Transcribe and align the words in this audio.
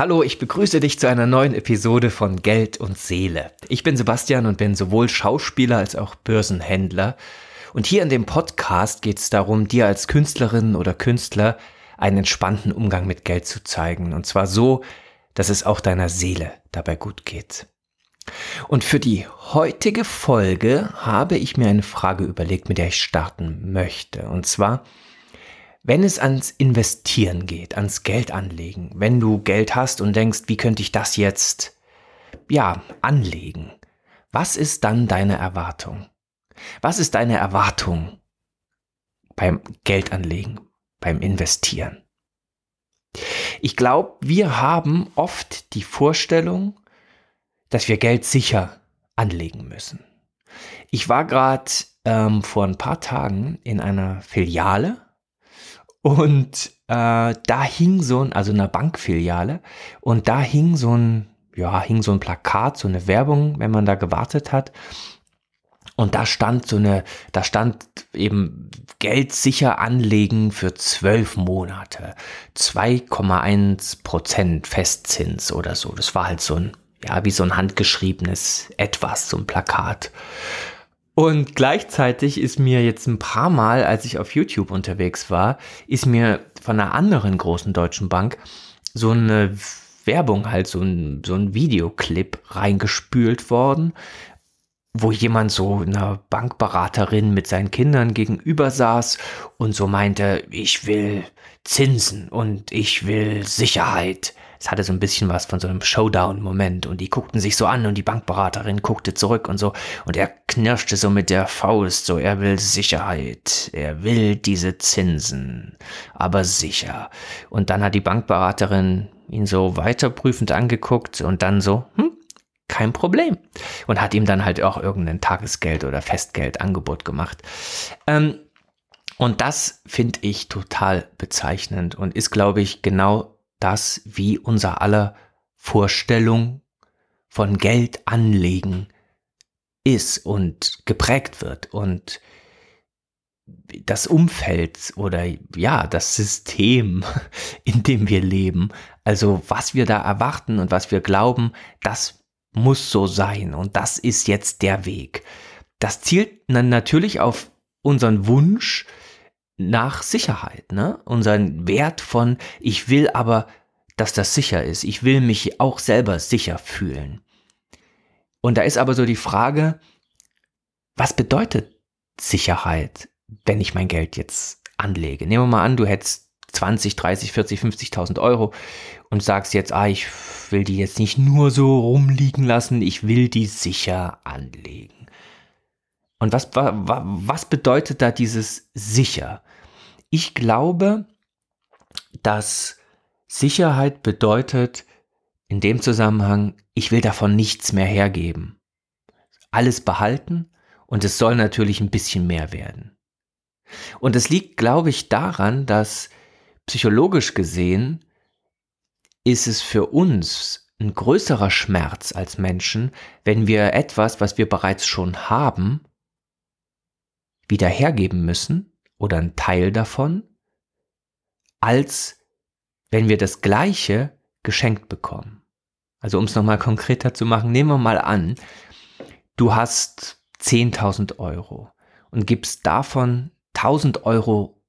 Hallo, 0.00 0.22
ich 0.22 0.38
begrüße 0.38 0.80
dich 0.80 0.98
zu 0.98 1.10
einer 1.10 1.26
neuen 1.26 1.52
Episode 1.52 2.08
von 2.08 2.40
Geld 2.40 2.78
und 2.78 2.96
Seele. 2.96 3.52
Ich 3.68 3.82
bin 3.82 3.98
Sebastian 3.98 4.46
und 4.46 4.56
bin 4.56 4.74
sowohl 4.74 5.10
Schauspieler 5.10 5.76
als 5.76 5.94
auch 5.94 6.14
Börsenhändler. 6.14 7.18
Und 7.74 7.84
hier 7.84 8.02
in 8.02 8.08
dem 8.08 8.24
Podcast 8.24 9.02
geht 9.02 9.18
es 9.18 9.28
darum, 9.28 9.68
dir 9.68 9.84
als 9.84 10.08
Künstlerin 10.08 10.74
oder 10.74 10.94
Künstler 10.94 11.58
einen 11.98 12.16
entspannten 12.16 12.72
Umgang 12.72 13.06
mit 13.06 13.26
Geld 13.26 13.44
zu 13.44 13.62
zeigen. 13.62 14.14
Und 14.14 14.24
zwar 14.24 14.46
so, 14.46 14.82
dass 15.34 15.50
es 15.50 15.66
auch 15.66 15.80
deiner 15.80 16.08
Seele 16.08 16.50
dabei 16.72 16.96
gut 16.96 17.26
geht. 17.26 17.66
Und 18.68 18.84
für 18.84 19.00
die 19.00 19.26
heutige 19.52 20.04
Folge 20.04 20.88
habe 20.94 21.36
ich 21.36 21.58
mir 21.58 21.68
eine 21.68 21.82
Frage 21.82 22.24
überlegt, 22.24 22.70
mit 22.70 22.78
der 22.78 22.88
ich 22.88 23.02
starten 23.02 23.70
möchte. 23.70 24.30
Und 24.30 24.46
zwar, 24.46 24.82
wenn 25.82 26.02
es 26.04 26.18
ans 26.18 26.50
Investieren 26.50 27.46
geht, 27.46 27.76
ans 27.76 28.02
Geld 28.02 28.30
anlegen, 28.30 28.90
wenn 28.94 29.20
du 29.20 29.42
Geld 29.42 29.74
hast 29.74 30.00
und 30.00 30.14
denkst, 30.14 30.42
wie 30.46 30.56
könnte 30.56 30.82
ich 30.82 30.92
das 30.92 31.16
jetzt, 31.16 31.76
ja, 32.50 32.82
anlegen, 33.00 33.72
was 34.30 34.56
ist 34.56 34.84
dann 34.84 35.08
deine 35.08 35.36
Erwartung? 35.36 36.08
Was 36.82 36.98
ist 36.98 37.14
deine 37.14 37.38
Erwartung 37.38 38.20
beim 39.34 39.62
Geldanlegen, 39.84 40.60
beim 41.00 41.20
Investieren? 41.20 42.04
Ich 43.60 43.76
glaube, 43.76 44.16
wir 44.20 44.60
haben 44.60 45.10
oft 45.14 45.74
die 45.74 45.82
Vorstellung, 45.82 46.78
dass 47.70 47.88
wir 47.88 47.96
Geld 47.96 48.24
sicher 48.24 48.80
anlegen 49.16 49.66
müssen. 49.66 50.04
Ich 50.90 51.08
war 51.08 51.24
gerade 51.24 51.70
ähm, 52.04 52.42
vor 52.42 52.64
ein 52.64 52.78
paar 52.78 53.00
Tagen 53.00 53.58
in 53.62 53.80
einer 53.80 54.20
Filiale 54.22 55.09
und 56.02 56.72
äh, 56.88 57.34
da 57.46 57.62
hing 57.62 58.02
so 58.02 58.24
ein, 58.24 58.32
also 58.32 58.52
eine 58.52 58.68
Bankfiliale, 58.68 59.60
und 60.00 60.28
da 60.28 60.40
hing 60.40 60.76
so 60.76 60.96
ein, 60.96 61.28
ja, 61.54 61.80
hing 61.82 62.02
so 62.02 62.12
ein 62.12 62.20
Plakat, 62.20 62.78
so 62.78 62.88
eine 62.88 63.06
Werbung, 63.06 63.58
wenn 63.58 63.70
man 63.70 63.84
da 63.84 63.94
gewartet 63.94 64.52
hat. 64.52 64.72
Und 65.96 66.14
da 66.14 66.24
stand 66.24 66.66
so 66.66 66.76
eine, 66.76 67.04
da 67.32 67.44
stand 67.44 67.84
eben 68.14 68.70
Geld 69.00 69.34
sicher 69.34 69.78
anlegen 69.78 70.50
für 70.50 70.72
zwölf 70.72 71.36
Monate. 71.36 72.14
2,1 72.56 74.02
Prozent 74.02 74.66
Festzins 74.66 75.52
oder 75.52 75.74
so. 75.74 75.92
Das 75.92 76.14
war 76.14 76.26
halt 76.26 76.40
so 76.40 76.54
ein, 76.54 76.72
ja, 77.04 77.22
wie 77.26 77.30
so 77.30 77.42
ein 77.42 77.54
handgeschriebenes 77.54 78.70
Etwas, 78.78 79.28
so 79.28 79.36
ein 79.36 79.46
Plakat. 79.46 80.10
Und 81.14 81.54
gleichzeitig 81.54 82.40
ist 82.40 82.58
mir 82.58 82.84
jetzt 82.84 83.06
ein 83.06 83.18
paar 83.18 83.50
Mal, 83.50 83.84
als 83.84 84.04
ich 84.04 84.18
auf 84.18 84.34
YouTube 84.34 84.70
unterwegs 84.70 85.30
war, 85.30 85.58
ist 85.86 86.06
mir 86.06 86.40
von 86.60 86.78
einer 86.78 86.94
anderen 86.94 87.36
großen 87.36 87.72
deutschen 87.72 88.08
Bank 88.08 88.38
so 88.94 89.10
eine 89.10 89.56
Werbung, 90.04 90.50
halt 90.50 90.66
so 90.66 90.80
ein, 90.80 91.22
so 91.24 91.34
ein 91.34 91.54
Videoclip 91.54 92.38
reingespült 92.48 93.50
worden, 93.50 93.92
wo 94.92 95.12
jemand 95.12 95.52
so 95.52 95.78
einer 95.78 96.20
Bankberaterin 96.30 97.32
mit 97.32 97.46
seinen 97.46 97.70
Kindern 97.70 98.14
gegenüber 98.14 98.70
saß 98.70 99.18
und 99.58 99.74
so 99.74 99.86
meinte, 99.86 100.44
ich 100.50 100.86
will 100.86 101.24
Zinsen 101.64 102.28
und 102.28 102.72
ich 102.72 103.06
will 103.06 103.46
Sicherheit 103.46 104.34
es 104.60 104.70
hatte 104.70 104.84
so 104.84 104.92
ein 104.92 105.00
bisschen 105.00 105.28
was 105.28 105.46
von 105.46 105.58
so 105.58 105.68
einem 105.68 105.80
Showdown-Moment 105.80 106.86
und 106.86 107.00
die 107.00 107.08
guckten 107.08 107.40
sich 107.40 107.56
so 107.56 107.66
an 107.66 107.86
und 107.86 107.94
die 107.94 108.02
Bankberaterin 108.02 108.82
guckte 108.82 109.14
zurück 109.14 109.48
und 109.48 109.58
so 109.58 109.72
und 110.04 110.16
er 110.16 110.28
knirschte 110.48 110.96
so 110.96 111.08
mit 111.08 111.30
der 111.30 111.46
Faust, 111.46 112.06
so 112.06 112.18
er 112.18 112.40
will 112.40 112.58
Sicherheit, 112.58 113.70
er 113.72 114.02
will 114.02 114.36
diese 114.36 114.76
Zinsen, 114.78 115.76
aber 116.14 116.44
sicher. 116.44 117.10
Und 117.48 117.70
dann 117.70 117.82
hat 117.82 117.94
die 117.94 118.00
Bankberaterin 118.00 119.08
ihn 119.30 119.46
so 119.46 119.76
weiterprüfend 119.76 120.52
angeguckt 120.52 121.20
und 121.22 121.42
dann 121.42 121.60
so, 121.60 121.86
hm, 121.94 122.12
kein 122.68 122.92
Problem. 122.92 123.38
Und 123.86 124.00
hat 124.00 124.14
ihm 124.14 124.24
dann 124.24 124.44
halt 124.44 124.62
auch 124.62 124.76
irgendein 124.76 125.20
Tagesgeld 125.20 125.84
oder 125.84 126.02
Festgeldangebot 126.02 127.04
gemacht. 127.04 127.42
Ähm, 128.06 128.38
und 129.18 129.40
das 129.40 129.82
finde 129.86 130.20
ich 130.22 130.48
total 130.48 131.06
bezeichnend 131.18 131.94
und 131.94 132.14
ist, 132.14 132.30
glaube 132.30 132.60
ich, 132.62 132.80
genau 132.80 133.36
das, 133.60 134.02
wie 134.04 134.38
unser 134.38 134.82
aller 134.82 135.14
Vorstellung 135.56 136.62
von 137.28 137.58
Geld 137.58 138.00
anlegen 138.06 138.88
ist 139.84 140.18
und 140.18 140.82
geprägt 140.84 141.42
wird 141.42 141.72
und 141.72 142.20
das 143.84 144.06
Umfeld 144.06 144.92
oder 144.96 145.24
ja, 145.56 145.86
das 145.86 146.16
System, 146.16 147.04
in 147.64 147.82
dem 147.82 148.08
wir 148.08 148.20
leben, 148.20 148.70
also 149.04 149.42
was 149.48 149.74
wir 149.74 149.86
da 149.86 149.98
erwarten 149.98 150.58
und 150.58 150.70
was 150.70 150.90
wir 150.90 151.00
glauben, 151.00 151.52
das 151.82 152.24
muss 152.52 152.90
so 152.90 153.06
sein 153.06 153.54
und 153.54 153.76
das 153.76 153.98
ist 153.98 154.28
jetzt 154.28 154.62
der 154.62 154.84
Weg. 154.84 155.22
Das 155.78 156.00
zielt 156.00 156.42
dann 156.48 156.68
natürlich 156.68 157.20
auf 157.20 157.50
unseren 157.82 158.26
Wunsch, 158.26 158.86
nach 159.60 160.02
Sicherheit, 160.02 160.72
ne? 160.72 160.98
Unseren 161.04 161.68
Wert 161.68 162.00
von, 162.00 162.38
ich 162.60 162.88
will 162.88 163.10
aber, 163.10 163.46
dass 163.96 164.12
das 164.12 164.34
sicher 164.34 164.64
ist. 164.64 164.84
Ich 164.84 165.02
will 165.02 165.20
mich 165.20 165.60
auch 165.60 165.78
selber 165.78 166.18
sicher 166.18 166.58
fühlen. 166.58 167.20
Und 168.40 168.56
da 168.56 168.62
ist 168.62 168.78
aber 168.78 168.94
so 168.94 169.04
die 169.04 169.16
Frage, 169.16 169.78
was 170.96 171.14
bedeutet 171.14 171.76
Sicherheit, 172.18 173.10
wenn 173.44 173.60
ich 173.60 173.74
mein 173.74 173.88
Geld 173.88 174.16
jetzt 174.16 174.62
anlege? 174.78 175.26
Nehmen 175.26 175.44
wir 175.44 175.48
mal 175.58 175.64
an, 175.64 175.76
du 175.76 175.84
hättest 175.84 176.30
20, 176.52 176.96
30, 176.96 177.32
40, 177.32 177.60
50.000 177.60 178.18
Euro 178.18 178.54
und 179.10 179.22
sagst 179.22 179.52
jetzt, 179.52 179.72
ah, 179.72 179.86
ich 179.86 180.06
will 180.50 180.64
die 180.64 180.78
jetzt 180.78 180.98
nicht 180.98 181.18
nur 181.18 181.50
so 181.50 181.80
rumliegen 181.80 182.44
lassen, 182.44 182.80
ich 182.80 183.06
will 183.06 183.28
die 183.28 183.46
sicher 183.46 184.20
anlegen. 184.24 185.06
Und 186.18 186.32
was, 186.32 186.50
was 186.54 187.44
bedeutet 187.44 188.02
da 188.02 188.10
dieses 188.10 188.70
sicher? 188.74 189.42
Ich 190.10 190.34
glaube, 190.34 191.06
dass 192.22 192.78
Sicherheit 193.28 194.02
bedeutet 194.02 194.84
in 195.46 195.60
dem 195.60 195.80
Zusammenhang, 195.80 196.56
ich 196.74 196.90
will 196.90 197.00
davon 197.00 197.36
nichts 197.36 197.72
mehr 197.72 197.86
hergeben. 197.86 198.60
Alles 199.52 199.80
behalten 199.80 200.50
und 200.86 201.04
es 201.04 201.16
soll 201.16 201.36
natürlich 201.36 201.80
ein 201.80 201.90
bisschen 201.90 202.26
mehr 202.26 202.52
werden. 202.52 202.96
Und 204.00 204.16
es 204.16 204.28
liegt, 204.28 204.56
glaube 204.56 204.90
ich, 204.90 205.08
daran, 205.08 205.64
dass 205.64 206.10
psychologisch 206.66 207.34
gesehen 207.34 208.04
ist 209.22 209.46
es 209.46 209.62
für 209.62 209.86
uns 209.86 210.72
ein 210.80 210.94
größerer 210.94 211.50
Schmerz 211.50 212.12
als 212.12 212.38
Menschen, 212.38 212.90
wenn 213.24 213.46
wir 213.46 213.74
etwas, 213.74 214.20
was 214.20 214.38
wir 214.38 214.48
bereits 214.48 214.86
schon 214.86 215.30
haben, 215.30 215.84
wieder 217.48 217.68
hergeben 217.68 218.24
müssen 218.24 218.69
oder 219.00 219.16
ein 219.16 219.34
Teil 219.34 219.72
davon, 219.72 220.22
als 221.58 222.18
wenn 222.90 223.08
wir 223.08 223.16
das 223.16 223.40
Gleiche 223.40 224.16
geschenkt 224.42 224.88
bekommen. 224.88 225.42
Also 226.00 226.18
um 226.18 226.24
es 226.24 226.34
nochmal 226.34 226.58
konkreter 226.58 227.14
zu 227.14 227.24
machen, 227.24 227.50
nehmen 227.50 227.70
wir 227.70 227.78
mal 227.78 227.98
an, 227.98 228.34
du 229.36 229.54
hast 229.54 230.22
10.000 230.40 231.18
Euro 231.18 231.70
und 232.10 232.26
gibst 232.26 232.66
davon 232.66 233.32
1.000 233.56 234.02
Euro 234.02 234.62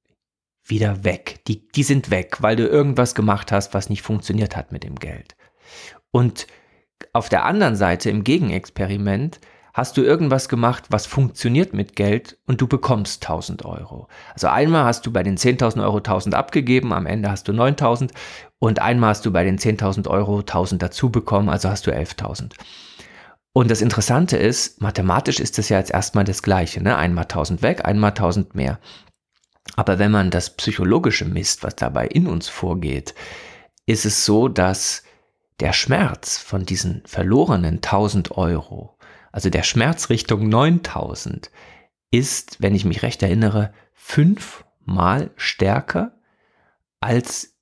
wieder 0.64 1.04
weg. 1.04 1.40
Die, 1.46 1.68
die 1.68 1.82
sind 1.82 2.10
weg, 2.10 2.38
weil 2.40 2.56
du 2.56 2.66
irgendwas 2.66 3.14
gemacht 3.14 3.52
hast, 3.52 3.74
was 3.74 3.90
nicht 3.90 4.02
funktioniert 4.02 4.56
hat 4.56 4.72
mit 4.72 4.82
dem 4.82 4.96
Geld. 4.96 5.36
Und 6.10 6.46
auf 7.12 7.28
der 7.28 7.44
anderen 7.44 7.76
Seite 7.76 8.08
im 8.08 8.24
Gegenexperiment 8.24 9.40
hast 9.72 9.96
du 9.96 10.02
irgendwas 10.02 10.48
gemacht, 10.48 10.84
was 10.90 11.06
funktioniert 11.06 11.72
mit 11.72 11.96
Geld 11.96 12.38
und 12.46 12.60
du 12.60 12.66
bekommst 12.66 13.22
1000 13.24 13.64
Euro. 13.64 14.08
Also 14.34 14.48
einmal 14.48 14.84
hast 14.84 15.06
du 15.06 15.12
bei 15.12 15.22
den 15.22 15.38
10.000 15.38 15.82
Euro 15.82 15.98
1000 15.98 16.34
abgegeben, 16.34 16.92
am 16.92 17.06
Ende 17.06 17.30
hast 17.30 17.48
du 17.48 17.52
9000 17.52 18.12
und 18.58 18.80
einmal 18.80 19.10
hast 19.10 19.24
du 19.24 19.32
bei 19.32 19.44
den 19.44 19.58
10.000 19.58 20.08
Euro 20.08 20.40
1000 20.40 20.82
dazu 20.82 21.10
bekommen, 21.10 21.48
also 21.48 21.68
hast 21.68 21.86
du 21.86 21.90
11.000. 21.90 22.52
Und 23.54 23.70
das 23.70 23.82
Interessante 23.82 24.36
ist, 24.36 24.80
mathematisch 24.80 25.38
ist 25.38 25.58
das 25.58 25.68
ja 25.68 25.78
jetzt 25.78 25.90
erstmal 25.90 26.24
das 26.24 26.42
Gleiche, 26.42 26.82
ne? 26.82 26.96
Einmal 26.96 27.24
1000 27.24 27.60
weg, 27.60 27.84
einmal 27.84 28.10
1000 28.10 28.54
mehr. 28.54 28.78
Aber 29.76 29.98
wenn 29.98 30.10
man 30.10 30.30
das 30.30 30.50
psychologische 30.56 31.26
misst, 31.26 31.62
was 31.62 31.76
dabei 31.76 32.06
in 32.06 32.26
uns 32.26 32.48
vorgeht, 32.48 33.14
ist 33.86 34.06
es 34.06 34.24
so, 34.24 34.48
dass 34.48 35.02
der 35.60 35.72
Schmerz 35.72 36.38
von 36.38 36.64
diesen 36.64 37.02
verlorenen 37.06 37.76
1000 37.76 38.32
Euro 38.36 38.96
also 39.32 39.50
der 39.50 39.62
Schmerz 39.62 40.10
Richtung 40.10 40.48
9000 40.48 41.50
ist, 42.10 42.60
wenn 42.60 42.74
ich 42.74 42.84
mich 42.84 43.02
recht 43.02 43.22
erinnere, 43.22 43.72
fünfmal 43.94 45.30
stärker 45.36 46.12
als 47.00 47.56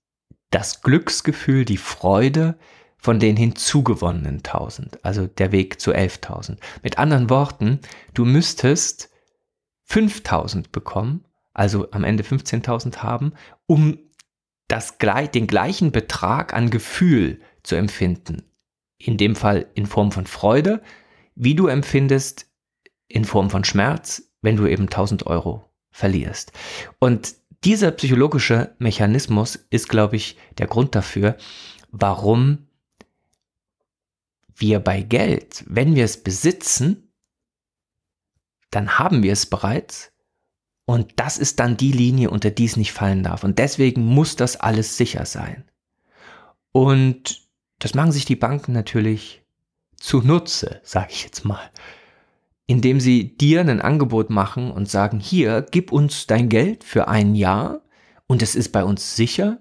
das 0.50 0.82
Glücksgefühl, 0.82 1.64
die 1.64 1.76
Freude 1.76 2.58
von 2.98 3.20
den 3.20 3.36
hinzugewonnenen 3.36 4.38
1000, 4.38 5.02
also 5.04 5.26
der 5.26 5.52
Weg 5.52 5.80
zu 5.80 5.92
11.000. 5.92 6.58
Mit 6.82 6.98
anderen 6.98 7.30
Worten, 7.30 7.80
du 8.12 8.24
müsstest 8.24 9.10
5000 9.84 10.72
bekommen, 10.72 11.24
also 11.54 11.90
am 11.92 12.04
Ende 12.04 12.24
15.000 12.24 12.98
haben, 12.98 13.32
um 13.66 13.98
das, 14.68 14.98
den 14.98 15.46
gleichen 15.46 15.92
Betrag 15.92 16.52
an 16.52 16.70
Gefühl 16.70 17.40
zu 17.62 17.76
empfinden. 17.76 18.42
In 18.98 19.16
dem 19.16 19.34
Fall 19.34 19.66
in 19.74 19.86
Form 19.86 20.12
von 20.12 20.26
Freude, 20.26 20.82
wie 21.34 21.54
du 21.54 21.66
empfindest 21.66 22.46
in 23.08 23.24
Form 23.24 23.50
von 23.50 23.64
Schmerz, 23.64 24.22
wenn 24.42 24.56
du 24.56 24.66
eben 24.66 24.84
1000 24.84 25.26
Euro 25.26 25.64
verlierst. 25.90 26.52
Und 26.98 27.34
dieser 27.64 27.90
psychologische 27.90 28.74
Mechanismus 28.78 29.56
ist, 29.70 29.88
glaube 29.88 30.16
ich, 30.16 30.36
der 30.58 30.66
Grund 30.66 30.94
dafür, 30.94 31.36
warum 31.90 32.66
wir 34.54 34.80
bei 34.80 35.02
Geld, 35.02 35.64
wenn 35.66 35.94
wir 35.94 36.04
es 36.04 36.22
besitzen, 36.22 37.12
dann 38.70 38.98
haben 38.98 39.22
wir 39.22 39.32
es 39.32 39.46
bereits. 39.46 40.12
Und 40.84 41.12
das 41.16 41.38
ist 41.38 41.60
dann 41.60 41.76
die 41.76 41.92
Linie, 41.92 42.30
unter 42.30 42.50
die 42.50 42.64
es 42.64 42.76
nicht 42.76 42.92
fallen 42.92 43.22
darf. 43.22 43.44
Und 43.44 43.58
deswegen 43.58 44.04
muss 44.04 44.36
das 44.36 44.56
alles 44.56 44.96
sicher 44.96 45.24
sein. 45.24 45.64
Und 46.72 47.48
das 47.78 47.94
machen 47.94 48.12
sich 48.12 48.24
die 48.24 48.36
Banken 48.36 48.72
natürlich 48.72 49.39
zunutze, 50.00 50.80
sage 50.82 51.08
ich 51.10 51.22
jetzt 51.22 51.44
mal 51.44 51.70
indem 52.70 53.00
sie 53.00 53.36
dir 53.36 53.62
ein 53.62 53.80
Angebot 53.80 54.30
machen 54.30 54.70
und 54.70 54.88
sagen, 54.88 55.18
hier, 55.18 55.66
gib 55.72 55.90
uns 55.90 56.28
dein 56.28 56.48
Geld 56.48 56.84
für 56.84 57.08
ein 57.08 57.34
Jahr 57.34 57.80
und 58.28 58.42
es 58.42 58.54
ist 58.54 58.68
bei 58.68 58.84
uns 58.84 59.16
sicher 59.16 59.58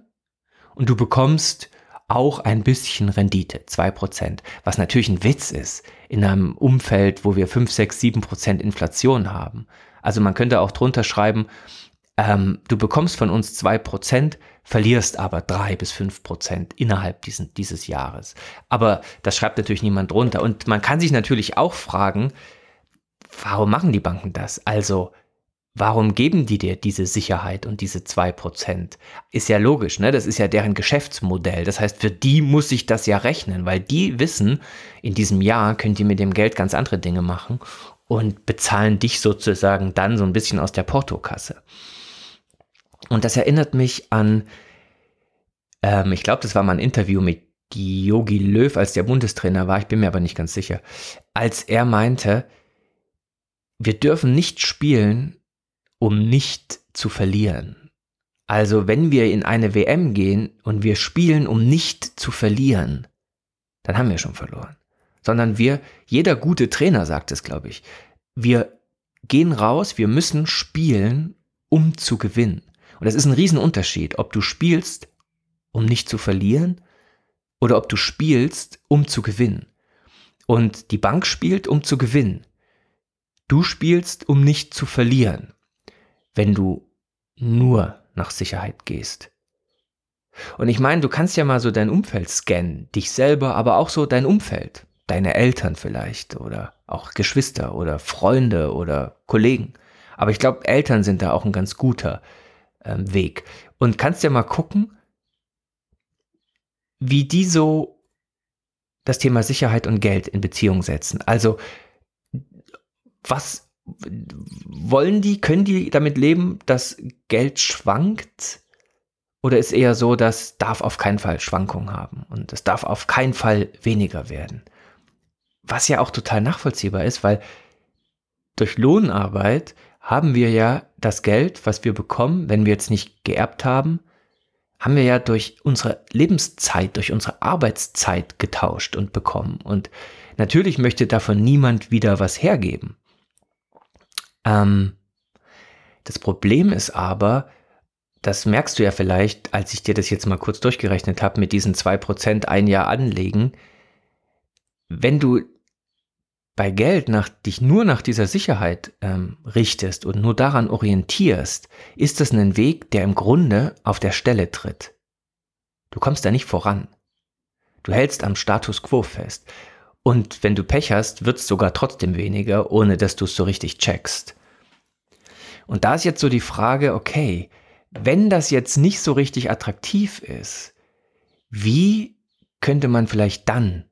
und 0.75 0.89
du 0.89 0.95
bekommst 0.95 1.71
auch 2.07 2.37
ein 2.37 2.61
bisschen 2.61 3.09
Rendite, 3.09 3.65
zwei 3.65 3.89
Prozent, 3.89 4.43
was 4.63 4.77
natürlich 4.77 5.09
ein 5.09 5.23
Witz 5.23 5.49
ist 5.49 5.81
in 6.07 6.23
einem 6.23 6.55
Umfeld, 6.55 7.25
wo 7.25 7.35
wir 7.35 7.47
fünf, 7.47 7.71
sechs, 7.71 7.99
sieben 7.99 8.21
Prozent 8.21 8.61
Inflation 8.61 9.33
haben. 9.33 9.65
Also 10.03 10.21
man 10.21 10.35
könnte 10.35 10.59
auch 10.59 10.69
drunter 10.69 11.03
schreiben, 11.03 11.47
ähm, 12.27 12.59
du 12.67 12.77
bekommst 12.77 13.17
von 13.17 13.29
uns 13.29 13.53
zwei 13.55 13.77
Prozent, 13.77 14.37
verlierst 14.63 15.17
aber 15.17 15.41
drei 15.41 15.75
bis 15.75 15.91
fünf 15.91 16.23
Prozent 16.23 16.73
innerhalb 16.73 17.21
diesen, 17.23 17.53
dieses 17.53 17.87
Jahres. 17.87 18.35
Aber 18.67 19.01
das 19.23 19.35
schreibt 19.35 19.57
natürlich 19.57 19.83
niemand 19.83 20.11
drunter. 20.11 20.41
Und 20.41 20.67
man 20.67 20.81
kann 20.81 20.99
sich 20.99 21.11
natürlich 21.11 21.57
auch 21.57 21.73
fragen, 21.73 22.33
warum 23.43 23.69
machen 23.69 23.91
die 23.91 23.99
Banken 23.99 24.33
das? 24.33 24.65
Also, 24.65 25.11
warum 25.75 26.13
geben 26.13 26.45
die 26.45 26.57
dir 26.57 26.75
diese 26.75 27.05
Sicherheit 27.05 27.65
und 27.65 27.81
diese 27.81 27.99
2%? 27.99 28.97
Ist 29.31 29.49
ja 29.49 29.57
logisch, 29.57 29.99
ne? 29.99 30.11
Das 30.11 30.25
ist 30.25 30.37
ja 30.37 30.47
deren 30.47 30.73
Geschäftsmodell. 30.73 31.63
Das 31.63 31.79
heißt, 31.79 31.97
für 31.97 32.11
die 32.11 32.41
muss 32.41 32.69
sich 32.69 32.85
das 32.85 33.05
ja 33.05 33.17
rechnen, 33.17 33.65
weil 33.65 33.79
die 33.79 34.19
wissen, 34.19 34.61
in 35.01 35.13
diesem 35.13 35.41
Jahr 35.41 35.75
könnt 35.75 35.99
ihr 35.99 36.05
mit 36.05 36.19
dem 36.19 36.33
Geld 36.33 36.55
ganz 36.55 36.73
andere 36.73 36.99
Dinge 36.99 37.21
machen 37.21 37.59
und 38.07 38.45
bezahlen 38.45 38.99
dich 38.99 39.21
sozusagen 39.21 39.93
dann 39.93 40.17
so 40.17 40.23
ein 40.23 40.33
bisschen 40.33 40.59
aus 40.59 40.71
der 40.71 40.83
Portokasse. 40.83 41.61
Und 43.09 43.25
das 43.25 43.37
erinnert 43.37 43.73
mich 43.73 44.11
an, 44.11 44.43
ähm, 45.81 46.11
ich 46.11 46.23
glaube, 46.23 46.41
das 46.41 46.55
war 46.55 46.63
mal 46.63 46.73
ein 46.73 46.79
Interview 46.79 47.21
mit 47.21 47.43
Yogi 47.73 48.39
Löw, 48.39 48.75
als 48.77 48.93
der 48.93 49.03
Bundestrainer 49.03 49.67
war, 49.67 49.79
ich 49.79 49.87
bin 49.87 49.99
mir 49.99 50.07
aber 50.07 50.19
nicht 50.19 50.35
ganz 50.35 50.53
sicher, 50.53 50.81
als 51.33 51.63
er 51.63 51.85
meinte, 51.85 52.45
wir 53.77 53.99
dürfen 53.99 54.33
nicht 54.33 54.59
spielen, 54.59 55.37
um 55.99 56.29
nicht 56.29 56.79
zu 56.93 57.09
verlieren. 57.09 57.91
Also 58.47 58.87
wenn 58.87 59.11
wir 59.11 59.31
in 59.31 59.43
eine 59.43 59.75
WM 59.75 60.13
gehen 60.15 60.49
und 60.63 60.83
wir 60.83 60.95
spielen, 60.95 61.45
um 61.45 61.63
nicht 61.67 62.19
zu 62.19 62.31
verlieren, 62.31 63.07
dann 63.83 63.97
haben 63.97 64.09
wir 64.09 64.17
schon 64.17 64.33
verloren. 64.33 64.75
Sondern 65.21 65.57
wir, 65.57 65.79
jeder 66.07 66.35
gute 66.35 66.69
Trainer 66.69 67.05
sagt 67.05 67.31
es, 67.31 67.43
glaube 67.43 67.67
ich, 67.67 67.83
wir 68.35 68.79
gehen 69.27 69.51
raus, 69.51 69.97
wir 69.97 70.07
müssen 70.07 70.47
spielen, 70.47 71.35
um 71.69 71.97
zu 71.97 72.17
gewinnen. 72.17 72.63
Und 72.99 73.05
das 73.05 73.15
ist 73.15 73.25
ein 73.25 73.33
Riesenunterschied, 73.33 74.19
ob 74.19 74.33
du 74.33 74.41
spielst, 74.41 75.07
um 75.71 75.85
nicht 75.85 76.09
zu 76.09 76.17
verlieren, 76.17 76.81
oder 77.61 77.77
ob 77.77 77.89
du 77.89 77.95
spielst, 77.95 78.79
um 78.87 79.07
zu 79.07 79.21
gewinnen. 79.21 79.65
Und 80.47 80.91
die 80.91 80.97
Bank 80.97 81.25
spielt, 81.25 81.67
um 81.67 81.83
zu 81.83 81.97
gewinnen. 81.97 82.45
Du 83.47 83.63
spielst, 83.63 84.27
um 84.29 84.43
nicht 84.43 84.73
zu 84.73 84.85
verlieren, 84.85 85.53
wenn 86.35 86.53
du 86.53 86.87
nur 87.35 87.99
nach 88.15 88.31
Sicherheit 88.31 88.85
gehst. 88.85 89.31
Und 90.57 90.69
ich 90.69 90.79
meine, 90.79 91.01
du 91.01 91.09
kannst 91.09 91.37
ja 91.37 91.45
mal 91.45 91.59
so 91.59 91.71
dein 91.71 91.89
Umfeld 91.89 92.29
scannen, 92.29 92.89
dich 92.95 93.11
selber, 93.11 93.55
aber 93.55 93.77
auch 93.77 93.89
so 93.89 94.05
dein 94.05 94.25
Umfeld, 94.25 94.85
deine 95.07 95.35
Eltern 95.35 95.75
vielleicht 95.75 96.35
oder 96.35 96.75
auch 96.87 97.13
Geschwister 97.13 97.75
oder 97.75 97.99
Freunde 97.99 98.73
oder 98.73 99.17
Kollegen. 99.25 99.73
Aber 100.15 100.31
ich 100.31 100.39
glaube, 100.39 100.67
Eltern 100.67 101.03
sind 101.03 101.21
da 101.21 101.31
auch 101.31 101.45
ein 101.45 101.51
ganz 101.51 101.75
guter 101.75 102.21
ähm, 102.83 103.13
Weg. 103.13 103.43
Und 103.77 103.97
kannst 103.97 104.23
ja 104.23 104.29
mal 104.29 104.43
gucken, 104.43 104.97
wie 106.99 107.25
die 107.25 107.45
so 107.45 108.01
das 109.05 109.17
Thema 109.17 109.43
Sicherheit 109.43 109.87
und 109.87 109.99
Geld 110.01 110.27
in 110.27 110.41
Beziehung 110.41 110.83
setzen. 110.83 111.21
Also 111.25 111.57
was 113.23 113.69
wollen 114.65 115.21
die, 115.21 115.41
können 115.41 115.65
die 115.65 115.89
damit 115.89 116.17
leben, 116.17 116.59
dass 116.65 116.97
Geld 117.27 117.59
schwankt? 117.59 118.61
Oder 119.41 119.57
ist 119.57 119.71
eher 119.71 119.95
so, 119.95 120.15
dass 120.15 120.57
darf 120.57 120.81
auf 120.81 120.97
keinen 120.97 121.19
Fall 121.19 121.39
Schwankungen 121.39 121.91
haben 121.91 122.25
und 122.29 122.51
es 122.51 122.63
darf 122.63 122.83
auf 122.83 123.07
keinen 123.07 123.33
Fall 123.33 123.69
weniger 123.81 124.29
werden? 124.29 124.63
Was 125.63 125.87
ja 125.87 126.01
auch 126.01 126.11
total 126.11 126.41
nachvollziehbar 126.41 127.05
ist, 127.05 127.23
weil 127.23 127.41
durch 128.57 128.77
Lohnarbeit 128.77 129.75
haben 129.99 130.35
wir 130.35 130.49
ja 130.49 130.83
das 130.97 131.21
Geld, 131.21 131.65
was 131.65 131.83
wir 131.83 131.93
bekommen, 131.93 132.49
wenn 132.49 132.65
wir 132.65 132.73
jetzt 132.73 132.89
nicht 132.89 133.23
geerbt 133.23 133.65
haben, 133.65 133.99
haben 134.79 134.95
wir 134.95 135.03
ja 135.03 135.19
durch 135.19 135.57
unsere 135.63 136.05
Lebenszeit, 136.11 136.95
durch 136.95 137.11
unsere 137.11 137.41
Arbeitszeit 137.41 138.39
getauscht 138.39 138.95
und 138.95 139.11
bekommen. 139.11 139.59
Und 139.63 139.89
natürlich 140.37 140.77
möchte 140.77 141.05
davon 141.05 141.43
niemand 141.43 141.91
wieder 141.91 142.19
was 142.19 142.41
hergeben. 142.41 142.95
Ähm, 144.45 144.93
das 146.05 146.17
Problem 146.17 146.71
ist 146.71 146.91
aber, 146.91 147.49
das 148.21 148.45
merkst 148.45 148.79
du 148.79 148.83
ja 148.83 148.91
vielleicht, 148.91 149.53
als 149.53 149.73
ich 149.73 149.83
dir 149.83 149.93
das 149.93 150.09
jetzt 150.09 150.25
mal 150.25 150.37
kurz 150.37 150.59
durchgerechnet 150.59 151.21
habe, 151.21 151.39
mit 151.39 151.51
diesen 151.51 151.75
2% 151.75 152.45
ein 152.45 152.67
Jahr 152.67 152.87
anlegen, 152.87 153.53
wenn 154.87 155.19
du 155.19 155.41
bei 156.59 156.71
Geld 156.71 157.07
nach, 157.07 157.29
dich 157.29 157.61
nur 157.61 157.85
nach 157.85 158.01
dieser 158.01 158.27
Sicherheit 158.27 158.91
ähm, 158.99 159.37
richtest 159.45 160.05
und 160.05 160.21
nur 160.21 160.35
daran 160.35 160.69
orientierst, 160.69 161.69
ist 161.95 162.19
das 162.19 162.33
ein 162.33 162.57
Weg, 162.57 162.91
der 162.91 163.05
im 163.05 163.15
Grunde 163.15 163.75
auf 163.85 164.01
der 164.01 164.11
Stelle 164.11 164.51
tritt. 164.51 164.93
Du 165.89 166.01
kommst 166.01 166.25
da 166.25 166.31
nicht 166.31 166.43
voran. 166.43 166.89
Du 167.83 167.93
hältst 167.93 168.25
am 168.25 168.35
Status 168.35 168.81
quo 168.81 169.03
fest. 169.03 169.47
Und 170.03 170.43
wenn 170.43 170.53
du 170.53 170.65
Pech 170.65 170.91
hast, 170.91 171.23
wird 171.23 171.37
es 171.37 171.47
sogar 171.47 171.73
trotzdem 171.73 172.17
weniger, 172.17 172.73
ohne 172.73 172.97
dass 172.97 173.15
du 173.15 173.23
es 173.23 173.37
so 173.37 173.45
richtig 173.45 173.77
checkst. 173.77 174.35
Und 175.65 175.85
da 175.85 175.95
ist 175.95 176.03
jetzt 176.03 176.19
so 176.19 176.27
die 176.27 176.41
Frage, 176.41 176.93
okay, 176.93 177.49
wenn 177.91 178.29
das 178.29 178.49
jetzt 178.49 178.75
nicht 178.75 178.99
so 178.99 179.13
richtig 179.13 179.49
attraktiv 179.49 180.19
ist, 180.19 180.73
wie 181.49 182.17
könnte 182.59 182.89
man 182.89 183.07
vielleicht 183.07 183.47
dann 183.47 183.88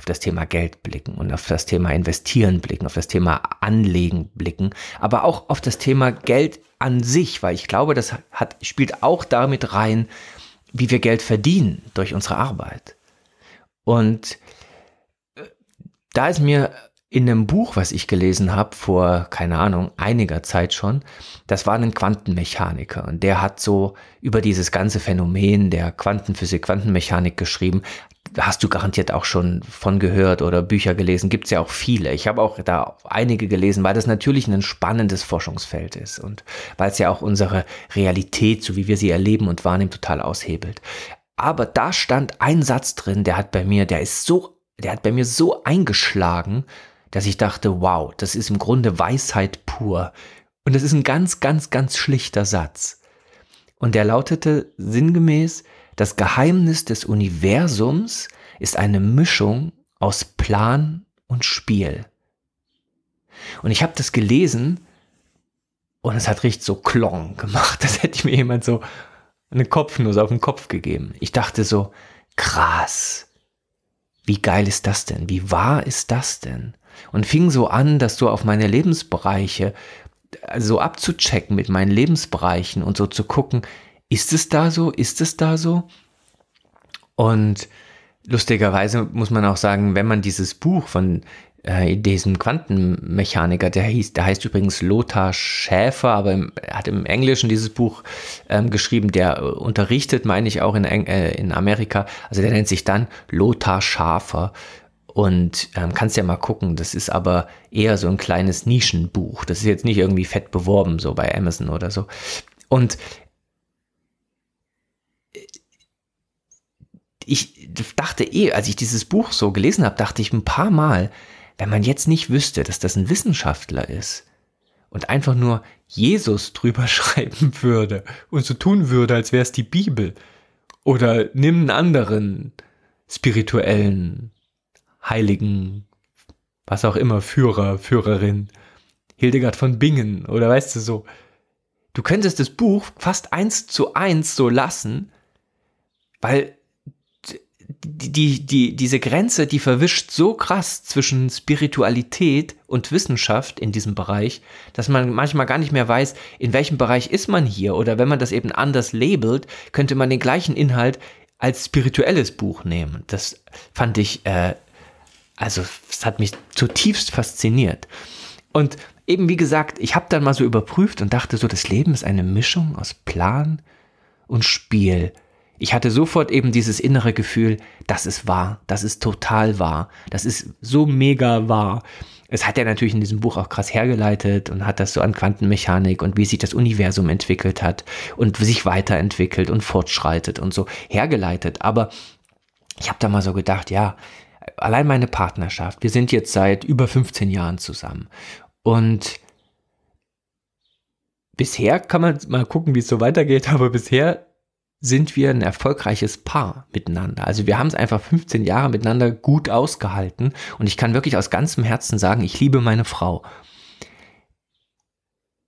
auf 0.00 0.06
das 0.06 0.18
Thema 0.18 0.46
Geld 0.46 0.82
blicken 0.82 1.16
und 1.16 1.30
auf 1.30 1.46
das 1.46 1.66
Thema 1.66 1.90
Investieren 1.90 2.62
blicken, 2.62 2.86
auf 2.86 2.94
das 2.94 3.06
Thema 3.06 3.42
Anlegen 3.60 4.30
blicken, 4.34 4.70
aber 4.98 5.24
auch 5.24 5.50
auf 5.50 5.60
das 5.60 5.76
Thema 5.76 6.10
Geld 6.10 6.58
an 6.78 7.02
sich, 7.02 7.42
weil 7.42 7.54
ich 7.54 7.68
glaube, 7.68 7.92
das 7.92 8.14
hat, 8.32 8.56
spielt 8.62 9.02
auch 9.02 9.26
damit 9.26 9.74
rein, 9.74 10.08
wie 10.72 10.88
wir 10.88 11.00
Geld 11.00 11.20
verdienen 11.20 11.82
durch 11.92 12.14
unsere 12.14 12.38
Arbeit. 12.38 12.96
Und 13.84 14.38
da 16.14 16.28
ist 16.28 16.40
mir 16.40 16.72
in 17.12 17.28
einem 17.28 17.48
Buch, 17.48 17.74
was 17.74 17.90
ich 17.90 18.06
gelesen 18.06 18.54
habe, 18.54 18.76
vor, 18.76 19.26
keine 19.30 19.58
Ahnung, 19.58 19.90
einiger 19.96 20.44
Zeit 20.44 20.72
schon, 20.72 21.02
das 21.48 21.66
war 21.66 21.74
ein 21.74 21.92
Quantenmechaniker 21.92 23.06
und 23.06 23.24
der 23.24 23.42
hat 23.42 23.58
so 23.58 23.94
über 24.20 24.40
dieses 24.40 24.70
ganze 24.70 25.00
Phänomen 25.00 25.70
der 25.70 25.90
Quantenphysik, 25.90 26.62
Quantenmechanik 26.62 27.36
geschrieben. 27.36 27.82
Hast 28.38 28.62
du 28.62 28.68
garantiert 28.68 29.10
auch 29.10 29.24
schon 29.24 29.60
von 29.68 29.98
gehört 29.98 30.40
oder 30.40 30.62
Bücher 30.62 30.94
gelesen, 30.94 31.30
gibt's 31.30 31.50
ja 31.50 31.58
auch 31.58 31.70
viele. 31.70 32.12
Ich 32.12 32.28
habe 32.28 32.40
auch 32.40 32.62
da 32.62 32.96
einige 33.02 33.48
gelesen, 33.48 33.82
weil 33.82 33.94
das 33.94 34.06
natürlich 34.06 34.46
ein 34.46 34.62
spannendes 34.62 35.24
Forschungsfeld 35.24 35.96
ist 35.96 36.20
und 36.20 36.44
weil 36.78 36.92
es 36.92 36.98
ja 36.98 37.10
auch 37.10 37.22
unsere 37.22 37.64
Realität, 37.96 38.62
so 38.62 38.76
wie 38.76 38.86
wir 38.86 38.96
sie 38.96 39.10
erleben 39.10 39.48
und 39.48 39.64
wahrnehmen, 39.64 39.90
total 39.90 40.20
aushebelt. 40.20 40.80
Aber 41.34 41.66
da 41.66 41.92
stand 41.92 42.40
ein 42.40 42.62
Satz 42.62 42.94
drin, 42.94 43.24
der 43.24 43.36
hat 43.36 43.50
bei 43.50 43.64
mir, 43.64 43.84
der 43.84 44.00
ist 44.00 44.26
so 44.26 44.60
der 44.82 44.92
hat 44.92 45.02
bei 45.02 45.12
mir 45.12 45.24
so 45.24 45.62
eingeschlagen, 45.64 46.64
dass 47.10 47.26
ich 47.26 47.36
dachte, 47.36 47.80
wow, 47.80 48.12
das 48.16 48.34
ist 48.34 48.50
im 48.50 48.58
Grunde 48.58 48.98
Weisheit 48.98 49.66
pur. 49.66 50.12
Und 50.64 50.74
das 50.74 50.82
ist 50.82 50.92
ein 50.92 51.02
ganz, 51.02 51.40
ganz, 51.40 51.70
ganz 51.70 51.96
schlichter 51.96 52.44
Satz. 52.44 53.00
Und 53.78 53.94
der 53.94 54.04
lautete 54.04 54.72
sinngemäß, 54.76 55.64
das 55.96 56.16
Geheimnis 56.16 56.84
des 56.84 57.04
Universums 57.04 58.28
ist 58.58 58.76
eine 58.76 59.00
Mischung 59.00 59.72
aus 59.98 60.24
Plan 60.24 61.04
und 61.26 61.44
Spiel. 61.44 62.04
Und 63.62 63.70
ich 63.70 63.82
habe 63.82 63.92
das 63.96 64.12
gelesen 64.12 64.80
und 66.02 66.16
es 66.16 66.28
hat 66.28 66.42
richtig 66.42 66.64
so 66.64 66.76
Klong 66.76 67.36
gemacht. 67.36 67.82
Das 67.82 68.02
hätte 68.02 68.16
ich 68.16 68.24
mir 68.24 68.36
jemand 68.36 68.64
so 68.64 68.82
eine 69.50 69.64
Kopfnuss 69.64 70.16
auf 70.16 70.28
den 70.28 70.40
Kopf 70.40 70.68
gegeben. 70.68 71.14
Ich 71.20 71.32
dachte 71.32 71.64
so, 71.64 71.92
krass. 72.36 73.26
Wie 74.24 74.40
geil 74.40 74.68
ist 74.68 74.86
das 74.86 75.06
denn? 75.06 75.28
Wie 75.28 75.50
wahr 75.50 75.86
ist 75.86 76.10
das 76.10 76.40
denn? 76.40 76.74
Und 77.12 77.26
fing 77.26 77.50
so 77.50 77.68
an, 77.68 77.98
dass 77.98 78.16
du 78.16 78.28
auf 78.28 78.44
meine 78.44 78.66
Lebensbereiche 78.66 79.74
so 80.58 80.80
abzuchecken 80.80 81.56
mit 81.56 81.68
meinen 81.68 81.90
Lebensbereichen 81.90 82.82
und 82.82 82.96
so 82.96 83.06
zu 83.06 83.24
gucken, 83.24 83.62
ist 84.08 84.32
es 84.32 84.48
da 84.48 84.70
so? 84.70 84.90
Ist 84.90 85.20
es 85.20 85.36
da 85.36 85.56
so? 85.56 85.84
Und 87.16 87.68
lustigerweise 88.26 89.08
muss 89.12 89.30
man 89.30 89.44
auch 89.44 89.56
sagen, 89.56 89.94
wenn 89.94 90.06
man 90.06 90.22
dieses 90.22 90.54
Buch 90.54 90.88
von 90.88 91.22
äh, 91.62 91.96
diesem 91.96 92.38
Quantenmechaniker, 92.38 93.70
der 93.70 93.84
hieß, 93.84 94.14
der 94.14 94.24
heißt 94.24 94.44
übrigens 94.44 94.80
Lothar 94.82 95.32
Schäfer, 95.32 96.10
aber 96.10 96.32
im, 96.32 96.52
er 96.60 96.78
hat 96.78 96.88
im 96.88 97.04
Englischen 97.04 97.48
dieses 97.48 97.68
Buch 97.68 98.02
ähm, 98.48 98.70
geschrieben, 98.70 99.12
der 99.12 99.58
unterrichtet, 99.60 100.24
meine 100.24 100.48
ich, 100.48 100.62
auch 100.62 100.74
in, 100.74 100.84
äh, 100.84 101.32
in 101.32 101.52
Amerika. 101.52 102.06
Also 102.30 102.40
der 102.40 102.50
nennt 102.50 102.68
sich 102.68 102.84
dann 102.84 103.08
Lothar 103.30 103.82
Schafer. 103.82 104.52
Und 105.20 105.68
ähm, 105.74 105.92
kannst 105.92 106.16
ja 106.16 106.22
mal 106.22 106.38
gucken, 106.38 106.76
das 106.76 106.94
ist 106.94 107.10
aber 107.10 107.46
eher 107.70 107.98
so 107.98 108.08
ein 108.08 108.16
kleines 108.16 108.64
Nischenbuch. 108.64 109.44
Das 109.44 109.58
ist 109.58 109.66
jetzt 109.66 109.84
nicht 109.84 109.98
irgendwie 109.98 110.24
fett 110.24 110.50
beworben, 110.50 110.98
so 110.98 111.12
bei 111.12 111.36
Amazon 111.36 111.68
oder 111.68 111.90
so. 111.90 112.06
Und 112.70 112.96
ich 117.26 117.68
dachte 117.96 118.24
eh, 118.24 118.52
als 118.52 118.66
ich 118.68 118.76
dieses 118.76 119.04
Buch 119.04 119.32
so 119.32 119.52
gelesen 119.52 119.84
habe, 119.84 119.94
dachte 119.94 120.22
ich 120.22 120.32
ein 120.32 120.46
paar 120.46 120.70
Mal, 120.70 121.10
wenn 121.58 121.68
man 121.68 121.82
jetzt 121.82 122.08
nicht 122.08 122.30
wüsste, 122.30 122.62
dass 122.62 122.78
das 122.78 122.96
ein 122.96 123.10
Wissenschaftler 123.10 123.90
ist 123.90 124.24
und 124.88 125.10
einfach 125.10 125.34
nur 125.34 125.62
Jesus 125.86 126.54
drüber 126.54 126.86
schreiben 126.86 127.52
würde 127.60 128.04
und 128.30 128.46
so 128.46 128.54
tun 128.54 128.88
würde, 128.88 129.16
als 129.16 129.32
wäre 129.32 129.42
es 129.42 129.52
die 129.52 129.64
Bibel 129.64 130.14
oder 130.82 131.28
nimm 131.34 131.56
einen 131.56 131.70
anderen 131.70 132.52
spirituellen, 133.06 134.30
heiligen, 135.02 135.86
was 136.66 136.84
auch 136.84 136.96
immer, 136.96 137.20
Führer, 137.20 137.78
Führerin, 137.78 138.48
Hildegard 139.16 139.56
von 139.56 139.78
Bingen 139.78 140.26
oder 140.26 140.48
weißt 140.48 140.76
du 140.76 140.80
so, 140.80 141.04
du 141.92 142.02
könntest 142.02 142.40
das 142.40 142.50
Buch 142.50 142.86
fast 142.96 143.32
eins 143.32 143.66
zu 143.66 143.94
eins 143.94 144.36
so 144.36 144.48
lassen, 144.48 145.12
weil 146.20 146.56
die, 147.84 148.44
die, 148.44 148.76
diese 148.76 148.98
Grenze, 148.98 149.46
die 149.46 149.58
verwischt 149.58 150.10
so 150.10 150.34
krass 150.34 150.82
zwischen 150.82 151.30
Spiritualität 151.30 152.56
und 152.66 152.92
Wissenschaft 152.92 153.60
in 153.60 153.72
diesem 153.72 153.94
Bereich, 153.94 154.42
dass 154.72 154.88
man 154.88 155.10
manchmal 155.10 155.46
gar 155.46 155.58
nicht 155.58 155.72
mehr 155.72 155.88
weiß, 155.88 156.14
in 156.38 156.52
welchem 156.52 156.78
Bereich 156.78 157.10
ist 157.10 157.28
man 157.28 157.46
hier. 157.46 157.76
Oder 157.76 157.98
wenn 157.98 158.08
man 158.08 158.18
das 158.18 158.32
eben 158.32 158.52
anders 158.52 158.92
labelt, 158.92 159.46
könnte 159.72 159.94
man 159.94 160.10
den 160.10 160.18
gleichen 160.18 160.56
Inhalt 160.56 160.98
als 161.38 161.64
spirituelles 161.64 162.32
Buch 162.32 162.64
nehmen. 162.64 163.04
Das 163.06 163.42
fand 163.72 163.98
ich, 163.98 164.26
äh, 164.26 164.54
also 165.40 165.62
es 165.90 166.04
hat 166.04 166.20
mich 166.20 166.32
zutiefst 166.54 167.10
fasziniert. 167.10 167.88
Und 168.52 168.76
eben 169.06 169.28
wie 169.28 169.36
gesagt, 169.36 169.78
ich 169.78 169.94
habe 169.94 170.06
dann 170.10 170.22
mal 170.22 170.34
so 170.34 170.44
überprüft 170.44 171.00
und 171.00 171.14
dachte 171.14 171.38
so, 171.38 171.48
das 171.48 171.68
Leben 171.68 171.94
ist 171.94 172.04
eine 172.04 172.22
Mischung 172.22 172.76
aus 172.76 172.92
Plan 172.92 173.62
und 174.26 174.44
Spiel. 174.44 175.12
Ich 175.58 175.72
hatte 175.72 175.90
sofort 175.90 176.30
eben 176.30 176.52
dieses 176.52 176.78
innere 176.78 177.14
Gefühl, 177.14 177.56
das 177.86 178.04
ist 178.04 178.28
wahr, 178.28 178.60
das 178.66 178.84
ist 178.84 179.02
total 179.02 179.58
wahr, 179.58 179.88
das 180.10 180.26
ist 180.26 180.50
so 180.60 180.84
mega 180.84 181.48
wahr. 181.48 181.82
Es 182.28 182.46
hat 182.46 182.58
er 182.58 182.64
natürlich 182.66 182.94
in 182.94 183.00
diesem 183.00 183.20
Buch 183.20 183.36
auch 183.38 183.48
krass 183.48 183.72
hergeleitet 183.72 184.50
und 184.50 184.66
hat 184.66 184.78
das 184.78 184.92
so 184.92 185.00
an 185.00 185.14
Quantenmechanik 185.14 186.02
und 186.02 186.16
wie 186.18 186.26
sich 186.26 186.38
das 186.38 186.54
Universum 186.54 187.08
entwickelt 187.08 187.62
hat 187.62 187.84
und 188.16 188.36
sich 188.36 188.66
weiterentwickelt 188.66 189.50
und 189.50 189.62
fortschreitet 189.62 190.38
und 190.38 190.52
so 190.52 190.66
hergeleitet. 190.88 191.62
Aber 191.62 191.88
ich 192.78 192.88
habe 192.88 192.98
da 193.00 193.08
mal 193.08 193.22
so 193.22 193.32
gedacht, 193.32 193.70
ja, 193.70 193.96
allein 194.62 194.86
meine 194.86 195.06
Partnerschaft, 195.06 195.82
wir 195.82 195.90
sind 195.90 196.12
jetzt 196.12 196.32
seit 196.32 196.64
über 196.64 196.88
15 196.88 197.30
Jahren 197.30 197.58
zusammen 197.58 198.08
und 198.62 199.20
bisher 201.36 201.80
kann 201.80 202.00
man 202.00 202.18
mal 202.28 202.46
gucken, 202.46 202.74
wie 202.74 202.80
es 202.80 202.88
so 202.88 203.00
weitergeht, 203.00 203.52
aber 203.52 203.70
bisher 203.70 204.26
sind 204.80 205.14
wir 205.14 205.30
ein 205.30 205.42
erfolgreiches 205.42 206.18
Paar 206.18 206.66
miteinander. 206.72 207.26
Also 207.26 207.46
wir 207.46 207.58
haben 207.58 207.66
es 207.66 207.74
einfach 207.74 208.00
15 208.00 208.44
Jahre 208.44 208.70
miteinander 208.70 209.10
gut 209.10 209.50
ausgehalten 209.50 210.32
und 210.58 210.66
ich 210.66 210.76
kann 210.76 210.94
wirklich 210.94 211.16
aus 211.16 211.30
ganzem 211.30 211.64
Herzen 211.64 211.98
sagen, 211.98 212.22
ich 212.22 212.40
liebe 212.40 212.60
meine 212.60 212.84
Frau. 212.84 213.22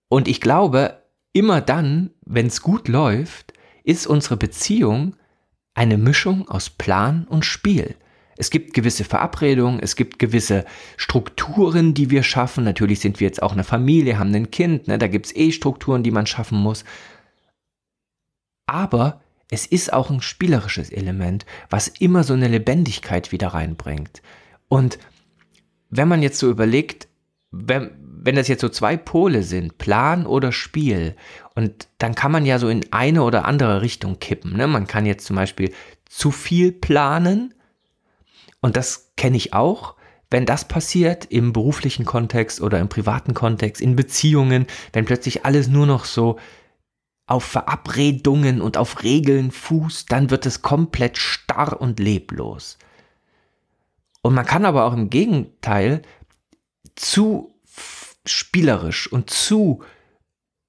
Und 0.08 0.28
ich 0.28 0.42
glaube, 0.42 1.02
immer 1.32 1.62
dann, 1.62 2.10
wenn 2.26 2.46
es 2.46 2.60
gut 2.60 2.88
läuft, 2.88 3.54
ist 3.84 4.06
unsere 4.06 4.36
Beziehung 4.36 5.16
eine 5.74 5.96
Mischung 5.96 6.48
aus 6.48 6.68
Plan 6.68 7.26
und 7.26 7.46
Spiel. 7.46 7.96
Es 8.36 8.50
gibt 8.50 8.74
gewisse 8.74 9.04
Verabredungen, 9.04 9.80
es 9.80 9.96
gibt 9.96 10.18
gewisse 10.18 10.64
Strukturen, 10.96 11.94
die 11.94 12.10
wir 12.10 12.22
schaffen. 12.22 12.64
Natürlich 12.64 13.00
sind 13.00 13.20
wir 13.20 13.26
jetzt 13.26 13.42
auch 13.42 13.52
eine 13.52 13.64
Familie, 13.64 14.18
haben 14.18 14.34
ein 14.34 14.50
Kind, 14.50 14.88
ne? 14.88 14.98
da 14.98 15.06
gibt 15.06 15.26
es 15.26 15.36
eh 15.36 15.52
Strukturen, 15.52 16.02
die 16.02 16.10
man 16.10 16.26
schaffen 16.26 16.58
muss. 16.58 16.84
Aber 18.66 19.20
es 19.50 19.66
ist 19.66 19.92
auch 19.92 20.10
ein 20.10 20.22
spielerisches 20.22 20.90
Element, 20.90 21.44
was 21.68 21.88
immer 21.88 22.24
so 22.24 22.32
eine 22.32 22.48
Lebendigkeit 22.48 23.32
wieder 23.32 23.48
reinbringt. 23.48 24.22
Und 24.68 24.98
wenn 25.90 26.08
man 26.08 26.22
jetzt 26.22 26.38
so 26.38 26.48
überlegt, 26.48 27.06
wenn, 27.50 27.90
wenn 28.00 28.34
das 28.34 28.48
jetzt 28.48 28.62
so 28.62 28.70
zwei 28.70 28.96
Pole 28.96 29.42
sind, 29.42 29.76
Plan 29.76 30.26
oder 30.26 30.52
Spiel, 30.52 31.16
und 31.54 31.86
dann 31.98 32.14
kann 32.14 32.32
man 32.32 32.46
ja 32.46 32.58
so 32.58 32.70
in 32.70 32.90
eine 32.92 33.22
oder 33.22 33.44
andere 33.44 33.82
Richtung 33.82 34.18
kippen. 34.18 34.56
Ne? 34.56 34.66
Man 34.66 34.86
kann 34.86 35.04
jetzt 35.04 35.26
zum 35.26 35.36
Beispiel 35.36 35.74
zu 36.06 36.30
viel 36.30 36.72
planen, 36.72 37.52
und 38.62 38.76
das 38.76 39.12
kenne 39.16 39.36
ich 39.36 39.52
auch. 39.52 39.96
Wenn 40.30 40.46
das 40.46 40.66
passiert 40.66 41.26
im 41.26 41.52
beruflichen 41.52 42.06
Kontext 42.06 42.62
oder 42.62 42.80
im 42.80 42.88
privaten 42.88 43.34
Kontext, 43.34 43.82
in 43.82 43.96
Beziehungen, 43.96 44.66
wenn 44.94 45.04
plötzlich 45.04 45.44
alles 45.44 45.68
nur 45.68 45.84
noch 45.84 46.06
so 46.06 46.38
auf 47.26 47.44
Verabredungen 47.44 48.62
und 48.62 48.78
auf 48.78 49.02
Regeln 49.02 49.50
fußt, 49.50 50.10
dann 50.10 50.30
wird 50.30 50.46
es 50.46 50.62
komplett 50.62 51.18
starr 51.18 51.78
und 51.80 52.00
leblos. 52.00 52.78
Und 54.22 54.34
man 54.34 54.46
kann 54.46 54.64
aber 54.64 54.86
auch 54.86 54.94
im 54.94 55.10
Gegenteil 55.10 56.02
zu 56.94 57.54
spielerisch 58.24 59.10
und 59.10 59.28
zu 59.28 59.82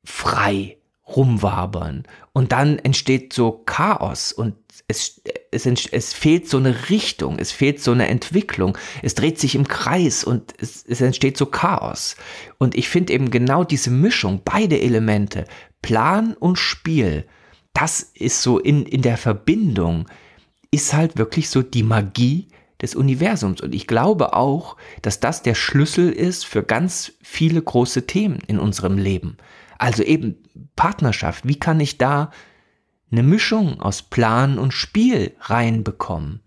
frei 0.03 0.77
rumwabern 1.07 2.03
und 2.33 2.51
dann 2.51 2.79
entsteht 2.79 3.33
so 3.33 3.63
Chaos 3.65 4.31
und 4.31 4.55
es, 4.87 5.21
es, 5.53 5.65
es 5.65 6.13
fehlt 6.13 6.49
so 6.49 6.57
eine 6.57 6.89
Richtung, 6.89 7.39
es 7.39 7.51
fehlt 7.51 7.81
so 7.81 7.91
eine 7.91 8.07
Entwicklung, 8.07 8.77
es 9.01 9.15
dreht 9.15 9.39
sich 9.39 9.55
im 9.55 9.67
Kreis 9.67 10.23
und 10.23 10.53
es, 10.59 10.83
es 10.87 11.01
entsteht 11.01 11.37
so 11.37 11.45
Chaos. 11.45 12.15
Und 12.57 12.75
ich 12.75 12.89
finde 12.89 13.13
eben 13.13 13.31
genau 13.31 13.63
diese 13.63 13.91
Mischung, 13.91 14.41
beide 14.43 14.81
Elemente, 14.81 15.45
Plan 15.81 16.33
und 16.33 16.57
Spiel, 16.57 17.25
das 17.73 18.11
ist 18.13 18.41
so 18.41 18.59
in, 18.59 18.85
in 18.85 19.01
der 19.01 19.17
Verbindung, 19.17 20.07
ist 20.71 20.93
halt 20.93 21.17
wirklich 21.17 21.49
so 21.49 21.61
die 21.61 21.83
Magie 21.83 22.47
des 22.81 22.95
Universums. 22.95 23.61
Und 23.61 23.73
ich 23.73 23.87
glaube 23.87 24.33
auch, 24.33 24.77
dass 25.01 25.19
das 25.19 25.41
der 25.41 25.55
Schlüssel 25.55 26.11
ist 26.11 26.45
für 26.45 26.63
ganz 26.63 27.13
viele 27.21 27.61
große 27.61 28.05
Themen 28.05 28.39
in 28.47 28.59
unserem 28.59 28.97
Leben. 28.97 29.37
Also 29.77 30.03
eben 30.03 30.37
Partnerschaft. 30.75 31.47
Wie 31.47 31.59
kann 31.59 31.79
ich 31.79 31.97
da 31.97 32.31
eine 33.13 33.23
Mischung 33.23 33.79
aus 33.79 34.01
Plan 34.01 34.59
und 34.59 34.73
Spiel 34.73 35.35
reinbekommen? 35.39 36.41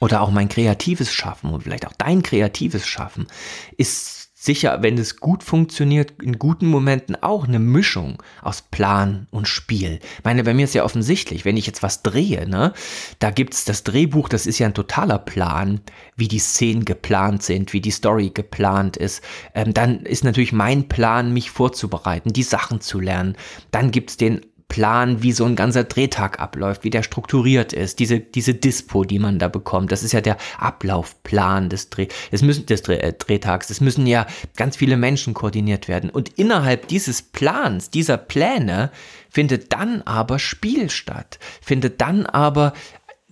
Oder 0.00 0.20
auch 0.20 0.32
mein 0.32 0.48
kreatives 0.48 1.12
Schaffen 1.14 1.54
und 1.54 1.62
vielleicht 1.62 1.86
auch 1.86 1.94
dein 1.96 2.22
kreatives 2.22 2.86
Schaffen 2.86 3.28
ist 3.76 4.22
sicher, 4.42 4.82
wenn 4.82 4.98
es 4.98 5.18
gut 5.18 5.44
funktioniert, 5.44 6.20
in 6.20 6.38
guten 6.38 6.66
Momenten 6.66 7.14
auch 7.22 7.46
eine 7.46 7.60
Mischung 7.60 8.20
aus 8.42 8.62
Plan 8.62 9.28
und 9.30 9.46
Spiel. 9.46 10.00
Ich 10.18 10.24
meine, 10.24 10.42
bei 10.42 10.52
mir 10.52 10.64
ist 10.64 10.74
ja 10.74 10.84
offensichtlich, 10.84 11.44
wenn 11.44 11.56
ich 11.56 11.66
jetzt 11.66 11.84
was 11.84 12.02
drehe, 12.02 12.48
ne, 12.48 12.72
da 13.20 13.30
gibt's 13.30 13.64
das 13.64 13.84
Drehbuch, 13.84 14.28
das 14.28 14.46
ist 14.46 14.58
ja 14.58 14.66
ein 14.66 14.74
totaler 14.74 15.18
Plan, 15.18 15.80
wie 16.16 16.26
die 16.26 16.40
Szenen 16.40 16.84
geplant 16.84 17.44
sind, 17.44 17.72
wie 17.72 17.80
die 17.80 17.92
Story 17.92 18.32
geplant 18.34 18.96
ist. 18.96 19.22
Ähm, 19.54 19.72
dann 19.72 20.00
ist 20.00 20.24
natürlich 20.24 20.52
mein 20.52 20.88
Plan, 20.88 21.32
mich 21.32 21.52
vorzubereiten, 21.52 22.32
die 22.32 22.42
Sachen 22.42 22.80
zu 22.80 22.98
lernen. 22.98 23.36
Dann 23.70 23.92
gibt's 23.92 24.16
den 24.16 24.40
Plan, 24.72 25.22
wie 25.22 25.32
so 25.32 25.44
ein 25.44 25.54
ganzer 25.54 25.84
Drehtag 25.84 26.40
abläuft, 26.40 26.82
wie 26.82 26.88
der 26.88 27.02
strukturiert 27.02 27.74
ist, 27.74 27.98
diese, 27.98 28.20
diese 28.20 28.54
Dispo, 28.54 29.04
die 29.04 29.18
man 29.18 29.38
da 29.38 29.48
bekommt. 29.48 29.92
Das 29.92 30.02
ist 30.02 30.12
ja 30.12 30.22
der 30.22 30.38
Ablaufplan 30.58 31.68
des, 31.68 31.90
Dreh, 31.90 32.08
des, 32.32 32.40
müssen, 32.40 32.64
des 32.64 32.80
Dreh, 32.80 32.96
äh, 32.96 33.12
Drehtags. 33.12 33.68
Es 33.68 33.82
müssen 33.82 34.06
ja 34.06 34.26
ganz 34.56 34.78
viele 34.78 34.96
Menschen 34.96 35.34
koordiniert 35.34 35.88
werden. 35.88 36.08
Und 36.08 36.30
innerhalb 36.38 36.88
dieses 36.88 37.20
Plans, 37.20 37.90
dieser 37.90 38.16
Pläne, 38.16 38.90
findet 39.28 39.74
dann 39.74 40.00
aber 40.02 40.38
Spiel 40.38 40.88
statt, 40.88 41.38
findet 41.60 42.00
dann 42.00 42.24
aber 42.24 42.72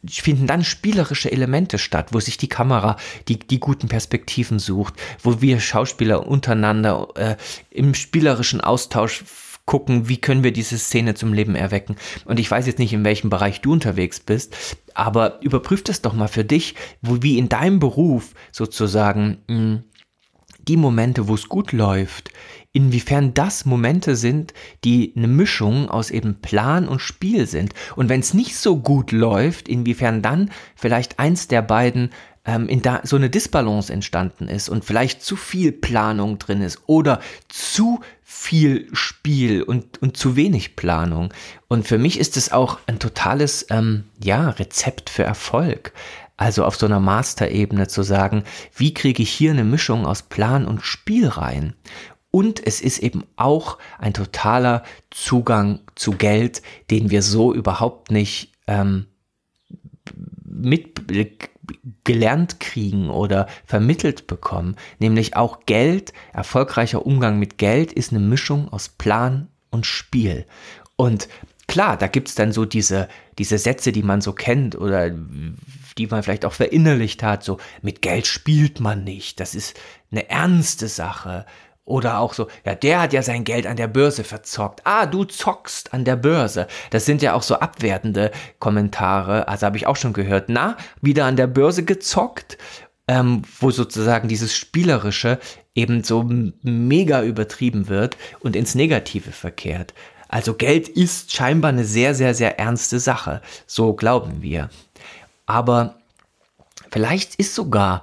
finden 0.07 0.47
dann 0.47 0.65
spielerische 0.65 1.33
Elemente 1.33 1.79
statt, 1.79 2.09
wo 2.13 2.21
sich 2.21 2.37
die 2.37 2.49
Kamera 2.49 2.97
die, 3.29 3.39
die 3.39 3.61
guten 3.61 3.89
Perspektiven 3.89 4.59
sucht, 4.59 4.95
wo 5.23 5.41
wir 5.41 5.61
Schauspieler 5.61 6.27
untereinander 6.27 7.09
äh, 7.17 7.37
im 7.71 7.95
spielerischen 7.95 8.61
Austausch 8.61 9.25
gucken, 9.71 10.09
wie 10.09 10.17
können 10.17 10.43
wir 10.43 10.53
diese 10.53 10.79
Szene 10.79 11.15
zum 11.15 11.33
Leben 11.33 11.55
erwecken. 11.55 11.95
Und 12.25 12.41
ich 12.41 12.51
weiß 12.51 12.67
jetzt 12.67 12.81
nicht, 12.81 12.93
in 12.93 13.05
welchem 13.05 13.31
Bereich 13.31 13.61
du 13.61 13.73
unterwegs 13.73 14.19
bist, 14.19 14.57
aber 14.95 15.41
überprüf 15.43 15.85
das 15.85 16.03
doch 16.03 16.13
mal 16.13 16.27
für 16.27 16.45
dich, 16.45 16.75
wo, 17.03 17.23
wie 17.23 17.39
in 17.39 17.49
deinem 17.49 17.79
Beruf 17.79 18.35
sozusagen 18.51 19.39
mh, 19.47 19.57
hm, 19.57 19.85
die 20.67 20.77
Momente, 20.77 21.29
wo 21.29 21.35
es 21.35 21.49
gut 21.49 21.71
läuft, 21.71 22.31
inwiefern 22.73 23.33
das 23.33 23.65
Momente 23.65 24.17
sind, 24.17 24.55
die 24.83 25.13
eine 25.17 25.29
Mischung 25.29 25.89
aus 25.89 26.11
eben 26.11 26.41
Plan 26.41 26.89
und 26.89 27.01
Spiel 27.01 27.47
sind. 27.47 27.73
Und 27.95 28.09
wenn 28.09 28.21
es 28.21 28.35
nicht 28.35 28.57
so 28.57 28.77
gut 28.77 29.13
läuft, 29.13 29.69
inwiefern 29.69 30.21
dann 30.21 30.51
vielleicht 30.75 31.21
eins 31.21 31.47
der 31.47 31.63
beiden 31.63 32.11
ähm, 32.45 32.69
in 32.69 32.83
da 32.83 33.01
so 33.05 33.17
eine 33.17 33.31
Disbalance 33.31 33.93
entstanden 33.93 34.49
ist 34.49 34.69
und 34.69 34.85
vielleicht 34.85 35.23
zu 35.23 35.37
viel 35.37 35.73
Planung 35.73 36.39
drin 36.39 36.63
ist 36.63 36.83
oder 36.87 37.21
zu 37.49 38.01
viel 38.23 38.89
Spiel 38.93 39.63
und, 39.63 40.01
und 40.01 40.17
zu 40.17 40.37
wenig 40.37 40.77
Planung. 40.77 41.33
Und 41.69 41.87
für 41.87 41.99
mich 41.99 42.19
ist 42.19 42.37
es 42.37 42.53
auch 42.53 42.79
ein 42.87 42.99
totales 42.99 43.67
ähm, 43.71 44.05
ja, 44.23 44.51
Rezept 44.51 45.11
für 45.11 45.25
Erfolg. 45.25 45.93
Also 46.37 46.65
auf 46.65 46.77
so 46.77 46.87
einer 46.87 47.01
Master-Ebene 47.01 47.89
zu 47.89 48.03
sagen, 48.03 48.45
wie 48.75 48.95
kriege 48.95 49.23
ich 49.23 49.31
hier 49.31 49.51
eine 49.51 49.65
Mischung 49.65 50.07
aus 50.07 50.23
Plan 50.23 50.67
und 50.67 50.83
Spiel 50.83 51.29
rein? 51.29 51.75
Und 52.31 52.65
es 52.67 52.81
ist 52.81 53.01
eben 53.01 53.25
auch 53.37 53.77
ein 53.99 54.15
totaler 54.15 54.85
Zugang 55.11 55.81
zu 55.97 56.13
Geld, 56.13 56.63
den 56.91 57.11
wir 57.11 57.23
so 57.23 57.53
überhaupt 57.53 58.11
nicht 58.11 58.53
ähm, 58.67 59.07
mit 60.45 61.11
gelernt 62.05 62.61
kriegen 62.61 63.11
oder 63.11 63.47
vermittelt 63.65 64.27
bekommen. 64.27 64.77
Nämlich 64.99 65.37
auch 65.37 65.67
Geld, 65.67 66.13
erfolgreicher 66.33 67.05
Umgang 67.07 67.39
mit 67.39 67.59
Geld 67.59 67.93
ist 67.93 68.13
eine 68.13 68.21
Mischung 68.21 68.69
aus 68.73 68.89
Plan 68.89 69.49
und 69.71 69.87
Spiel. 69.87 70.47
Und 70.97 71.29
klar, 71.67 71.97
da 71.97 72.09
gibt 72.09 72.29
es 72.29 72.35
dann 72.35 72.53
so 72.53 72.65
diese, 72.65 73.09
diese 73.39 73.59
Sätze, 73.59 73.93
die 73.93 74.03
man 74.03 74.21
so 74.21 74.33
kennt 74.33 74.77
oder 74.77 75.11
die 75.11 76.07
man 76.07 76.23
vielleicht 76.23 76.45
auch 76.45 76.53
verinnerlicht 76.53 77.23
hat, 77.23 77.45
so 77.45 77.59
mit 77.83 78.03
Geld 78.03 78.27
spielt 78.27 78.81
man 78.81 79.05
nicht, 79.05 79.41
das 79.41 79.55
ist 79.55 79.79
eine 80.11 80.29
ernste 80.29 80.89
Sache. 80.89 81.47
Oder 81.91 82.21
auch 82.21 82.35
so, 82.35 82.47
ja, 82.65 82.77
der 82.77 83.03
hat 83.03 83.13
ja 83.13 83.21
sein 83.21 83.43
Geld 83.43 83.67
an 83.67 83.77
der 83.77 83.89
Börse 83.89 84.23
verzockt. 84.23 84.83
Ah, 84.85 85.07
du 85.07 85.25
zockst 85.25 85.93
an 85.93 86.05
der 86.05 86.15
Börse. 86.15 86.69
Das 86.91 87.05
sind 87.05 87.21
ja 87.21 87.35
auch 87.35 87.43
so 87.43 87.57
abwertende 87.57 88.31
Kommentare. 88.61 89.49
Also 89.49 89.67
habe 89.67 89.77
ich 89.77 89.89
auch 89.89 89.97
schon 89.97 90.13
gehört. 90.13 90.49
Na, 90.49 90.77
wieder 91.03 91.25
an 91.25 91.35
der 91.35 91.49
Börse 91.49 91.85
gezockt, 91.85 92.59
ähm, 93.09 93.43
wo 93.59 93.73
sozusagen 93.73 94.29
dieses 94.29 94.55
Spielerische 94.55 95.41
eben 95.75 96.05
so 96.05 96.25
mega 96.63 97.25
übertrieben 97.25 97.89
wird 97.89 98.17
und 98.39 98.55
ins 98.55 98.77
Negative 98.77 99.33
verkehrt. 99.33 99.93
Also 100.29 100.55
Geld 100.55 100.89
ist 100.89 101.33
scheinbar 101.33 101.71
eine 101.71 101.85
sehr, 101.85 102.15
sehr, 102.15 102.35
sehr 102.35 102.61
ernste 102.61 103.01
Sache. 103.01 103.43
So 103.67 103.95
glauben 103.95 104.43
wir. 104.43 104.71
Aber 105.47 105.97
vielleicht 106.93 107.35
ist 107.35 107.57
sogar 107.57 108.03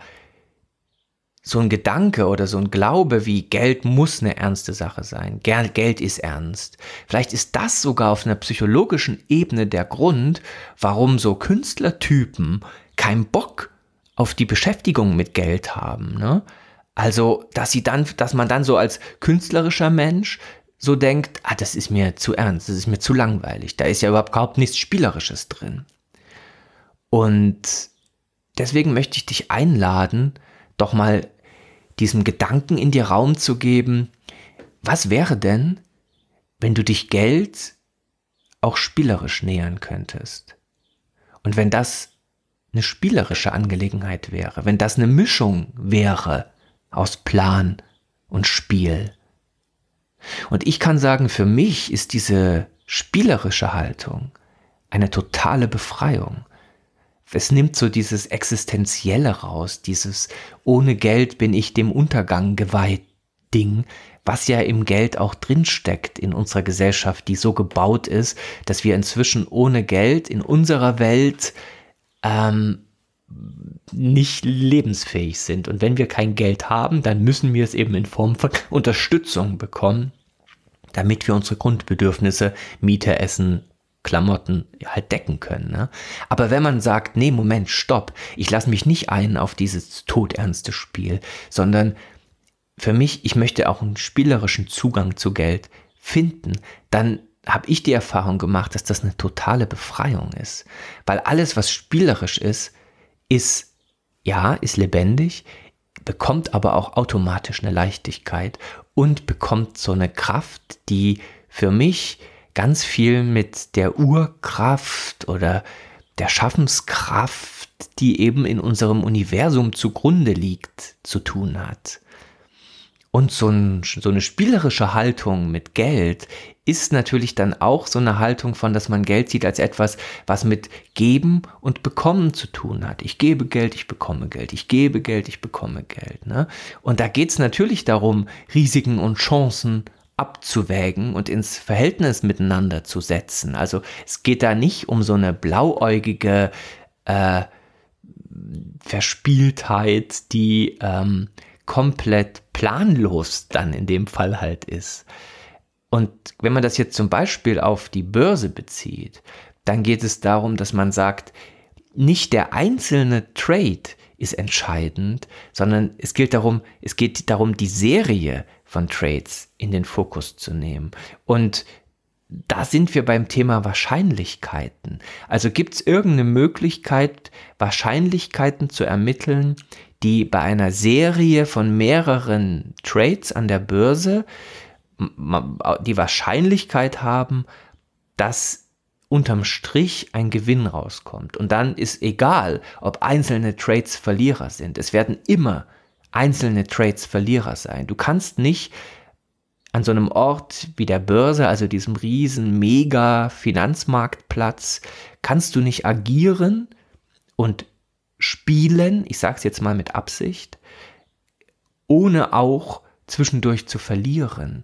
so 1.48 1.60
ein 1.60 1.70
Gedanke 1.70 2.28
oder 2.28 2.46
so 2.46 2.58
ein 2.58 2.72
Glaube 2.72 3.26
wie 3.26 3.44
Geld 3.44 3.86
muss 3.86 4.22
eine 4.22 4.36
ernste 4.36 4.74
Sache 4.74 5.04
sein. 5.04 5.40
Geld 5.42 6.02
ist 6.02 6.20
ernst. 6.20 6.78
Vielleicht 7.08 7.32
ist 7.32 7.56
das 7.56 7.82
sogar 7.82 8.12
auf 8.12 8.26
einer 8.26 8.36
psychologischen 8.36 9.24
Ebene 9.30 9.66
der 9.66 9.86
Grund, 9.86 10.42
warum 10.80 11.20
so 11.20 11.36
Künstlertypen 11.36 12.66
keinen 12.98 13.26
Bock 13.26 13.70
auf 14.16 14.34
die 14.34 14.46
Beschäftigung 14.46 15.16
mit 15.16 15.34
Geld 15.34 15.76
haben. 15.76 16.16
Ne? 16.18 16.42
Also, 16.96 17.46
dass 17.54 17.72
sie 17.72 17.84
dann, 17.84 18.06
dass 18.18 18.34
man 18.34 18.50
dann 18.50 18.64
so 18.64 18.76
als 18.76 19.00
künstlerischer 19.20 19.90
Mensch 19.90 20.40
so 20.78 20.96
denkt, 20.96 21.40
ah, 21.44 21.56
das 21.56 21.76
ist 21.76 21.92
mir 21.92 22.16
zu 22.18 22.36
ernst, 22.36 22.70
das 22.70 22.76
ist 22.76 22.88
mir 22.88 23.00
zu 23.00 23.14
langweilig, 23.14 23.78
da 23.78 23.86
ist 23.86 24.02
ja 24.02 24.10
überhaupt 24.10 24.58
nichts 24.58 24.78
Spielerisches 24.78 25.48
drin. 25.48 25.86
Und 27.10 27.90
deswegen 28.58 28.94
möchte 28.94 29.18
ich 29.18 29.26
dich 29.26 29.50
einladen, 29.50 30.34
doch 30.78 30.94
mal 30.94 31.28
diesem 32.00 32.24
Gedanken 32.24 32.78
in 32.78 32.92
dir 32.92 33.06
Raum 33.06 33.38
zu 33.38 33.58
geben, 33.58 34.10
was 34.82 35.10
wäre 35.10 35.38
denn, 35.38 35.80
wenn 36.60 36.74
du 36.74 36.84
dich 36.84 37.10
Geld 37.10 37.76
auch 38.62 38.78
spielerisch 38.78 39.44
nähern 39.44 39.80
könntest? 39.80 40.56
Und 41.44 41.56
wenn 41.58 41.70
das 41.70 42.10
eine 42.74 42.84
spielerische 42.84 43.54
Angelegenheit 43.54 44.32
wäre, 44.32 44.66
wenn 44.66 44.78
das 44.78 44.98
eine 44.98 45.08
Mischung 45.08 45.74
wäre 45.76 46.52
aus 46.92 47.18
Plan 47.18 47.82
und 48.28 48.48
Spiel. 48.48 49.14
Und 50.50 50.68
ich 50.68 50.80
kann 50.80 50.98
sagen, 50.98 51.30
für 51.30 51.46
mich 51.46 51.92
ist 51.92 52.14
diese 52.14 52.68
spielerische 52.86 53.74
Haltung 53.74 54.32
eine 54.90 55.10
totale 55.10 55.68
Befreiung 55.68 56.46
es 57.32 57.52
nimmt 57.52 57.76
so 57.76 57.90
dieses 57.90 58.26
Existenzielle 58.28 59.30
raus, 59.30 59.82
dieses 59.82 60.30
ohne 60.64 60.96
Geld 60.96 61.38
bin 61.38 61.54
ich 61.54 61.74
dem 61.74 61.92
Untergang 61.92 62.56
geweiht 62.56 63.04
Ding, 63.54 63.86
was 64.26 64.48
ja 64.48 64.60
im 64.60 64.86
Geld 64.86 65.18
auch 65.18 65.34
drinsteckt 65.34 66.20
in 66.20 66.34
unserer 66.34 66.62
Gesellschaft, 66.62 67.28
die 67.28 67.36
so 67.36 67.54
gebaut 67.54 68.08
ist, 68.08 68.38
dass 68.66 68.84
wir 68.84 68.96
inzwischen 68.96 69.48
ohne 69.48 69.84
Geld 69.84 70.30
in 70.30 70.42
unserer 70.42 71.00
Welt 71.00 71.54
ähm, 72.24 72.80
nicht 73.92 74.44
lebensfähig 74.46 75.40
sind. 75.40 75.68
Und 75.68 75.82
wenn 75.82 75.98
wir 75.98 76.08
kein 76.08 76.36
Geld 76.36 76.70
haben, 76.70 77.04
dann 77.04 77.24
müssen 77.24 77.54
wir 77.54 77.64
es 77.64 77.74
eben 77.74 77.96
in 77.96 78.06
Form 78.06 78.36
von 78.36 78.50
Unterstützung 78.70 79.58
bekommen, 79.58 80.12
damit 80.94 81.28
wir 81.28 81.36
unsere 81.36 81.56
Grundbedürfnisse, 81.56 82.54
Miete, 82.82 83.20
Essen, 83.20 83.64
Klamotten 84.08 84.66
halt 84.86 85.12
decken 85.12 85.42
können. 85.42 85.70
Ne? 85.70 85.90
Aber 86.30 86.50
wenn 86.50 86.64
man 86.64 86.80
sagt, 86.80 87.18
nee, 87.18 87.30
Moment, 87.30 87.70
stopp, 87.70 88.14
ich 88.38 88.50
lasse 88.50 88.70
mich 88.70 88.86
nicht 88.86 89.10
ein 89.10 89.36
auf 89.36 89.54
dieses 89.54 90.06
todernste 90.06 90.72
Spiel, 90.72 91.20
sondern 91.50 91.98
für 92.80 92.94
mich, 92.94 93.26
ich 93.26 93.36
möchte 93.36 93.68
auch 93.68 93.82
einen 93.82 93.98
spielerischen 93.98 94.68
Zugang 94.68 95.18
zu 95.18 95.34
Geld 95.34 95.70
finden, 96.00 96.54
dann 96.90 97.20
habe 97.46 97.68
ich 97.68 97.84
die 97.84 97.92
Erfahrung 97.92 98.38
gemacht, 98.38 98.76
dass 98.76 98.86
das 98.86 99.04
eine 99.04 99.18
totale 99.18 99.68
Befreiung 99.68 100.32
ist. 100.34 100.64
Weil 101.06 101.20
alles, 101.20 101.58
was 101.58 101.70
spielerisch 101.70 102.38
ist, 102.38 102.72
ist, 103.28 103.74
ja, 104.24 104.54
ist 104.54 104.78
lebendig, 104.78 105.44
bekommt 106.06 106.54
aber 106.54 106.76
auch 106.76 106.96
automatisch 106.96 107.62
eine 107.62 107.74
Leichtigkeit 107.74 108.58
und 108.94 109.26
bekommt 109.26 109.78
so 109.78 109.92
eine 109.92 110.08
Kraft, 110.08 110.80
die 110.88 111.20
für 111.50 111.72
mich 111.72 112.20
ganz 112.58 112.84
viel 112.84 113.22
mit 113.22 113.76
der 113.76 114.00
Urkraft 114.00 115.28
oder 115.28 115.64
der 116.18 116.28
Schaffenskraft, 116.28 117.70
die 118.00 118.20
eben 118.20 118.48
in 118.48 118.60
unserem 118.60 119.04
Universum 119.04 119.74
zugrunde 119.74 120.34
liegt, 120.34 120.96
zu 121.04 121.20
tun 121.20 121.60
hat. 121.60 122.02
Und 123.12 123.32
so, 123.32 123.50
ein, 123.50 123.84
so, 123.84 124.10
eine 124.10 124.22
spielerische 124.22 124.96
Haltung 124.96 125.52
mit 125.52 125.76
Geld 125.76 126.28
ist 126.66 126.92
natürlich 126.94 127.36
dann 127.36 127.54
auch 127.54 127.86
so 127.86 128.00
eine 128.00 128.18
Haltung 128.18 128.56
von, 128.56 128.74
dass 128.74 128.90
man 128.90 129.04
Geld 129.04 129.30
sieht 129.30 129.46
als 129.46 129.60
etwas, 129.60 129.98
was 130.26 130.44
mit 130.44 130.72
Geben 130.96 131.44
und 131.62 131.84
Bekommen 131.84 132.34
zu 132.34 132.48
tun 132.48 132.88
hat. 132.88 133.04
Ich 133.04 133.20
gebe 133.20 133.46
Geld, 133.46 133.76
ich 133.76 133.88
bekomme 133.88 134.30
Geld, 134.30 134.52
ich 134.52 134.68
gebe 134.68 135.00
Geld, 135.00 135.28
ich 135.28 135.42
bekomme 135.42 135.84
Geld. 135.84 136.26
Ne? 136.26 136.48
Und 136.82 137.00
da 137.00 137.08
geht 137.08 137.30
es 137.30 137.38
natürlich 137.38 137.86
darum, 137.86 138.28
Risiken 138.56 138.98
und 138.98 139.20
Chancen 139.20 139.86
abzuwägen 140.18 141.14
und 141.14 141.30
ins 141.30 141.58
Verhältnis 141.58 142.24
miteinander 142.24 142.84
zu 142.84 143.02
setzen. 143.02 143.56
Also 143.56 143.82
es 144.06 144.24
geht 144.24 144.44
da 144.44 144.56
nicht 144.56 144.90
um 144.90 145.04
so 145.04 145.14
eine 145.14 145.32
blauäugige 145.32 146.52
äh, 147.06 147.44
Verspieltheit, 148.80 150.32
die 150.34 150.78
ähm, 150.82 151.30
komplett 151.66 152.42
planlos 152.54 153.48
dann 153.48 153.74
in 153.74 153.86
dem 153.86 154.08
Fall 154.08 154.42
halt 154.42 154.66
ist. 154.66 155.06
Und 155.90 156.12
wenn 156.42 156.54
man 156.54 156.64
das 156.64 156.78
jetzt 156.78 156.96
zum 156.96 157.10
Beispiel 157.10 157.60
auf 157.60 157.90
die 157.90 158.04
Börse 158.04 158.50
bezieht, 158.50 159.22
dann 159.66 159.84
geht 159.84 160.04
es 160.04 160.20
darum, 160.20 160.58
dass 160.58 160.74
man 160.74 160.92
sagt, 160.92 161.34
nicht 161.94 162.34
der 162.34 162.54
einzelne 162.54 163.34
Trade 163.34 163.84
ist 164.18 164.34
entscheidend, 164.34 165.28
sondern 165.54 165.92
es 165.98 166.14
geht 166.14 166.34
darum, 166.34 166.62
es 166.82 166.96
geht 166.96 167.30
darum, 167.30 167.56
die 167.56 167.68
Serie 167.68 168.46
von 168.66 168.88
Trades 168.88 169.54
in 169.58 169.72
den 169.72 169.86
Fokus 169.86 170.36
zu 170.36 170.54
nehmen. 170.54 170.92
Und 171.26 171.66
da 172.30 172.66
sind 172.66 172.94
wir 172.94 173.06
beim 173.06 173.30
Thema 173.30 173.64
Wahrscheinlichkeiten. 173.64 175.00
Also 175.28 175.50
gibt 175.50 175.76
es 175.76 175.82
irgendeine 175.82 176.26
Möglichkeit, 176.26 177.32
Wahrscheinlichkeiten 177.58 178.70
zu 178.70 178.84
ermitteln, 178.84 179.56
die 180.04 180.26
bei 180.26 180.42
einer 180.42 180.72
Serie 180.72 181.46
von 181.46 181.76
mehreren 181.78 182.74
Trades 182.84 183.32
an 183.32 183.48
der 183.48 183.60
Börse 183.60 184.26
die 185.00 185.98
Wahrscheinlichkeit 185.98 187.02
haben, 187.02 187.46
dass 188.18 188.67
unterm 189.10 189.44
Strich 189.44 190.10
ein 190.14 190.30
Gewinn 190.30 190.68
rauskommt. 190.68 191.38
Und 191.38 191.52
dann 191.52 191.76
ist 191.76 192.02
egal, 192.02 192.62
ob 192.82 193.02
einzelne 193.02 193.56
Trades 193.56 193.96
Verlierer 193.96 194.50
sind. 194.50 194.78
Es 194.78 194.94
werden 194.94 195.18
immer 195.28 195.66
einzelne 196.12 196.66
Trades 196.66 197.06
Verlierer 197.06 197.56
sein. 197.56 197.88
Du 197.88 197.96
kannst 197.96 198.40
nicht 198.40 198.74
an 199.72 199.84
so 199.84 199.92
einem 199.92 200.10
Ort 200.10 200.70
wie 200.76 200.86
der 200.86 201.00
Börse, 201.00 201.48
also 201.48 201.68
diesem 201.68 201.96
riesen 201.96 202.58
mega 202.58 203.30
Finanzmarktplatz, 203.30 204.82
kannst 205.22 205.56
du 205.56 205.62
nicht 205.62 205.86
agieren 205.86 206.68
und 207.36 207.66
spielen, 208.18 209.06
ich 209.08 209.20
sage 209.20 209.38
es 209.38 209.44
jetzt 209.44 209.62
mal 209.62 209.76
mit 209.76 209.96
Absicht, 209.96 210.58
ohne 211.88 212.34
auch 212.34 212.82
zwischendurch 213.06 213.68
zu 213.68 213.78
verlieren. 213.78 214.64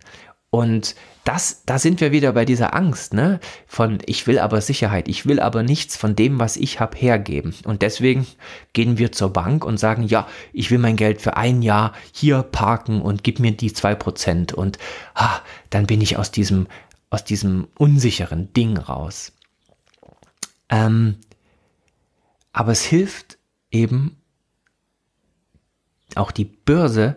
Und 0.54 0.94
das, 1.24 1.64
da 1.66 1.80
sind 1.80 2.00
wir 2.00 2.12
wieder 2.12 2.34
bei 2.34 2.46
dieser 2.46 2.76
Angst, 2.76 3.16
ne? 3.16 3.40
Von 3.66 3.98
ich 4.06 4.28
will 4.28 4.38
aber 4.38 4.62
Sicherheit, 4.62 5.08
ich 5.08 5.26
will 5.26 5.40
aber 5.40 5.64
nichts 5.64 5.98
von 5.98 6.16
dem, 6.16 6.38
was 6.38 6.58
ich 6.58 6.80
habe, 6.80 6.96
hergeben. 6.96 7.56
Und 7.64 7.82
deswegen 7.82 8.28
gehen 8.74 9.00
wir 9.00 9.12
zur 9.12 9.34
Bank 9.34 9.66
und 9.66 9.80
sagen, 9.80 10.04
ja, 10.04 10.28
ich 10.52 10.70
will 10.70 10.78
mein 10.78 10.96
Geld 10.96 11.24
für 11.24 11.38
ein 11.38 11.64
Jahr 11.64 11.94
hier 12.12 12.44
parken 12.44 13.02
und 13.02 13.24
gib 13.24 13.40
mir 13.40 13.52
die 13.54 13.74
zwei 13.74 13.96
Prozent. 13.96 14.54
Und 14.54 14.78
ah, 15.16 15.40
dann 15.72 15.88
bin 15.88 16.02
ich 16.02 16.18
aus 16.18 16.30
diesem, 16.30 16.68
aus 17.10 17.24
diesem 17.24 17.68
unsicheren 17.76 18.54
Ding 18.54 18.78
raus. 18.78 19.32
Ähm, 20.70 21.16
aber 22.52 22.74
es 22.74 22.84
hilft 22.84 23.40
eben 23.72 24.18
auch 26.14 26.30
die 26.30 26.46
Börse 26.46 27.16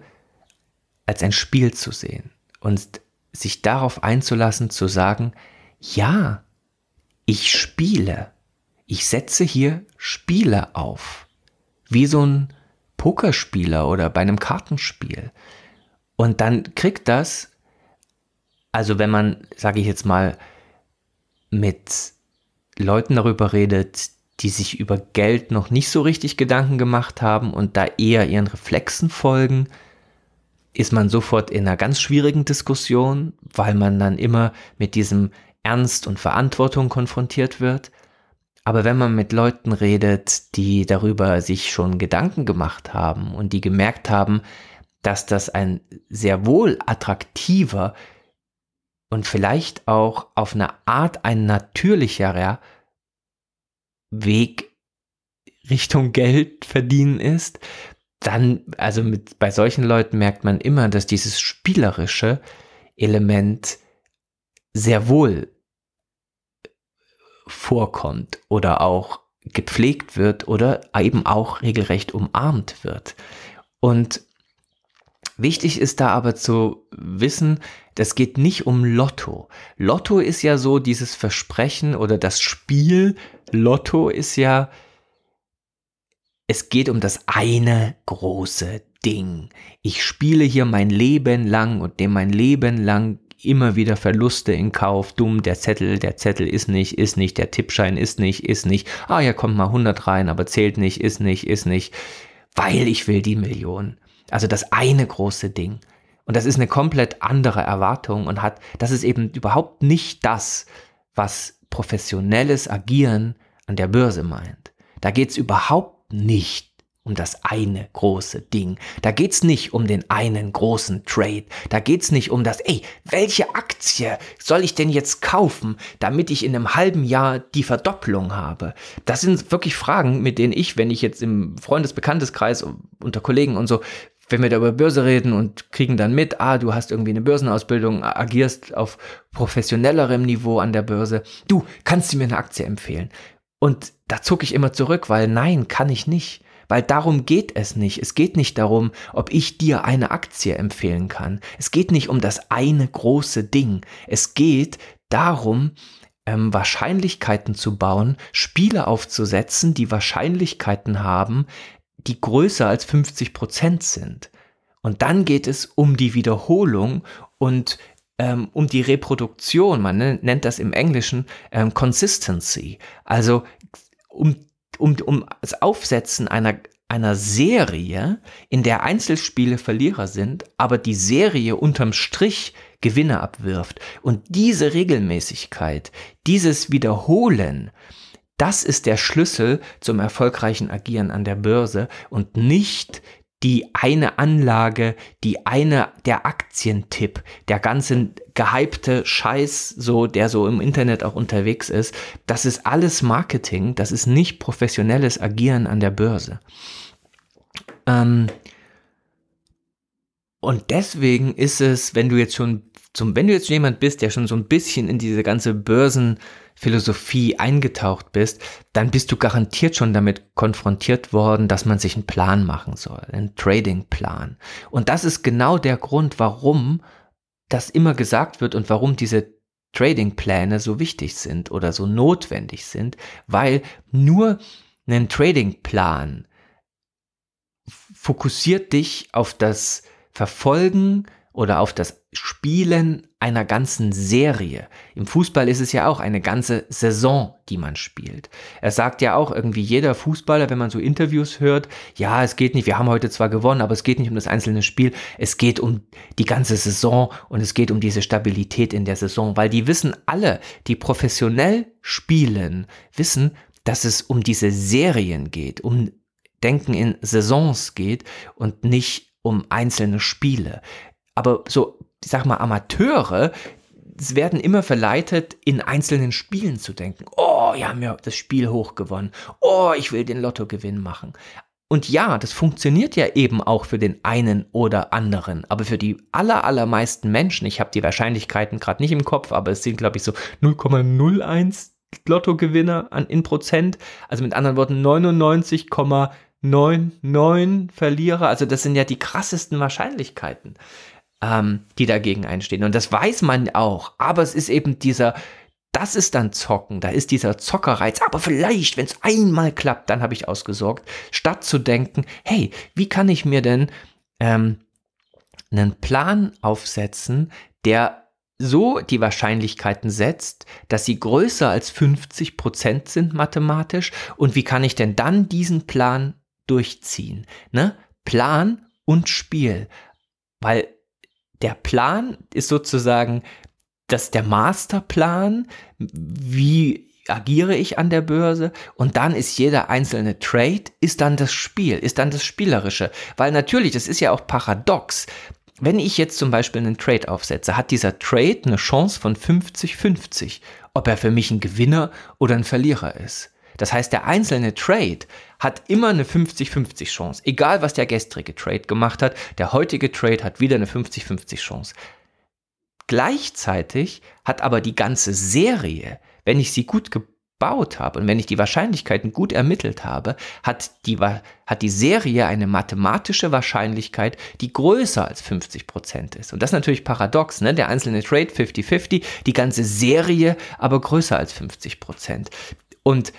als 1.04 1.22
ein 1.22 1.32
Spiel 1.32 1.74
zu 1.74 1.92
sehen 1.92 2.30
und 2.60 3.02
sich 3.36 3.62
darauf 3.62 4.02
einzulassen, 4.02 4.70
zu 4.70 4.88
sagen, 4.88 5.32
ja, 5.80 6.42
ich 7.24 7.50
spiele. 7.50 8.32
Ich 8.86 9.06
setze 9.06 9.44
hier 9.44 9.84
Spiele 9.96 10.74
auf. 10.74 11.26
Wie 11.88 12.06
so 12.06 12.24
ein 12.24 12.48
Pokerspieler 12.96 13.88
oder 13.88 14.08
bei 14.10 14.20
einem 14.20 14.38
Kartenspiel. 14.38 15.30
Und 16.16 16.40
dann 16.40 16.74
kriegt 16.74 17.08
das, 17.08 17.52
also 18.72 18.98
wenn 18.98 19.10
man, 19.10 19.46
sage 19.56 19.80
ich 19.80 19.86
jetzt 19.86 20.06
mal, 20.06 20.38
mit 21.50 22.12
Leuten 22.78 23.16
darüber 23.16 23.52
redet, 23.52 24.10
die 24.40 24.48
sich 24.48 24.78
über 24.78 24.98
Geld 24.98 25.50
noch 25.50 25.70
nicht 25.70 25.88
so 25.88 26.02
richtig 26.02 26.36
Gedanken 26.36 26.78
gemacht 26.78 27.22
haben 27.22 27.54
und 27.54 27.76
da 27.76 27.86
eher 27.98 28.28
ihren 28.28 28.46
Reflexen 28.46 29.08
folgen, 29.08 29.68
ist 30.78 30.92
man 30.92 31.08
sofort 31.08 31.50
in 31.50 31.66
einer 31.66 31.76
ganz 31.76 32.00
schwierigen 32.00 32.44
Diskussion, 32.44 33.32
weil 33.40 33.74
man 33.74 33.98
dann 33.98 34.18
immer 34.18 34.52
mit 34.78 34.94
diesem 34.94 35.30
Ernst 35.62 36.06
und 36.06 36.20
Verantwortung 36.20 36.88
konfrontiert 36.88 37.60
wird. 37.60 37.90
Aber 38.64 38.84
wenn 38.84 38.98
man 38.98 39.14
mit 39.14 39.32
Leuten 39.32 39.72
redet, 39.72 40.56
die 40.56 40.86
darüber 40.86 41.40
sich 41.40 41.70
schon 41.72 41.98
Gedanken 41.98 42.44
gemacht 42.44 42.94
haben 42.94 43.34
und 43.34 43.52
die 43.52 43.60
gemerkt 43.60 44.10
haben, 44.10 44.42
dass 45.02 45.24
das 45.24 45.48
ein 45.48 45.80
sehr 46.08 46.46
wohl 46.46 46.78
attraktiver 46.84 47.94
und 49.08 49.26
vielleicht 49.26 49.86
auch 49.86 50.28
auf 50.34 50.54
eine 50.54 50.74
Art 50.86 51.24
ein 51.24 51.46
natürlicherer 51.46 52.60
Weg 54.10 54.70
Richtung 55.70 56.12
Geld 56.12 56.64
verdienen 56.64 57.20
ist, 57.20 57.60
dann, 58.20 58.64
also 58.76 59.02
mit, 59.02 59.38
bei 59.38 59.50
solchen 59.50 59.84
Leuten 59.84 60.18
merkt 60.18 60.44
man 60.44 60.60
immer, 60.60 60.88
dass 60.88 61.06
dieses 61.06 61.40
spielerische 61.40 62.40
Element 62.96 63.78
sehr 64.72 65.08
wohl 65.08 65.48
vorkommt 67.46 68.40
oder 68.48 68.80
auch 68.80 69.20
gepflegt 69.44 70.16
wird 70.16 70.48
oder 70.48 70.80
eben 70.98 71.24
auch 71.24 71.62
regelrecht 71.62 72.12
umarmt 72.14 72.82
wird. 72.82 73.14
Und 73.80 74.22
wichtig 75.36 75.80
ist 75.80 76.00
da 76.00 76.08
aber 76.08 76.34
zu 76.34 76.86
wissen, 76.90 77.60
das 77.94 78.14
geht 78.14 78.38
nicht 78.38 78.66
um 78.66 78.84
Lotto. 78.84 79.48
Lotto 79.76 80.18
ist 80.18 80.42
ja 80.42 80.58
so 80.58 80.78
dieses 80.78 81.14
Versprechen 81.14 81.94
oder 81.94 82.18
das 82.18 82.40
Spiel. 82.40 83.16
Lotto 83.52 84.08
ist 84.08 84.36
ja 84.36 84.70
es 86.46 86.68
geht 86.68 86.88
um 86.88 87.00
das 87.00 87.20
eine 87.26 87.96
große 88.06 88.82
Ding. 89.04 89.50
Ich 89.82 90.02
spiele 90.04 90.44
hier 90.44 90.64
mein 90.64 90.90
Leben 90.90 91.46
lang 91.46 91.80
und 91.80 91.98
nehme 91.98 92.14
mein 92.14 92.30
Leben 92.30 92.76
lang 92.84 93.18
immer 93.42 93.76
wieder 93.76 93.96
Verluste 93.96 94.52
in 94.52 94.72
Kauf. 94.72 95.12
Dumm, 95.12 95.42
der 95.42 95.56
Zettel, 95.56 95.98
der 95.98 96.16
Zettel 96.16 96.48
ist 96.48 96.68
nicht, 96.68 96.98
ist 96.98 97.16
nicht, 97.16 97.38
der 97.38 97.50
Tippschein 97.50 97.96
ist 97.96 98.18
nicht, 98.18 98.44
ist 98.44 98.66
nicht. 98.66 98.88
Ah, 99.08 99.20
ja, 99.20 99.32
kommt 99.32 99.56
mal 99.56 99.66
100 99.66 100.06
rein, 100.06 100.28
aber 100.28 100.46
zählt 100.46 100.78
nicht, 100.78 101.00
ist 101.00 101.20
nicht, 101.20 101.46
ist 101.46 101.66
nicht. 101.66 101.94
Weil 102.54 102.88
ich 102.88 103.06
will 103.08 103.22
die 103.22 103.36
Million. 103.36 103.98
Also 104.30 104.46
das 104.46 104.72
eine 104.72 105.06
große 105.06 105.50
Ding. 105.50 105.80
Und 106.24 106.36
das 106.36 106.44
ist 106.44 106.56
eine 106.56 106.66
komplett 106.66 107.22
andere 107.22 107.60
Erwartung 107.60 108.26
und 108.26 108.42
hat, 108.42 108.60
das 108.78 108.90
ist 108.90 109.04
eben 109.04 109.30
überhaupt 109.30 109.82
nicht 109.82 110.24
das, 110.24 110.66
was 111.14 111.60
professionelles 111.70 112.68
Agieren 112.68 113.36
an 113.66 113.76
der 113.76 113.86
Börse 113.86 114.24
meint. 114.24 114.72
Da 115.00 115.10
geht 115.10 115.30
es 115.30 115.36
überhaupt 115.36 115.95
nicht 116.10 116.76
um 117.06 117.14
das 117.14 117.44
eine 117.44 117.88
große 117.92 118.40
Ding. 118.40 118.78
Da 119.00 119.12
geht's 119.12 119.44
nicht 119.44 119.72
um 119.72 119.86
den 119.86 120.10
einen 120.10 120.52
großen 120.52 121.04
Trade. 121.04 121.44
Da 121.68 121.78
geht's 121.78 122.10
nicht 122.10 122.32
um 122.32 122.42
das, 122.42 122.58
ey, 122.60 122.82
welche 123.04 123.54
Aktie 123.54 124.18
soll 124.40 124.64
ich 124.64 124.74
denn 124.74 124.90
jetzt 124.90 125.22
kaufen, 125.22 125.76
damit 126.00 126.30
ich 126.32 126.44
in 126.44 126.54
einem 126.54 126.74
halben 126.74 127.04
Jahr 127.04 127.38
die 127.38 127.62
Verdopplung 127.62 128.34
habe? 128.34 128.74
Das 129.04 129.20
sind 129.20 129.52
wirklich 129.52 129.76
Fragen, 129.76 130.20
mit 130.20 130.38
denen 130.38 130.52
ich, 130.52 130.76
wenn 130.76 130.90
ich 130.90 131.00
jetzt 131.00 131.22
im 131.22 131.56
Freundesbekannteskreis 131.58 132.66
unter 133.00 133.20
Kollegen 133.20 133.56
und 133.56 133.68
so, 133.68 133.82
wenn 134.28 134.42
wir 134.42 134.50
da 134.50 134.56
über 134.56 134.72
Börse 134.72 135.04
reden 135.04 135.32
und 135.32 135.70
kriegen 135.70 135.96
dann 135.96 136.12
mit, 136.12 136.40
ah, 136.40 136.58
du 136.58 136.74
hast 136.74 136.90
irgendwie 136.90 137.12
eine 137.12 137.20
Börsenausbildung, 137.20 138.02
agierst 138.02 138.76
auf 138.76 138.98
professionellerem 139.30 140.22
Niveau 140.22 140.58
an 140.58 140.72
der 140.72 140.82
Börse. 140.82 141.22
Du, 141.46 141.64
kannst 141.84 142.12
du 142.12 142.16
mir 142.16 142.24
eine 142.24 142.36
Aktie 142.36 142.66
empfehlen? 142.66 143.10
Und 143.58 143.92
da 144.08 144.22
zucke 144.22 144.44
ich 144.44 144.54
immer 144.54 144.72
zurück, 144.72 145.08
weil 145.08 145.28
nein, 145.28 145.68
kann 145.68 145.88
ich 145.88 146.06
nicht. 146.06 146.42
Weil 146.68 146.82
darum 146.82 147.26
geht 147.26 147.54
es 147.54 147.76
nicht. 147.76 148.02
Es 148.02 148.14
geht 148.14 148.36
nicht 148.36 148.58
darum, 148.58 148.90
ob 149.12 149.32
ich 149.32 149.58
dir 149.58 149.84
eine 149.84 150.10
Aktie 150.10 150.56
empfehlen 150.56 151.08
kann. 151.08 151.40
Es 151.58 151.70
geht 151.70 151.92
nicht 151.92 152.08
um 152.08 152.20
das 152.20 152.50
eine 152.50 152.86
große 152.86 153.44
Ding. 153.44 153.82
Es 154.08 154.34
geht 154.34 154.78
darum, 155.08 155.72
ähm, 156.26 156.52
Wahrscheinlichkeiten 156.52 157.54
zu 157.54 157.76
bauen, 157.76 158.16
Spiele 158.32 158.88
aufzusetzen, 158.88 159.74
die 159.74 159.90
Wahrscheinlichkeiten 159.90 161.02
haben, 161.04 161.46
die 161.98 162.20
größer 162.20 162.68
als 162.68 162.84
50 162.84 163.32
Prozent 163.32 163.82
sind. 163.84 164.30
Und 164.82 165.02
dann 165.02 165.24
geht 165.24 165.46
es 165.46 165.66
um 165.66 165.96
die 165.96 166.14
Wiederholung 166.14 167.02
und 167.38 167.78
ähm, 168.18 168.48
um 168.52 168.66
die 168.66 168.80
Reproduktion, 168.80 169.80
man 169.80 169.98
nennt 169.98 170.44
das 170.44 170.58
im 170.58 170.72
Englischen 170.72 171.26
ähm, 171.52 171.74
Consistency, 171.74 172.78
also 173.04 173.44
um, 174.08 174.36
um, 174.78 174.96
um 175.04 175.26
das 175.40 175.60
Aufsetzen 175.60 176.28
einer, 176.28 176.58
einer 176.88 177.14
Serie, 177.14 178.20
in 178.48 178.62
der 178.62 178.82
Einzelspiele 178.82 179.58
Verlierer 179.58 180.06
sind, 180.06 180.44
aber 180.56 180.78
die 180.78 180.94
Serie 180.94 181.56
unterm 181.56 181.92
Strich 181.92 182.54
Gewinne 182.80 183.20
abwirft. 183.20 183.80
Und 184.02 184.24
diese 184.28 184.72
Regelmäßigkeit, 184.74 185.92
dieses 186.26 186.70
Wiederholen, 186.70 187.70
das 188.38 188.64
ist 188.64 188.86
der 188.86 188.96
Schlüssel 188.96 189.60
zum 189.80 189.98
erfolgreichen 189.98 190.70
Agieren 190.70 191.10
an 191.10 191.24
der 191.24 191.36
Börse 191.36 191.88
und 192.10 192.36
nicht 192.36 193.02
die 193.42 193.66
eine 193.74 194.18
Anlage, 194.18 194.96
die 195.22 195.46
eine, 195.46 195.88
der 196.04 196.24
Aktientipp, 196.26 197.22
der 197.48 197.58
ganze 197.58 198.10
gehypte 198.34 199.04
Scheiß, 199.04 199.68
so, 199.68 200.06
der 200.06 200.28
so 200.28 200.46
im 200.46 200.60
Internet 200.60 201.04
auch 201.04 201.14
unterwegs 201.14 201.68
ist, 201.68 201.94
das 202.26 202.46
ist 202.46 202.66
alles 202.66 203.02
Marketing, 203.02 203.74
das 203.74 203.92
ist 203.92 204.06
nicht 204.06 204.38
professionelles 204.38 205.20
Agieren 205.20 205.66
an 205.66 205.80
der 205.80 205.90
Börse. 205.90 206.40
Ähm, 207.86 208.28
und 210.40 210.64
deswegen 210.70 211.34
ist 211.34 211.60
es, 211.60 211.94
wenn 211.94 212.08
du 212.08 212.16
jetzt 212.16 212.34
schon 212.34 212.62
zum, 212.94 213.14
wenn 213.14 213.26
du 213.26 213.34
jetzt 213.34 213.48
jemand 213.50 213.78
bist, 213.78 214.00
der 214.00 214.10
schon 214.10 214.26
so 214.26 214.34
ein 214.34 214.46
bisschen 214.46 214.88
in 214.88 214.98
diese 214.98 215.22
ganze 215.22 215.52
Börsenphilosophie 216.56 217.38
eingetaucht 217.38 218.12
bist, 218.12 218.42
dann 218.72 218.90
bist 218.90 219.12
du 219.12 219.16
garantiert 219.16 219.76
schon 219.76 219.92
damit 219.92 220.34
konfrontiert 220.34 221.12
worden, 221.12 221.48
dass 221.48 221.64
man 221.64 221.78
sich 221.78 221.94
einen 221.94 222.06
Plan 222.06 222.44
machen 222.44 222.76
soll, 222.76 223.00
einen 223.12 223.34
Trading-Plan. 223.36 224.38
Und 224.70 224.88
das 224.88 225.04
ist 225.04 225.22
genau 225.22 225.58
der 225.58 225.76
Grund, 225.76 226.18
warum 226.18 226.82
das 227.48 227.70
immer 227.70 227.94
gesagt 227.94 228.40
wird 228.40 228.54
und 228.54 228.70
warum 228.70 228.96
diese 228.96 229.34
Trading-Pläne 229.72 230.58
so 230.58 230.80
wichtig 230.80 231.14
sind 231.16 231.50
oder 231.50 231.72
so 231.72 231.86
notwendig 231.86 232.64
sind, 232.64 232.96
weil 233.26 233.62
nur 233.90 234.38
ein 234.88 235.08
Trading-Plan 235.08 236.26
fokussiert 237.68 238.72
dich 238.72 239.08
auf 239.12 239.34
das 239.34 239.82
Verfolgen 240.12 241.06
oder 241.32 241.60
auf 241.60 241.74
das 241.74 242.02
Spielen 242.12 243.08
einer 243.26 243.44
ganzen 243.44 243.90
Serie. 243.90 244.68
Im 244.94 245.04
Fußball 245.04 245.48
ist 245.48 245.58
es 245.58 245.72
ja 245.72 245.88
auch 245.88 245.98
eine 245.98 246.20
ganze 246.20 246.64
Saison, 246.68 247.34
die 247.48 247.58
man 247.58 247.74
spielt. 247.74 248.30
Er 248.60 248.70
sagt 248.70 249.02
ja 249.02 249.16
auch 249.16 249.32
irgendwie 249.32 249.62
jeder 249.62 249.96
Fußballer, 249.96 250.48
wenn 250.48 250.58
man 250.58 250.70
so 250.70 250.78
Interviews 250.78 251.40
hört, 251.40 251.68
ja, 251.96 252.22
es 252.22 252.36
geht 252.36 252.54
nicht, 252.54 252.66
wir 252.66 252.78
haben 252.78 252.88
heute 252.88 253.10
zwar 253.10 253.28
gewonnen, 253.28 253.62
aber 253.62 253.72
es 253.72 253.82
geht 253.82 253.98
nicht 253.98 254.10
um 254.10 254.14
das 254.14 254.28
einzelne 254.28 254.62
Spiel, 254.62 254.92
es 255.18 255.38
geht 255.38 255.58
um 255.58 255.80
die 256.20 256.24
ganze 256.24 256.56
Saison 256.56 257.12
und 257.28 257.40
es 257.40 257.54
geht 257.54 257.72
um 257.72 257.80
diese 257.80 258.00
Stabilität 258.00 258.72
in 258.72 258.84
der 258.84 258.94
Saison, 258.94 259.36
weil 259.36 259.48
die 259.48 259.66
wissen 259.66 259.96
alle, 260.06 260.38
die 260.68 260.76
professionell 260.76 261.66
spielen, 261.82 262.68
wissen, 262.94 263.32
dass 263.64 263.84
es 263.84 264.02
um 264.02 264.22
diese 264.22 264.52
Serien 264.52 265.32
geht, 265.32 265.62
um 265.62 265.90
Denken 266.44 266.74
in 266.74 266.94
Saisons 267.00 267.74
geht 267.74 268.04
und 268.36 268.62
nicht 268.62 269.14
um 269.22 269.46
einzelne 269.48 269.98
Spiele. 269.98 270.62
Aber 271.16 271.42
so, 271.48 271.80
ich 272.06 272.12
sag 272.12 272.24
mal, 272.24 272.36
Amateure 272.36 273.32
werden 273.98 274.38
immer 274.38 274.62
verleitet, 274.62 275.36
in 275.44 275.60
einzelnen 275.60 276.12
Spielen 276.12 276.56
zu 276.56 276.72
denken. 276.72 277.06
Oh, 277.16 277.52
wir 277.52 277.68
haben 277.68 277.82
ja 277.82 277.96
das 278.00 278.14
Spiel 278.14 278.46
hochgewonnen. 278.46 279.10
Oh, 279.40 279.72
ich 279.76 279.90
will 279.90 280.04
den 280.04 280.20
Lottogewinn 280.20 280.80
machen. 280.80 281.14
Und 281.66 281.88
ja, 281.88 282.16
das 282.16 282.32
funktioniert 282.32 282.94
ja 282.94 283.08
eben 283.16 283.42
auch 283.42 283.64
für 283.64 283.80
den 283.80 283.98
einen 284.04 284.46
oder 284.52 284.92
anderen. 284.92 285.44
Aber 285.48 285.64
für 285.64 285.78
die 285.78 285.96
aller, 286.12 286.44
allermeisten 286.44 287.10
Menschen, 287.10 287.44
ich 287.44 287.58
habe 287.58 287.72
die 287.74 287.82
Wahrscheinlichkeiten 287.82 288.60
gerade 288.60 288.84
nicht 288.84 288.92
im 288.92 289.04
Kopf, 289.04 289.32
aber 289.32 289.50
es 289.50 289.64
sind, 289.64 289.76
glaube 289.76 289.96
ich, 289.96 290.04
so 290.04 290.12
0,01 290.42 291.70
Lottogewinner 292.06 292.86
an, 292.92 293.06
in 293.06 293.24
Prozent. 293.24 293.78
Also 294.08 294.22
mit 294.22 294.32
anderen 294.32 294.56
Worten 294.56 294.86
99,99 294.86 297.72
Verlierer. 297.72 298.28
Also 298.28 298.46
das 298.46 298.62
sind 298.62 298.76
ja 298.76 298.84
die 298.84 299.00
krassesten 299.00 299.58
Wahrscheinlichkeiten, 299.58 300.54
ähm, 301.22 301.66
die 301.78 301.86
dagegen 301.86 302.26
einstehen. 302.26 302.64
Und 302.64 302.74
das 302.74 302.90
weiß 302.90 303.22
man 303.22 303.48
auch. 303.50 303.92
Aber 303.98 304.22
es 304.22 304.34
ist 304.34 304.48
eben 304.48 304.78
dieser, 304.78 305.14
das 305.72 305.96
ist 305.96 306.14
dann 306.14 306.32
Zocken, 306.32 306.80
da 306.80 306.88
ist 306.88 307.10
dieser 307.10 307.38
Zockerreiz. 307.38 308.00
Aber 308.02 308.18
vielleicht, 308.18 308.76
wenn 308.76 308.86
es 308.86 309.02
einmal 309.02 309.52
klappt, 309.52 309.90
dann 309.90 310.02
habe 310.02 310.14
ich 310.14 310.28
ausgesorgt. 310.28 310.88
Statt 311.10 311.44
zu 311.44 311.58
denken, 311.58 312.04
hey, 312.24 312.50
wie 312.74 312.88
kann 312.88 313.08
ich 313.08 313.24
mir 313.24 313.42
denn 313.42 313.70
ähm, 314.20 314.60
einen 315.50 315.76
Plan 315.80 316.32
aufsetzen, 316.40 317.32
der 317.64 318.06
so 318.38 318.80
die 318.80 319.00
Wahrscheinlichkeiten 319.00 319.90
setzt, 319.90 320.46
dass 320.68 320.84
sie 320.84 321.00
größer 321.00 321.48
als 321.48 321.70
50 321.70 322.36
Prozent 322.36 322.88
sind 322.88 323.14
mathematisch. 323.14 323.92
Und 324.16 324.34
wie 324.34 324.44
kann 324.44 324.64
ich 324.64 324.74
denn 324.74 324.94
dann 324.94 325.28
diesen 325.28 325.66
Plan 325.66 326.14
durchziehen? 326.46 327.26
Ne? 327.50 327.76
Plan 328.04 328.66
und 328.84 329.08
Spiel. 329.08 329.68
Weil 330.40 330.68
der 331.42 331.54
Plan 331.54 332.16
ist 332.32 332.48
sozusagen 332.48 333.22
das 333.88 334.10
der 334.10 334.22
Masterplan, 334.22 335.46
wie 335.78 336.90
agiere 337.08 337.54
ich 337.54 337.78
an 337.78 337.88
der 337.88 338.00
Börse 338.00 338.52
und 338.74 338.96
dann 338.96 339.14
ist 339.14 339.38
jeder 339.38 339.70
einzelne 339.70 340.18
Trade, 340.18 340.64
ist 340.80 341.00
dann 341.00 341.16
das 341.16 341.32
Spiel, 341.32 341.78
ist 341.78 341.98
dann 341.98 342.10
das 342.10 342.24
Spielerische. 342.24 342.90
Weil 343.16 343.30
natürlich, 343.30 343.72
das 343.72 343.86
ist 343.86 344.00
ja 344.00 344.10
auch 344.10 344.26
paradox, 344.26 345.06
wenn 345.60 345.78
ich 345.78 345.96
jetzt 345.98 346.18
zum 346.18 346.30
Beispiel 346.30 346.60
einen 346.60 346.76
Trade 346.76 347.08
aufsetze, 347.08 347.56
hat 347.56 347.70
dieser 347.70 347.98
Trade 347.98 348.42
eine 348.44 348.56
Chance 348.56 349.00
von 349.00 349.16
50-50, 349.16 350.40
ob 350.74 350.88
er 350.88 350.96
für 350.96 351.10
mich 351.10 351.30
ein 351.30 351.40
Gewinner 351.40 351.90
oder 352.18 352.34
ein 352.34 352.44
Verlierer 352.44 352.96
ist. 352.96 353.30
Das 353.56 353.72
heißt, 353.72 353.92
der 353.92 354.06
einzelne 354.06 354.54
Trade 354.54 355.00
hat 355.38 355.62
immer 355.68 355.88
eine 355.88 356.04
50-50 356.04 356.86
Chance. 356.86 357.22
Egal, 357.24 357.62
was 357.62 357.74
der 357.74 357.86
gestrige 357.86 358.34
Trade 358.34 358.60
gemacht 358.60 359.02
hat, 359.02 359.14
der 359.38 359.52
heutige 359.52 359.92
Trade 359.92 360.24
hat 360.24 360.40
wieder 360.40 360.56
eine 360.56 360.66
50-50 360.66 361.36
Chance. 361.36 361.74
Gleichzeitig 362.86 364.02
hat 364.24 364.42
aber 364.42 364.60
die 364.60 364.74
ganze 364.74 365.12
Serie, 365.12 365.98
wenn 366.24 366.38
ich 366.38 366.52
sie 366.52 366.66
gut 366.66 366.90
gebaut 366.90 367.80
habe 367.80 367.98
und 367.98 368.06
wenn 368.06 368.18
ich 368.18 368.26
die 368.26 368.38
Wahrscheinlichkeiten 368.38 369.12
gut 369.12 369.32
ermittelt 369.32 369.84
habe, 369.84 370.16
hat 370.44 370.70
die, 370.86 370.96
hat 370.98 371.62
die 371.62 371.68
Serie 371.68 372.26
eine 372.26 372.46
mathematische 372.46 373.32
Wahrscheinlichkeit, 373.32 374.16
die 374.40 374.52
größer 374.52 375.06
als 375.06 375.20
50 375.20 375.66
Prozent 375.66 376.14
ist. 376.14 376.32
Und 376.32 376.42
das 376.42 376.50
ist 376.50 376.54
natürlich 376.54 376.84
paradox, 376.84 377.40
ne? 377.40 377.54
Der 377.54 377.68
einzelne 377.68 378.02
Trade 378.02 378.30
50-50, 378.30 379.02
die 379.26 379.32
ganze 379.32 379.64
Serie 379.64 380.36
aber 380.58 380.80
größer 380.80 381.18
als 381.18 381.34
50%. 381.34 381.80
Prozent. 381.80 382.30
Und 382.82 383.12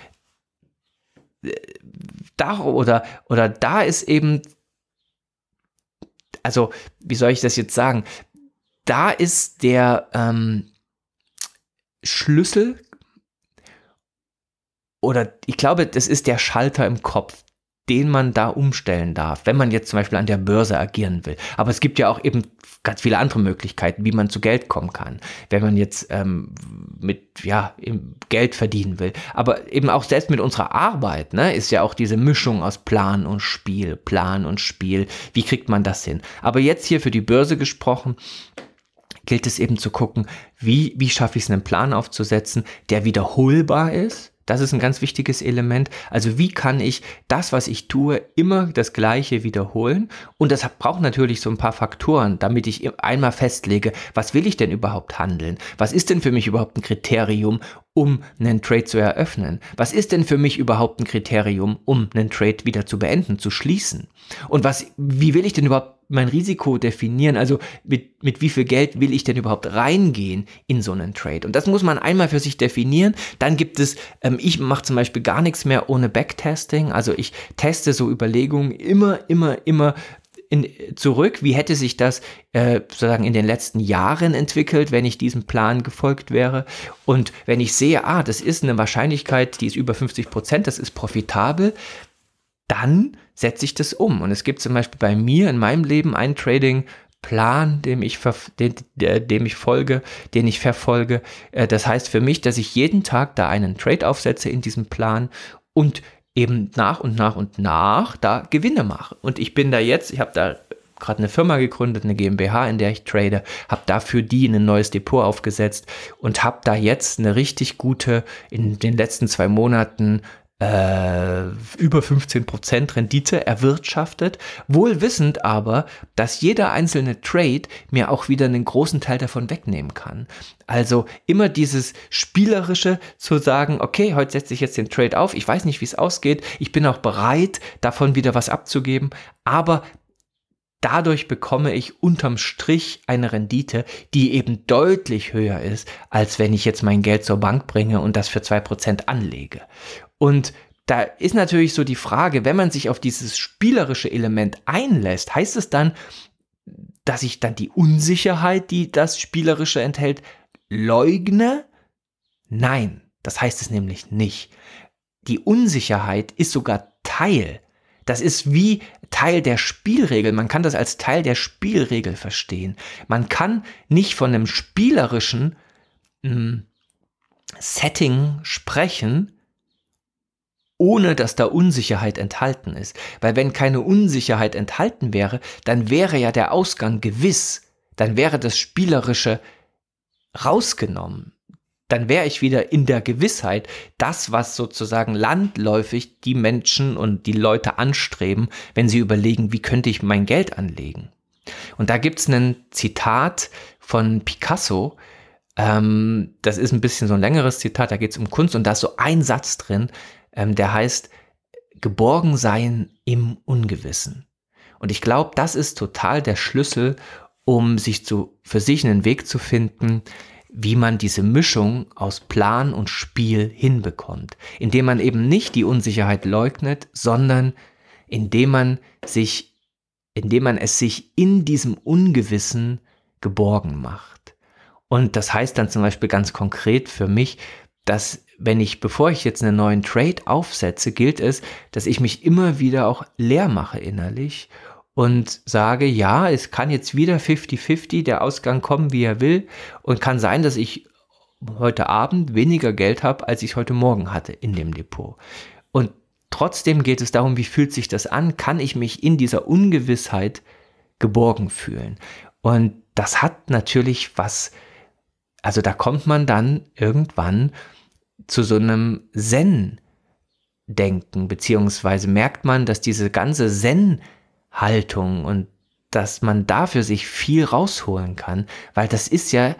da 2.36 2.60
oder, 2.60 3.04
oder 3.28 3.48
da 3.48 3.82
ist 3.82 4.04
eben, 4.04 4.42
also, 6.42 6.72
wie 7.00 7.14
soll 7.14 7.30
ich 7.30 7.40
das 7.40 7.56
jetzt 7.56 7.74
sagen? 7.74 8.04
Da 8.84 9.10
ist 9.10 9.62
der 9.62 10.08
ähm, 10.14 10.72
Schlüssel 12.02 12.80
oder 15.00 15.34
ich 15.46 15.56
glaube, 15.56 15.86
das 15.86 16.08
ist 16.08 16.26
der 16.26 16.38
Schalter 16.38 16.86
im 16.86 17.02
Kopf, 17.02 17.44
den 17.88 18.08
man 18.08 18.32
da 18.32 18.48
umstellen 18.48 19.14
darf, 19.14 19.42
wenn 19.44 19.56
man 19.56 19.70
jetzt 19.70 19.88
zum 19.88 19.98
Beispiel 19.98 20.18
an 20.18 20.26
der 20.26 20.38
Börse 20.38 20.78
agieren 20.78 21.24
will. 21.26 21.36
Aber 21.56 21.70
es 21.70 21.80
gibt 21.80 21.98
ja 21.98 22.08
auch 22.08 22.22
eben 22.22 22.42
ganz 22.82 23.00
viele 23.00 23.18
andere 23.18 23.40
Möglichkeiten, 23.40 24.04
wie 24.04 24.12
man 24.12 24.30
zu 24.30 24.40
Geld 24.40 24.68
kommen 24.68 24.92
kann, 24.92 25.20
wenn 25.50 25.62
man 25.62 25.76
jetzt 25.76 26.06
ähm, 26.10 26.54
mit 27.00 27.44
ja 27.44 27.74
Geld 28.28 28.54
verdienen 28.54 28.98
will. 28.98 29.12
Aber 29.34 29.72
eben 29.72 29.90
auch 29.90 30.04
selbst 30.04 30.30
mit 30.30 30.40
unserer 30.40 30.74
Arbeit, 30.74 31.32
ne, 31.32 31.54
ist 31.54 31.70
ja 31.70 31.82
auch 31.82 31.94
diese 31.94 32.16
Mischung 32.16 32.62
aus 32.62 32.78
Plan 32.78 33.26
und 33.26 33.40
Spiel, 33.40 33.96
Plan 33.96 34.44
und 34.44 34.60
Spiel. 34.60 35.06
Wie 35.32 35.42
kriegt 35.42 35.68
man 35.68 35.82
das 35.82 36.04
hin? 36.04 36.22
Aber 36.42 36.60
jetzt 36.60 36.86
hier 36.86 37.00
für 37.00 37.10
die 37.10 37.20
Börse 37.20 37.56
gesprochen, 37.56 38.16
gilt 39.26 39.46
es 39.46 39.58
eben 39.58 39.76
zu 39.76 39.90
gucken, 39.90 40.26
wie, 40.58 40.94
wie 40.96 41.10
schaffe 41.10 41.38
ich 41.38 41.44
es, 41.44 41.50
einen 41.50 41.62
Plan 41.62 41.92
aufzusetzen, 41.92 42.64
der 42.88 43.04
wiederholbar 43.04 43.92
ist, 43.92 44.32
das 44.48 44.60
ist 44.60 44.72
ein 44.72 44.78
ganz 44.78 45.02
wichtiges 45.02 45.42
Element. 45.42 45.90
Also 46.10 46.38
wie 46.38 46.48
kann 46.48 46.80
ich 46.80 47.02
das, 47.28 47.52
was 47.52 47.68
ich 47.68 47.88
tue, 47.88 48.22
immer 48.34 48.66
das 48.66 48.92
Gleiche 48.92 49.44
wiederholen? 49.44 50.08
Und 50.38 50.50
das 50.52 50.66
braucht 50.78 51.02
natürlich 51.02 51.40
so 51.40 51.50
ein 51.50 51.58
paar 51.58 51.72
Faktoren, 51.72 52.38
damit 52.38 52.66
ich 52.66 52.98
einmal 53.02 53.32
festlege, 53.32 53.92
was 54.14 54.32
will 54.32 54.46
ich 54.46 54.56
denn 54.56 54.70
überhaupt 54.70 55.18
handeln? 55.18 55.58
Was 55.76 55.92
ist 55.92 56.10
denn 56.10 56.22
für 56.22 56.32
mich 56.32 56.46
überhaupt 56.46 56.78
ein 56.78 56.82
Kriterium, 56.82 57.60
um 57.92 58.22
einen 58.40 58.62
Trade 58.62 58.84
zu 58.84 58.98
eröffnen? 58.98 59.60
Was 59.76 59.92
ist 59.92 60.12
denn 60.12 60.24
für 60.24 60.38
mich 60.38 60.58
überhaupt 60.58 61.00
ein 61.00 61.04
Kriterium, 61.04 61.78
um 61.84 62.08
einen 62.14 62.30
Trade 62.30 62.64
wieder 62.64 62.86
zu 62.86 62.98
beenden, 62.98 63.38
zu 63.38 63.50
schließen? 63.50 64.08
Und 64.48 64.64
was, 64.64 64.86
wie 64.96 65.34
will 65.34 65.44
ich 65.44 65.52
denn 65.52 65.66
überhaupt 65.66 65.97
mein 66.08 66.28
Risiko 66.28 66.78
definieren. 66.78 67.36
Also 67.36 67.58
mit, 67.84 68.22
mit 68.22 68.40
wie 68.40 68.48
viel 68.48 68.64
Geld 68.64 69.00
will 69.00 69.12
ich 69.12 69.24
denn 69.24 69.36
überhaupt 69.36 69.66
reingehen 69.66 70.46
in 70.66 70.82
so 70.82 70.92
einen 70.92 71.14
Trade? 71.14 71.46
Und 71.46 71.54
das 71.54 71.66
muss 71.66 71.82
man 71.82 71.98
einmal 71.98 72.28
für 72.28 72.40
sich 72.40 72.56
definieren. 72.56 73.14
Dann 73.38 73.56
gibt 73.56 73.78
es, 73.78 73.96
ähm, 74.22 74.38
ich 74.40 74.58
mache 74.58 74.82
zum 74.82 74.96
Beispiel 74.96 75.22
gar 75.22 75.42
nichts 75.42 75.64
mehr 75.64 75.90
ohne 75.90 76.08
Backtesting. 76.08 76.92
Also 76.92 77.12
ich 77.16 77.32
teste 77.56 77.92
so 77.92 78.10
Überlegungen 78.10 78.72
immer, 78.72 79.20
immer, 79.28 79.58
immer 79.66 79.94
in, 80.50 80.66
zurück. 80.96 81.42
Wie 81.42 81.52
hätte 81.52 81.76
sich 81.76 81.96
das 81.96 82.22
äh, 82.52 82.80
sozusagen 82.80 83.24
in 83.24 83.32
den 83.32 83.46
letzten 83.46 83.80
Jahren 83.80 84.34
entwickelt, 84.34 84.90
wenn 84.90 85.04
ich 85.04 85.18
diesem 85.18 85.44
Plan 85.44 85.82
gefolgt 85.82 86.30
wäre? 86.30 86.64
Und 87.04 87.32
wenn 87.46 87.60
ich 87.60 87.74
sehe, 87.74 88.04
ah, 88.04 88.22
das 88.22 88.40
ist 88.40 88.62
eine 88.62 88.78
Wahrscheinlichkeit, 88.78 89.60
die 89.60 89.66
ist 89.66 89.76
über 89.76 89.94
50 89.94 90.30
Prozent, 90.30 90.66
das 90.66 90.78
ist 90.78 90.92
profitabel, 90.92 91.74
dann 92.68 93.16
setze 93.34 93.64
ich 93.64 93.74
das 93.74 93.92
um. 93.92 94.20
Und 94.20 94.30
es 94.30 94.44
gibt 94.44 94.60
zum 94.60 94.74
Beispiel 94.74 94.98
bei 94.98 95.16
mir 95.16 95.50
in 95.50 95.58
meinem 95.58 95.84
Leben 95.84 96.14
einen 96.14 96.36
Trading-Plan, 96.36 97.82
dem 97.82 98.02
ich, 98.02 98.18
dem, 98.58 99.46
ich 99.46 99.54
folge, 99.54 100.02
den 100.34 100.46
ich 100.46 100.60
verfolge. 100.60 101.22
Äh, 101.52 101.66
das 101.66 101.86
heißt 101.86 102.08
für 102.08 102.20
mich, 102.20 102.40
dass 102.40 102.58
ich 102.58 102.74
jeden 102.74 103.02
Tag 103.02 103.36
da 103.36 103.48
einen 103.48 103.76
Trade 103.76 104.06
aufsetze 104.06 104.50
in 104.50 104.60
diesem 104.60 104.86
Plan 104.86 105.30
und 105.72 106.02
eben 106.34 106.70
nach 106.76 107.00
und 107.00 107.16
nach 107.16 107.36
und 107.36 107.58
nach 107.58 108.16
da 108.16 108.46
Gewinne 108.50 108.84
mache. 108.84 109.16
Und 109.22 109.38
ich 109.38 109.54
bin 109.54 109.72
da 109.72 109.80
jetzt, 109.80 110.12
ich 110.12 110.20
habe 110.20 110.30
da 110.34 110.56
gerade 111.00 111.18
eine 111.18 111.28
Firma 111.28 111.56
gegründet, 111.58 112.04
eine 112.04 112.14
GmbH, 112.14 112.68
in 112.68 112.78
der 112.78 112.90
ich 112.90 113.04
trade, 113.04 113.42
habe 113.68 113.82
dafür 113.86 114.22
die 114.22 114.48
ein 114.48 114.64
neues 114.64 114.90
Depot 114.90 115.24
aufgesetzt 115.24 115.86
und 116.18 116.44
habe 116.44 116.60
da 116.64 116.74
jetzt 116.74 117.18
eine 117.18 117.36
richtig 117.36 117.78
gute, 117.78 118.24
in 118.50 118.78
den 118.78 118.96
letzten 118.96 119.28
zwei 119.28 119.48
Monaten 119.48 120.22
äh, 120.60 121.44
über 121.78 122.00
15% 122.00 122.96
Rendite 122.96 123.46
erwirtschaftet, 123.46 124.38
wohl 124.66 125.00
wissend 125.00 125.44
aber, 125.44 125.86
dass 126.16 126.40
jeder 126.40 126.72
einzelne 126.72 127.20
Trade 127.20 127.62
mir 127.90 128.10
auch 128.10 128.28
wieder 128.28 128.46
einen 128.46 128.64
großen 128.64 129.00
Teil 129.00 129.18
davon 129.18 129.50
wegnehmen 129.50 129.94
kann. 129.94 130.26
Also 130.66 131.04
immer 131.26 131.48
dieses 131.48 131.92
spielerische 132.10 132.98
zu 133.18 133.38
sagen, 133.38 133.80
okay, 133.80 134.14
heute 134.14 134.32
setze 134.32 134.54
ich 134.54 134.60
jetzt 134.60 134.76
den 134.76 134.88
Trade 134.90 135.18
auf, 135.18 135.34
ich 135.34 135.46
weiß 135.46 135.64
nicht, 135.64 135.80
wie 135.80 135.86
es 135.86 135.94
ausgeht, 135.94 136.44
ich 136.58 136.72
bin 136.72 136.86
auch 136.86 136.98
bereit, 136.98 137.60
davon 137.80 138.16
wieder 138.16 138.34
was 138.34 138.48
abzugeben, 138.48 139.10
aber 139.44 139.82
Dadurch 140.80 141.26
bekomme 141.26 141.74
ich 141.74 142.04
unterm 142.04 142.38
Strich 142.38 143.02
eine 143.08 143.32
Rendite, 143.32 143.84
die 144.14 144.34
eben 144.34 144.64
deutlich 144.68 145.32
höher 145.32 145.60
ist, 145.60 145.88
als 146.08 146.38
wenn 146.38 146.52
ich 146.52 146.64
jetzt 146.64 146.84
mein 146.84 147.02
Geld 147.02 147.24
zur 147.24 147.38
Bank 147.38 147.66
bringe 147.66 148.00
und 148.00 148.14
das 148.14 148.28
für 148.28 148.42
zwei 148.42 148.60
Prozent 148.60 149.08
anlege. 149.08 149.62
Und 150.18 150.52
da 150.86 151.02
ist 151.02 151.34
natürlich 151.34 151.74
so 151.74 151.84
die 151.84 151.94
Frage, 151.94 152.44
wenn 152.44 152.56
man 152.56 152.70
sich 152.70 152.88
auf 152.88 153.00
dieses 153.00 153.38
spielerische 153.38 154.10
Element 154.10 154.58
einlässt, 154.64 155.34
heißt 155.34 155.56
es 155.56 155.70
dann, 155.70 155.92
dass 157.04 157.22
ich 157.22 157.40
dann 157.40 157.54
die 157.54 157.70
Unsicherheit, 157.70 158.70
die 158.70 158.90
das 158.90 159.18
Spielerische 159.18 159.82
enthält, 159.82 160.22
leugne? 160.68 161.64
Nein, 162.48 163.02
das 163.22 163.40
heißt 163.40 163.60
es 163.62 163.70
nämlich 163.70 164.10
nicht. 164.10 164.50
Die 165.22 165.38
Unsicherheit 165.38 166.32
ist 166.32 166.52
sogar 166.52 166.92
Teil. 167.02 167.60
Das 168.06 168.20
ist 168.22 168.52
wie 168.52 168.80
Teil 169.10 169.42
der 169.42 169.58
Spielregel. 169.58 170.32
Man 170.32 170.48
kann 170.48 170.62
das 170.62 170.74
als 170.74 170.96
Teil 170.96 171.22
der 171.22 171.34
Spielregel 171.34 172.16
verstehen. 172.16 172.76
Man 173.06 173.28
kann 173.28 173.64
nicht 173.88 174.14
von 174.14 174.34
einem 174.34 174.46
spielerischen 174.46 175.56
mh, 176.22 176.30
hm, 176.30 176.66
Setting 177.58 178.40
sprechen, 178.42 179.37
ohne 180.78 181.14
dass 181.14 181.34
da 181.34 181.44
Unsicherheit 181.44 182.16
enthalten 182.18 182.74
ist. 182.74 182.96
Weil 183.20 183.36
wenn 183.36 183.52
keine 183.52 183.80
Unsicherheit 183.80 184.54
enthalten 184.54 185.12
wäre, 185.12 185.40
dann 185.64 185.90
wäre 185.90 186.16
ja 186.16 186.32
der 186.32 186.52
Ausgang 186.52 187.00
gewiss, 187.00 187.62
dann 187.96 188.16
wäre 188.16 188.38
das 188.38 188.56
Spielerische 188.56 189.40
rausgenommen. 190.44 191.32
Dann 191.88 192.08
wäre 192.08 192.26
ich 192.26 192.42
wieder 192.42 192.70
in 192.70 192.86
der 192.86 193.00
Gewissheit, 193.00 193.66
das, 193.96 194.30
was 194.30 194.56
sozusagen 194.56 195.14
landläufig 195.14 196.20
die 196.20 196.34
Menschen 196.34 196.96
und 196.96 197.26
die 197.26 197.32
Leute 197.32 197.78
anstreben, 197.78 198.48
wenn 198.74 198.88
sie 198.88 198.98
überlegen, 198.98 199.52
wie 199.52 199.62
könnte 199.62 199.90
ich 199.90 200.02
mein 200.02 200.26
Geld 200.26 200.58
anlegen. 200.58 201.10
Und 201.78 201.88
da 201.88 201.96
gibt 201.96 202.20
es 202.20 202.28
ein 202.28 202.56
Zitat 202.70 203.50
von 203.80 204.20
Picasso, 204.20 204.98
ähm, 205.56 206.34
das 206.42 206.56
ist 206.56 206.72
ein 206.72 206.80
bisschen 206.82 207.08
so 207.08 207.14
ein 207.14 207.20
längeres 207.20 207.58
Zitat, 207.58 207.90
da 207.90 207.96
geht 207.96 208.12
es 208.12 208.18
um 208.18 208.30
Kunst 208.30 208.54
und 208.54 208.64
da 208.64 208.72
ist 208.72 208.80
so 208.80 208.96
ein 208.96 209.22
Satz 209.22 209.56
drin, 209.56 209.90
ähm, 210.38 210.54
der 210.54 210.72
heißt 210.72 211.10
Geborgen 211.80 212.36
sein 212.36 212.90
im 213.04 213.36
Ungewissen. 213.44 214.26
Und 214.78 214.90
ich 214.90 215.00
glaube, 215.00 215.32
das 215.34 215.56
ist 215.56 215.76
total 215.76 216.22
der 216.22 216.36
Schlüssel, 216.36 216.96
um 217.44 217.76
sich 217.76 218.06
zu, 218.06 218.38
für 218.42 218.60
sich 218.60 218.86
einen 218.86 219.04
Weg 219.04 219.26
zu 219.26 219.38
finden, 219.38 220.02
wie 220.48 220.76
man 220.76 220.96
diese 220.96 221.22
Mischung 221.22 221.86
aus 221.94 222.20
Plan 222.20 222.72
und 222.72 222.88
Spiel 222.88 223.50
hinbekommt, 223.52 224.36
indem 224.60 224.86
man 224.86 225.00
eben 225.00 225.28
nicht 225.28 225.56
die 225.56 225.64
Unsicherheit 225.64 226.24
leugnet, 226.24 226.88
sondern 226.92 227.52
indem 228.06 228.50
man 228.50 228.78
sich, 229.04 229.56
indem 230.14 230.44
man 230.44 230.56
es 230.56 230.78
sich 230.78 231.12
in 231.16 231.44
diesem 231.44 231.74
Ungewissen 231.74 232.80
geborgen 233.20 233.80
macht. 233.80 234.36
Und 234.86 235.16
das 235.16 235.34
heißt 235.34 235.58
dann 235.58 235.68
zum 235.68 235.82
Beispiel 235.82 236.08
ganz 236.08 236.32
konkret 236.32 236.88
für 236.88 237.08
mich, 237.08 237.38
dass 237.84 238.24
wenn 238.38 238.60
ich, 238.60 238.80
bevor 238.80 239.10
ich 239.10 239.24
jetzt 239.24 239.42
einen 239.42 239.56
neuen 239.56 239.82
Trade 239.82 240.22
aufsetze, 240.26 240.92
gilt 240.92 241.20
es, 241.20 241.42
dass 241.72 241.86
ich 241.86 242.00
mich 242.00 242.24
immer 242.24 242.60
wieder 242.60 242.86
auch 242.86 243.04
leer 243.16 243.48
mache 243.48 243.78
innerlich 243.78 244.48
und 244.94 245.42
sage, 245.44 245.86
ja, 245.86 246.30
es 246.30 246.50
kann 246.50 246.70
jetzt 246.70 246.94
wieder 246.94 247.16
50-50 247.18 248.04
der 248.04 248.22
Ausgang 248.22 248.62
kommen, 248.62 248.92
wie 248.92 249.02
er 249.02 249.20
will 249.20 249.48
und 249.82 250.00
kann 250.00 250.18
sein, 250.20 250.42
dass 250.42 250.56
ich 250.56 250.86
heute 251.58 251.88
Abend 251.88 252.34
weniger 252.34 252.72
Geld 252.72 253.02
habe, 253.02 253.28
als 253.28 253.42
ich 253.42 253.56
heute 253.56 253.74
Morgen 253.74 254.12
hatte 254.12 254.32
in 254.32 254.54
dem 254.54 254.72
Depot. 254.72 255.16
Und 255.72 255.92
trotzdem 256.30 256.82
geht 256.82 257.00
es 257.00 257.10
darum, 257.10 257.36
wie 257.36 257.44
fühlt 257.44 257.72
sich 257.72 257.88
das 257.88 258.06
an? 258.06 258.36
Kann 258.36 258.60
ich 258.60 258.76
mich 258.76 259.02
in 259.02 259.16
dieser 259.18 259.46
Ungewissheit 259.46 260.42
geborgen 260.98 261.50
fühlen? 261.50 261.98
Und 262.40 262.82
das 262.94 263.22
hat 263.22 263.50
natürlich 263.50 264.16
was, 264.16 264.52
also 265.42 265.60
da 265.60 265.72
kommt 265.72 266.06
man 266.06 266.26
dann 266.26 266.64
irgendwann 266.74 267.52
zu 268.28 268.44
so 268.44 268.56
einem 268.56 269.08
Zen-Denken, 269.16 271.26
beziehungsweise 271.26 272.06
merkt 272.06 272.44
man, 272.44 272.66
dass 272.66 272.80
diese 272.80 273.10
ganze 273.10 273.50
Zen-Haltung 273.50 275.24
und 275.24 275.48
dass 275.90 276.22
man 276.22 276.46
dafür 276.46 276.84
sich 276.84 277.08
viel 277.08 277.44
rausholen 277.44 278.14
kann, 278.14 278.46
weil 278.74 278.86
das 278.86 279.08
ist 279.08 279.32
ja 279.32 279.56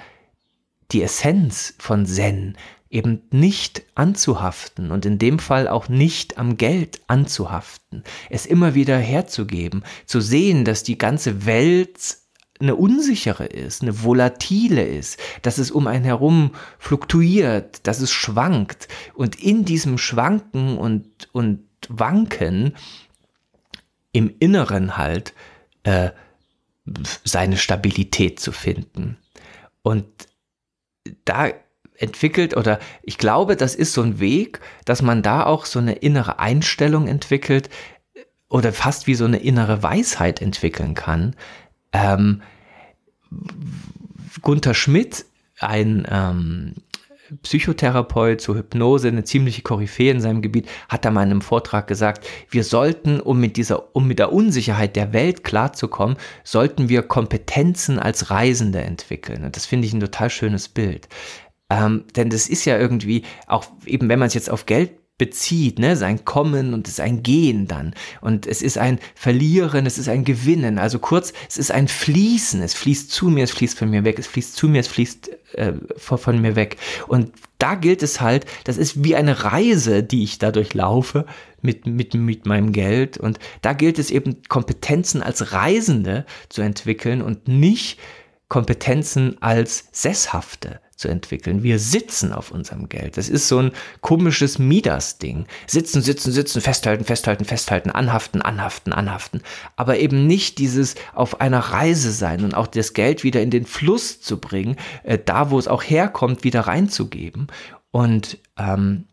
die 0.93 1.03
Essenz 1.03 1.75
von 1.79 2.07
Zen, 2.07 2.57
eben 2.91 3.23
nicht 3.31 3.83
anzuhaften 3.95 4.91
und 4.91 5.05
in 5.05 5.19
dem 5.19 5.39
Fall 5.39 5.69
auch 5.69 5.89
nicht 5.89 6.39
am 6.39 6.57
Geld 6.57 7.01
anzuhaften, 7.07 8.03
es 8.31 8.47
immer 8.47 8.75
wieder 8.75 8.99
herzugeben, 8.99 9.83
zu 10.07 10.21
sehen, 10.21 10.65
dass 10.65 10.85
die 10.85 10.97
ganze 10.97 11.45
Welt 11.45 11.99
eine 12.61 12.75
unsichere 12.75 13.47
ist, 13.47 13.83
eine 13.83 14.03
volatile 14.03 14.85
ist, 14.85 15.21
dass 15.43 15.59
es 15.59 15.71
um 15.71 15.87
einen 15.87 16.05
herum 16.05 16.53
fluktuiert, 16.79 17.87
dass 17.87 18.01
es 18.01 18.11
schwankt 18.11 18.89
und 19.15 19.41
in 19.43 19.65
diesem 19.65 19.99
Schwanken 19.99 20.77
und, 20.79 21.29
und 21.33 21.65
Wanken 21.89 22.75
im 24.13 24.35
Inneren 24.39 24.97
halt 24.97 25.35
äh, 25.85 26.11
seine 27.25 27.57
Stabilität 27.57 28.41
zu 28.41 28.53
finden. 28.53 29.19
Und 29.83 30.07
da 31.25 31.51
entwickelt 31.97 32.57
oder 32.57 32.79
ich 33.03 33.19
glaube, 33.19 33.57
das 33.57 33.75
ist 33.75 33.93
so 33.93 34.03
ein 34.03 34.21
Weg, 34.21 34.61
dass 34.85 35.03
man 35.03 35.23
da 35.23 35.45
auch 35.45 35.67
so 35.67 35.79
eine 35.79 35.95
innere 35.95 36.39
Einstellung 36.39 37.09
entwickelt 37.09 37.69
oder 38.49 38.73
fast 38.73 39.07
wie 39.07 39.15
so 39.15 39.25
eine 39.25 39.39
innere 39.39 39.83
Weisheit 39.83 40.41
entwickeln 40.41 40.95
kann, 40.95 41.35
ähm, 41.93 42.43
Gunther 44.43 44.75
Schmidt, 44.75 45.27
ein 45.59 46.07
ähm, 46.11 46.75
Psychotherapeut 47.43 48.41
zur 48.41 48.57
Hypnose, 48.57 49.09
eine 49.09 49.25
ziemliche 49.25 49.63
Koryphäe 49.63 50.11
in 50.11 50.21
seinem 50.21 50.41
Gebiet, 50.41 50.69
hat 50.89 51.05
da 51.05 51.11
mal 51.11 51.25
in 51.25 51.31
einem 51.31 51.43
Vortrag 51.43 51.87
gesagt, 51.87 52.27
wir 52.51 52.65
sollten, 52.65 53.21
um 53.21 53.39
mit 53.39 53.57
dieser, 53.57 53.95
um 53.95 54.07
mit 54.07 54.19
der 54.19 54.33
Unsicherheit 54.33 54.97
der 54.97 55.13
Welt 55.13 55.45
klarzukommen, 55.45 56.17
sollten 56.45 56.89
wir 56.89 57.03
Kompetenzen 57.03 57.99
als 57.99 58.31
Reisende 58.31 58.81
entwickeln. 58.81 59.45
Und 59.45 59.57
das 59.57 59.67
finde 59.67 59.87
ich 59.87 59.93
ein 59.93 60.01
total 60.01 60.31
schönes 60.31 60.69
Bild. 60.69 61.09
Ähm, 61.71 62.05
denn 62.17 62.31
das 62.31 62.49
ist 62.49 62.65
ja 62.65 62.79
irgendwie, 62.79 63.25
auch 63.47 63.67
eben 63.85 64.09
wenn 64.09 64.19
man 64.19 64.29
es 64.29 64.35
jetzt 64.35 64.51
auf 64.51 64.65
Geld 64.65 64.93
bezieht, 65.19 65.81
ne, 65.81 65.97
sein 65.97 66.25
Kommen 66.25 66.73
und 66.73 66.87
es 66.87 66.95
ist 66.95 67.01
ein 67.01 67.23
Gehen 67.25 67.67
dann. 67.67 67.95
Und 68.21 68.47
es 68.47 68.63
ist 68.63 68.79
ein 68.79 69.01
Verlieren, 69.17 69.85
es 69.85 69.99
ist 69.99 70.09
ein 70.09 70.25
Gewinnen. 70.25 70.79
Also 70.79 71.01
kurz, 71.01 71.33
es 71.49 71.59
ist 71.59 71.73
ein 71.73 71.89
Fließen. 71.89 72.63
Es 72.63 72.75
fließt 72.75 73.11
zu 73.11 73.29
mir, 73.29 73.45
es 73.45 73.51
fließt 73.51 73.77
von 73.77 73.91
mir 73.91 74.05
weg, 74.05 74.19
es 74.19 74.29
fließt 74.29 74.55
zu 74.55 74.69
mir, 74.69 74.81
es 74.81 74.89
fließt 74.89 75.31
äh, 75.55 75.73
von, 75.97 76.19
von 76.19 76.41
mir 76.41 76.55
weg. 76.55 76.77
Und 77.09 77.33
da 77.59 77.75
gilt 77.75 78.05
es 78.05 78.21
halt, 78.21 78.47
das 78.65 78.79
ist 78.79 79.03
wie 79.03 79.17
eine 79.17 79.45
Reise, 79.45 80.05
die 80.05 80.23
ich 80.23 80.39
dadurch 80.39 80.73
laufe 80.75 81.27
mit, 81.61 81.87
mit, 81.87 82.15
mit 82.15 82.47
meinem 82.47 82.73
Geld. 82.73 83.19
Und 83.19 83.41
da 83.61 83.73
gilt 83.73 83.99
es 83.99 84.13
eben, 84.13 84.43
Kompetenzen 84.49 85.23
als 85.23 85.53
Reisende 85.53 86.25
zu 86.49 86.63
entwickeln 86.63 87.23
und 87.23 87.49
nicht 87.49 87.99
Kompetenzen 88.49 89.43
als 89.43 89.89
Sesshafte 89.93 90.81
zu 90.99 91.09
entwickeln. 91.09 91.63
Wir 91.63 91.79
sitzen 91.79 92.33
auf 92.33 92.51
unserem 92.51 92.89
Geld. 92.89 93.17
Das 93.17 93.29
ist 93.29 93.47
so 93.47 93.59
ein 93.61 93.73
komisches 94.01 94.59
Midas-Ding. 94.59 95.47
Sitzen, 95.67 96.03
sitzen, 96.03 96.33
sitzen, 96.33 96.61
festhalten, 96.61 97.05
festhalten, 97.05 97.45
festhalten, 97.45 97.91
anhaften, 97.91 98.43
anhaften, 98.43 98.93
anhaften. 98.93 99.43
Aber 99.77 99.99
eben 99.99 100.27
nicht 100.27 100.59
dieses 100.59 100.97
auf 101.15 101.41
einer 101.41 101.61
Reise 101.61 102.11
sein 102.11 102.45
und 102.45 102.55
auch 102.55 102.67
das 102.67 102.95
Geld 102.95 103.23
wieder 103.23 103.41
in 103.41 103.51
den 103.51 103.65
Fluss 103.65 104.21
zu 104.21 104.39
bringen, 104.39 104.77
äh, 105.05 105.19
da 105.25 105.51
wo 105.51 105.59
es 105.59 105.69
auch 105.69 105.85
herkommt, 105.85 106.43
wieder 106.43 106.63
reinzugeben. 106.63 107.47
Und 107.93 108.39
ähm, 108.59 109.05